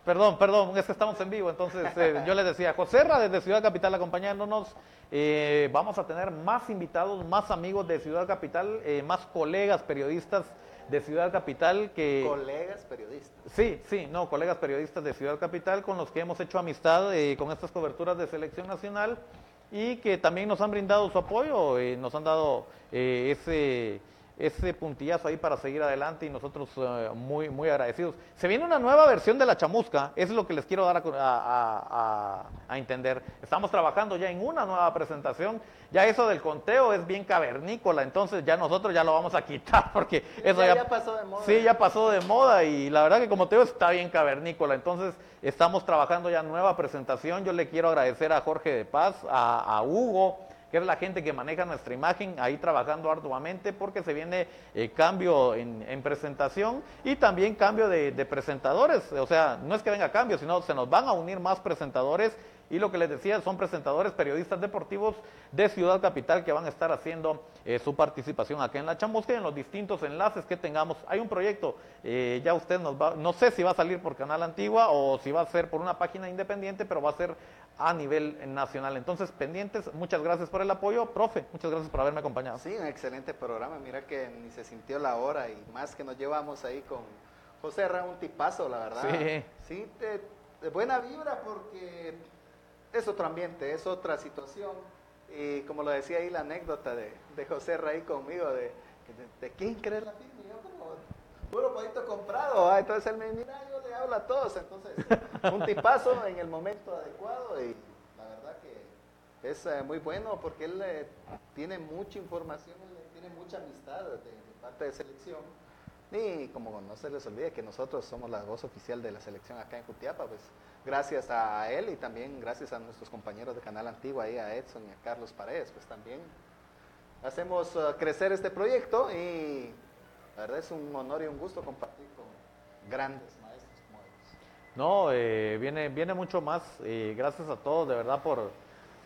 Perdón, 0.09 0.39
perdón, 0.39 0.79
es 0.79 0.87
que 0.87 0.93
estamos 0.93 1.21
en 1.21 1.29
vivo, 1.29 1.51
entonces 1.51 1.87
eh, 1.95 2.25
yo 2.27 2.35
les 2.35 2.47
decía, 2.47 2.73
José 2.73 3.05
Ra 3.05 3.21
desde 3.21 3.43
Ciudad 3.43 3.61
Capital 3.61 3.93
acompañándonos, 3.93 4.75
eh, 5.11 5.69
vamos 5.71 5.99
a 5.99 6.07
tener 6.07 6.31
más 6.31 6.71
invitados, 6.71 7.27
más 7.27 7.51
amigos 7.51 7.87
de 7.87 8.01
Ciudad 8.01 8.27
Capital, 8.27 8.81
eh, 8.87 9.03
más 9.03 9.27
colegas 9.35 9.83
periodistas 9.83 10.47
de 10.89 11.03
Ciudad 11.03 11.31
Capital 11.31 11.91
que... 11.95 12.25
Colegas 12.27 12.87
periodistas. 12.89 13.53
Sí, 13.53 13.83
sí, 13.91 14.09
no, 14.11 14.31
colegas 14.31 14.57
periodistas 14.57 15.05
de 15.05 15.13
Ciudad 15.13 15.39
Capital 15.39 15.83
con 15.83 15.99
los 15.99 16.11
que 16.11 16.21
hemos 16.21 16.41
hecho 16.41 16.59
amistad 16.59 17.11
con 17.37 17.53
estas 17.53 17.71
coberturas 17.71 18.17
de 18.17 18.27
selección 18.29 18.67
nacional 18.67 19.19
y 19.71 19.97
que 19.97 20.17
también 20.17 20.49
nos 20.49 20.63
han 20.63 20.71
brindado 20.71 21.11
su 21.11 21.19
apoyo, 21.19 21.77
nos 21.99 22.15
han 22.15 22.25
dado 22.25 22.65
ese, 22.91 24.01
ese 24.39 24.73
puntillazo 24.73 25.29
ahí 25.29 25.37
para 25.37 25.57
seguir 25.57 25.83
adelante 25.83 26.25
y 26.27 26.31
nosotros 26.31 26.69
eh, 26.77 27.11
muy, 27.15 27.49
muy 27.51 27.69
agradecidos. 27.69 28.15
Se 28.37 28.47
viene 28.47 28.65
una 28.65 28.79
nueva 28.79 29.07
versión 29.07 29.39
de 29.39 29.45
la 29.47 29.57
chamusca, 29.57 30.13
eso 30.15 30.33
es 30.33 30.37
lo 30.37 30.47
que 30.47 30.55
les 30.55 30.65
quiero 30.65 30.85
dar 30.85 30.97
a, 30.99 31.01
a- 31.01 31.87
a- 31.91 32.43
a 32.69 32.79
entender. 32.79 33.23
Estamos 33.43 33.71
trabajando 33.71 34.17
ya 34.17 34.31
en 34.31 34.45
una 34.47 34.65
nueva 34.65 34.93
presentación, 34.95 35.61
ya 35.91 36.07
eso 36.07 36.29
del 36.29 36.41
conteo 36.41 36.93
es 36.93 37.07
bien 37.07 37.25
cavernícola, 37.25 38.03
entonces 38.03 38.45
ya 38.45 38.57
nosotros 38.57 38.95
ya 38.95 39.03
lo 39.03 39.13
vamos 39.15 39.35
a 39.35 39.43
quitar 39.43 39.91
porque 39.93 40.25
eso 40.45 40.61
Ya- 40.61 40.69
ya, 40.69 40.75
ya 40.83 40.89
pasó 40.89 41.17
de 41.17 41.25
moda. 41.25 41.45
Sí, 41.45 41.63
ya 41.63 41.77
pasó 41.77 42.11
de 42.11 42.21
moda 42.21 42.63
y 42.65 42.91
la 42.91 43.03
verdad 43.03 43.19
que 43.21 43.29
como 43.29 43.49
te 43.49 43.57
digo 43.57 43.65
está 43.65 43.91
bien 43.91 44.09
cavernícola. 44.09 44.75
Entonces 44.75 45.15
estamos 45.43 45.85
trabajando 45.85 46.31
ya 46.31 46.43
nueva 46.43 46.77
presentación. 46.77 47.45
Yo 47.45 47.53
le 47.53 47.69
quiero 47.69 47.89
agradecer 47.89 48.33
a 48.33 48.41
Jorge 48.43 48.71
de 48.73 48.85
Paz, 48.85 49.17
a 49.29 49.83
Hugo, 49.85 50.48
que 50.71 50.79
es 50.79 50.85
la 50.85 50.97
gente 50.97 51.23
que 51.23 51.33
maneja 51.33 51.65
nuestra 51.65 51.95
imagen, 51.95 52.35
ahí 52.39 52.59
trabajando 52.59 53.11
arduamente 53.11 53.73
porque 53.73 54.03
se 54.03 54.13
viene 54.13 54.47
eh, 54.75 54.91
cambio 54.91 55.55
en, 55.55 55.85
en 55.89 56.03
presentación 56.03 56.83
y 57.05 57.17
también 57.17 57.55
cambio 57.55 57.89
de 57.89 58.27
presentadores. 58.27 59.11
O 59.13 59.27
sea, 59.27 59.59
no 59.63 59.75
es 59.75 59.83
que 59.83 59.91
venga 59.91 60.11
cambio, 60.11 60.39
sino 60.39 60.63
se 60.63 60.75
nos 60.75 60.89
van 60.89 61.09
a 61.09 61.13
unir 61.13 61.41
más 61.41 61.61
presentadores 61.61 62.37
y 62.71 62.79
lo 62.79 62.91
que 62.91 62.99
les 62.99 63.09
decía 63.09 63.41
son 63.41 63.57
presentadores, 63.57 64.13
periodistas 64.13 64.61
deportivos 64.61 65.17
de 65.53 65.69
Ciudad 65.69 66.01
Capital 66.01 66.45
que 66.45 66.53
van 66.53 66.67
a 66.67 66.69
estar 66.69 66.93
haciendo 66.93 67.43
eh, 67.65 67.79
su 67.79 67.95
participación 67.95 68.61
acá 68.61 68.79
en 68.79 68.87
la 68.87 68.99
chamusca 68.99 69.33
y 69.33 69.37
en 69.37 69.43
los 69.43 69.55
distintos 69.55 70.03
enlaces 70.03 70.45
que 70.45 70.57
tengamos. 70.57 70.99
Hay 71.07 71.21
un 71.21 71.29
proyecto, 71.29 71.77
eh, 72.05 72.43
ya 72.45 72.55
usted 72.55 72.79
nos 72.79 73.01
va, 73.01 73.15
no 73.17 73.33
sé 73.33 73.51
si 73.51 73.63
va 73.63 73.71
a 73.71 73.75
salir 73.75 74.01
por 74.01 74.17
Canal 74.17 74.43
Antigua 74.43 74.89
o 74.91 75.19
si 75.19 75.33
va 75.33 75.41
a 75.41 75.47
ser 75.47 75.71
por 75.71 75.81
una 75.81 75.99
página 75.99 76.29
independiente, 76.29 76.85
pero 76.85 77.01
va 77.01 77.11
a 77.11 77.15
ser 77.15 77.35
a 77.79 77.95
nivel 77.95 78.39
nacional. 78.53 78.97
Entonces, 78.97 79.31
pendientes, 79.33 79.93
muchas 79.95 80.23
gracias 80.23 80.51
por 80.51 80.61
el 80.61 80.71
apoyo, 80.71 81.07
profe, 81.07 81.47
muchas 81.53 81.71
gracias 81.71 81.91
por 81.91 82.01
haberme 82.01 82.21
acompañado. 82.21 82.59
Sí, 82.59 82.75
un 82.79 82.87
excelente 82.87 83.33
programa. 83.33 83.79
Mira 83.79 84.07
que 84.07 84.29
ni 84.43 84.51
se 84.51 84.65
sintió 84.65 84.99
la 84.99 85.17
hora 85.17 85.49
y 85.49 85.65
más 85.73 85.95
que 85.95 86.05
nos 86.05 86.19
llevamos 86.19 86.65
ahí 86.65 86.83
con 86.83 87.01
José 87.63 87.83
Herrera, 87.83 88.05
un 88.05 88.17
tipazo, 88.17 88.69
la 88.69 88.79
verdad. 88.79 89.03
Sí. 89.11 89.45
Sí, 89.69 89.87
de 90.61 90.71
buena 90.71 90.99
vibra 90.99 91.41
porque 91.45 92.17
es 92.93 93.09
otro 93.09 93.27
ambiente, 93.27 93.73
es 93.73 93.87
otra 93.87 94.19
situación. 94.19 94.73
Y 95.37 95.61
como 95.63 95.83
lo 95.83 95.91
decía 95.91 96.19
ahí 96.19 96.31
la 96.31 96.41
anécdota 96.41 96.95
de, 96.95 97.13
de 97.37 97.47
José 97.47 97.79
ahí 97.87 98.01
conmigo, 98.03 98.49
de, 98.51 98.73
de, 99.41 99.51
quién 99.53 99.75
crees 99.77 100.05
la 100.05 100.13
firma? 100.13 100.33
Yo 100.49 100.59
como, 100.71 100.93
puro 101.51 101.75
poquito 101.75 102.05
comprado. 102.07 102.71
ah, 102.71 102.79
Entonces 102.79 103.07
él 103.13 103.19
me 103.19 103.31
mira, 103.33 103.69
yo 103.71 103.87
le 103.87 103.95
hablo 103.95 104.15
a 104.15 104.27
todos. 104.27 104.57
Entonces, 104.57 104.93
un 105.53 105.65
tipazo 105.65 106.27
en 106.27 106.39
el 106.39 106.47
momento 106.49 106.95
adecuado 106.95 107.63
y 107.63 107.77
la 108.17 108.25
verdad 108.25 108.57
que 108.63 109.49
es 109.51 109.67
eh, 109.67 109.83
muy 109.83 109.99
bueno 109.99 110.39
porque 110.41 110.65
él 110.65 110.81
eh, 110.83 111.07
tiene 111.55 111.79
mucha 111.79 112.19
información, 112.19 112.77
él 112.81 113.09
tiene 113.13 113.29
mucha 113.35 113.59
amistad 113.59 114.03
de, 114.03 114.17
de 114.17 114.33
parte 114.63 114.85
de 114.85 114.93
selección. 114.93 115.41
Y 116.11 116.49
como 116.49 116.81
no 116.81 116.97
se 116.97 117.11
les 117.11 117.27
olvide 117.27 117.53
que 117.53 117.63
nosotros 117.63 118.05
somos 118.05 118.31
la 118.31 118.43
voz 118.43 118.65
oficial 118.65 119.03
de 119.03 119.11
la 119.11 119.21
selección 119.21 119.59
acá 119.59 119.77
en 119.77 119.85
Jutiapa, 119.85 120.25
pues 120.25 120.41
gracias 120.87 121.31
a 121.31 121.71
él 121.71 121.91
y 121.91 121.97
también 121.97 122.41
gracias 122.41 122.73
a 122.73 122.79
nuestros 122.79 123.11
compañeros 123.11 123.55
de 123.55 123.61
Canal 123.61 123.87
Antigua, 123.87 124.25
ahí 124.25 124.39
a 124.39 124.55
Edson 124.55 124.83
y 124.89 124.91
a 124.91 124.97
Carlos 125.05 125.35
Paredes, 125.35 125.71
pues 125.71 125.85
también 125.85 126.21
hacemos 127.23 127.77
eh, 127.77 127.81
crecer 127.99 128.33
este 128.33 128.51
proyecto 128.51 129.11
y 129.13 129.71
la 130.37 130.43
verdad 130.43 130.59
es 130.59 130.71
un 130.71 130.97
honor 130.97 131.23
y 131.23 131.27
un 131.27 131.39
gusto 131.39 131.61
compartir 131.63 132.07
con 132.17 132.25
grandes 132.91 133.37
maestros 133.43 133.75
como 133.87 134.03
ellos. 134.03 134.77
No, 134.77 135.13
eh, 135.13 135.59
viene, 135.61 135.91
viene 135.91 136.15
mucho 136.15 136.41
más. 136.41 136.63
gracias 136.81 137.51
a 137.51 137.57
todos, 137.57 137.87
de 137.87 137.97
verdad, 137.97 138.23
por, 138.23 138.51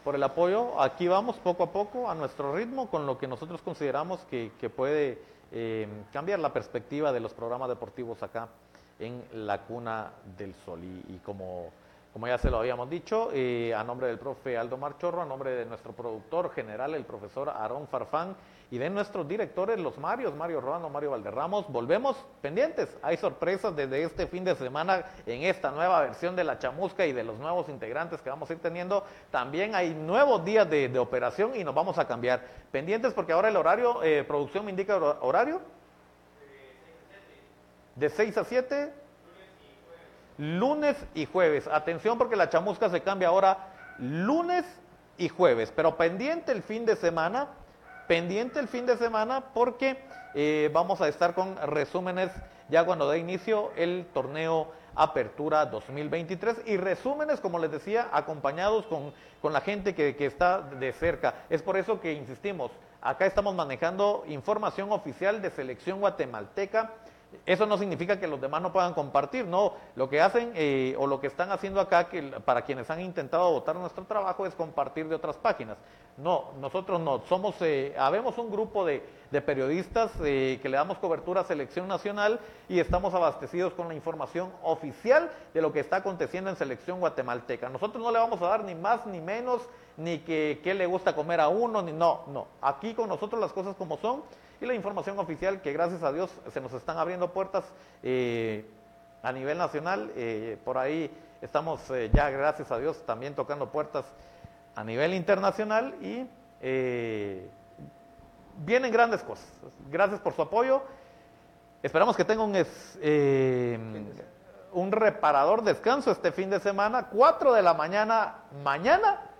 por 0.04 0.14
el 0.14 0.22
apoyo. 0.22 0.80
Aquí 0.80 1.08
vamos 1.08 1.36
poco 1.38 1.64
a 1.64 1.72
poco, 1.72 2.08
a 2.08 2.14
nuestro 2.14 2.54
ritmo, 2.54 2.88
con 2.88 3.06
lo 3.06 3.18
que 3.18 3.26
nosotros 3.26 3.60
consideramos 3.60 4.20
que, 4.30 4.52
que 4.60 4.70
puede 4.70 5.32
eh, 5.52 5.86
cambiar 6.12 6.38
la 6.38 6.52
perspectiva 6.52 7.12
de 7.12 7.20
los 7.20 7.34
programas 7.34 7.68
deportivos 7.68 8.22
acá 8.22 8.48
en 8.98 9.22
la 9.34 9.62
Cuna 9.62 10.10
del 10.38 10.54
Sol. 10.64 10.80
Y, 10.82 11.14
y 11.14 11.18
como, 11.24 11.70
como 12.12 12.26
ya 12.26 12.36
se 12.36 12.50
lo 12.50 12.58
habíamos 12.58 12.90
dicho, 12.90 13.30
eh, 13.32 13.74
a 13.74 13.82
nombre 13.84 14.06
del 14.08 14.18
profe 14.18 14.58
Aldo 14.58 14.76
Marchorro, 14.76 15.22
a 15.22 15.24
nombre 15.24 15.52
de 15.52 15.64
nuestro 15.64 15.92
productor 15.92 16.52
general, 16.52 16.94
el 16.94 17.04
profesor 17.04 17.48
Aarón 17.48 17.88
Farfán, 17.88 18.36
y 18.70 18.78
de 18.78 18.88
nuestros 18.90 19.26
directores, 19.28 19.78
los 19.78 19.98
Marios, 19.98 20.34
Mario 20.34 20.60
Rodano, 20.60 20.88
Mario 20.90 21.10
Valderramos, 21.10 21.70
volvemos 21.70 22.16
pendientes. 22.40 22.96
Hay 23.02 23.18
sorpresas 23.18 23.74
desde 23.76 24.02
este 24.02 24.26
fin 24.26 24.44
de 24.44 24.54
semana 24.54 25.04
en 25.26 25.42
esta 25.42 25.70
nueva 25.70 26.00
versión 26.00 26.36
de 26.36 26.44
la 26.44 26.58
chamusca 26.58 27.04
y 27.04 27.12
de 27.12 27.22
los 27.22 27.38
nuevos 27.38 27.68
integrantes 27.68 28.22
que 28.22 28.30
vamos 28.30 28.48
a 28.48 28.54
ir 28.54 28.60
teniendo. 28.60 29.04
También 29.30 29.74
hay 29.74 29.92
nuevos 29.94 30.42
días 30.44 30.68
de, 30.70 30.88
de 30.88 30.98
operación 30.98 31.54
y 31.54 31.64
nos 31.64 31.74
vamos 31.74 31.98
a 31.98 32.06
cambiar. 32.06 32.40
Pendientes 32.70 33.12
porque 33.12 33.32
ahora 33.34 33.48
el 33.50 33.56
horario, 33.58 34.02
eh, 34.02 34.24
producción 34.24 34.64
me 34.64 34.70
indica 34.70 34.96
hor- 34.98 35.18
horario. 35.20 35.60
de 37.94 38.08
6 38.08 38.38
a 38.38 38.44
7, 38.44 38.92
lunes 40.42 40.96
y 41.14 41.24
jueves. 41.24 41.68
Atención 41.68 42.18
porque 42.18 42.34
la 42.34 42.50
chamusca 42.50 42.90
se 42.90 43.00
cambia 43.00 43.28
ahora 43.28 43.68
lunes 43.98 44.64
y 45.16 45.28
jueves, 45.28 45.72
pero 45.74 45.96
pendiente 45.96 46.50
el 46.50 46.64
fin 46.64 46.84
de 46.84 46.96
semana, 46.96 47.46
pendiente 48.08 48.58
el 48.58 48.66
fin 48.66 48.84
de 48.84 48.96
semana 48.96 49.44
porque 49.54 50.02
eh, 50.34 50.68
vamos 50.72 51.00
a 51.00 51.06
estar 51.06 51.34
con 51.34 51.56
resúmenes 51.58 52.32
ya 52.68 52.84
cuando 52.84 53.08
dé 53.08 53.18
inicio 53.18 53.70
el 53.76 54.06
torneo 54.12 54.72
Apertura 54.96 55.64
2023 55.66 56.62
y 56.66 56.76
resúmenes, 56.76 57.40
como 57.40 57.60
les 57.60 57.70
decía, 57.70 58.08
acompañados 58.12 58.84
con, 58.86 59.14
con 59.40 59.52
la 59.52 59.60
gente 59.60 59.94
que, 59.94 60.16
que 60.16 60.26
está 60.26 60.60
de 60.60 60.92
cerca. 60.92 61.34
Es 61.50 61.62
por 61.62 61.76
eso 61.76 62.00
que 62.00 62.14
insistimos, 62.14 62.72
acá 63.00 63.26
estamos 63.26 63.54
manejando 63.54 64.24
información 64.26 64.90
oficial 64.90 65.40
de 65.40 65.50
selección 65.50 66.00
guatemalteca 66.00 66.90
eso 67.44 67.66
no 67.66 67.76
significa 67.78 68.20
que 68.20 68.26
los 68.26 68.40
demás 68.40 68.62
no 68.62 68.72
puedan 68.72 68.94
compartir, 68.94 69.46
no. 69.46 69.74
Lo 69.96 70.08
que 70.08 70.20
hacen 70.20 70.52
eh, 70.54 70.94
o 70.98 71.06
lo 71.06 71.20
que 71.20 71.26
están 71.26 71.50
haciendo 71.50 71.80
acá, 71.80 72.08
que 72.08 72.22
para 72.22 72.62
quienes 72.62 72.88
han 72.90 73.00
intentado 73.00 73.50
votar 73.50 73.74
nuestro 73.76 74.04
trabajo, 74.04 74.46
es 74.46 74.54
compartir 74.54 75.08
de 75.08 75.16
otras 75.16 75.36
páginas. 75.36 75.76
No, 76.18 76.52
nosotros 76.60 77.00
no. 77.00 77.22
Somos, 77.28 77.56
eh, 77.60 77.94
habemos 77.98 78.36
un 78.38 78.50
grupo 78.50 78.84
de, 78.84 79.02
periodistas 79.46 80.12
eh, 80.22 80.58
que 80.60 80.68
le 80.68 80.76
damos 80.76 80.98
cobertura 80.98 81.40
a 81.40 81.44
Selección 81.44 81.88
Nacional 81.88 82.38
y 82.68 82.80
estamos 82.80 83.14
abastecidos 83.14 83.72
con 83.72 83.88
la 83.88 83.94
información 83.94 84.50
oficial 84.62 85.30
de 85.54 85.62
lo 85.62 85.72
que 85.72 85.80
está 85.80 85.96
aconteciendo 85.96 86.50
en 86.50 86.56
Selección 86.56 87.00
Guatemalteca. 87.00 87.70
Nosotros 87.70 88.02
no 88.02 88.12
le 88.12 88.18
vamos 88.18 88.42
a 88.42 88.48
dar 88.48 88.62
ni 88.62 88.74
más 88.74 89.06
ni 89.06 89.20
menos, 89.20 89.62
ni 89.96 90.18
que 90.18 90.60
qué 90.62 90.74
le 90.74 90.86
gusta 90.86 91.14
comer 91.14 91.40
a 91.40 91.48
uno, 91.48 91.80
ni 91.80 91.92
no, 91.92 92.24
no. 92.28 92.46
Aquí 92.60 92.92
con 92.92 93.08
nosotros 93.08 93.40
las 93.40 93.52
cosas 93.52 93.74
como 93.76 93.96
son 93.96 94.22
y 94.62 94.66
la 94.66 94.74
información 94.74 95.18
oficial 95.18 95.60
que 95.60 95.72
gracias 95.72 96.04
a 96.04 96.12
Dios 96.12 96.30
se 96.52 96.60
nos 96.60 96.72
están 96.72 96.96
abriendo 96.96 97.32
puertas 97.32 97.64
eh, 98.04 98.64
a 99.20 99.32
nivel 99.32 99.58
nacional. 99.58 100.12
Eh, 100.14 100.56
por 100.64 100.78
ahí 100.78 101.10
estamos 101.40 101.80
eh, 101.90 102.10
ya, 102.14 102.30
gracias 102.30 102.70
a 102.70 102.78
Dios, 102.78 103.04
también 103.04 103.34
tocando 103.34 103.72
puertas 103.72 104.04
a 104.76 104.84
nivel 104.84 105.14
internacional 105.14 105.96
y 106.00 106.28
vienen 108.64 108.92
grandes 108.92 109.24
cosas. 109.24 109.48
Gracias 109.90 110.20
por 110.20 110.32
su 110.32 110.42
apoyo. 110.42 110.82
Esperamos 111.82 112.16
que 112.16 112.24
tenga 112.24 112.44
un, 112.44 112.54
un 114.72 114.92
reparador 114.92 115.64
descanso 115.64 116.12
este 116.12 116.30
fin 116.30 116.50
de 116.50 116.60
semana, 116.60 117.08
4 117.08 117.52
de 117.52 117.62
la 117.62 117.74
mañana, 117.74 118.44
mañana 118.62 119.31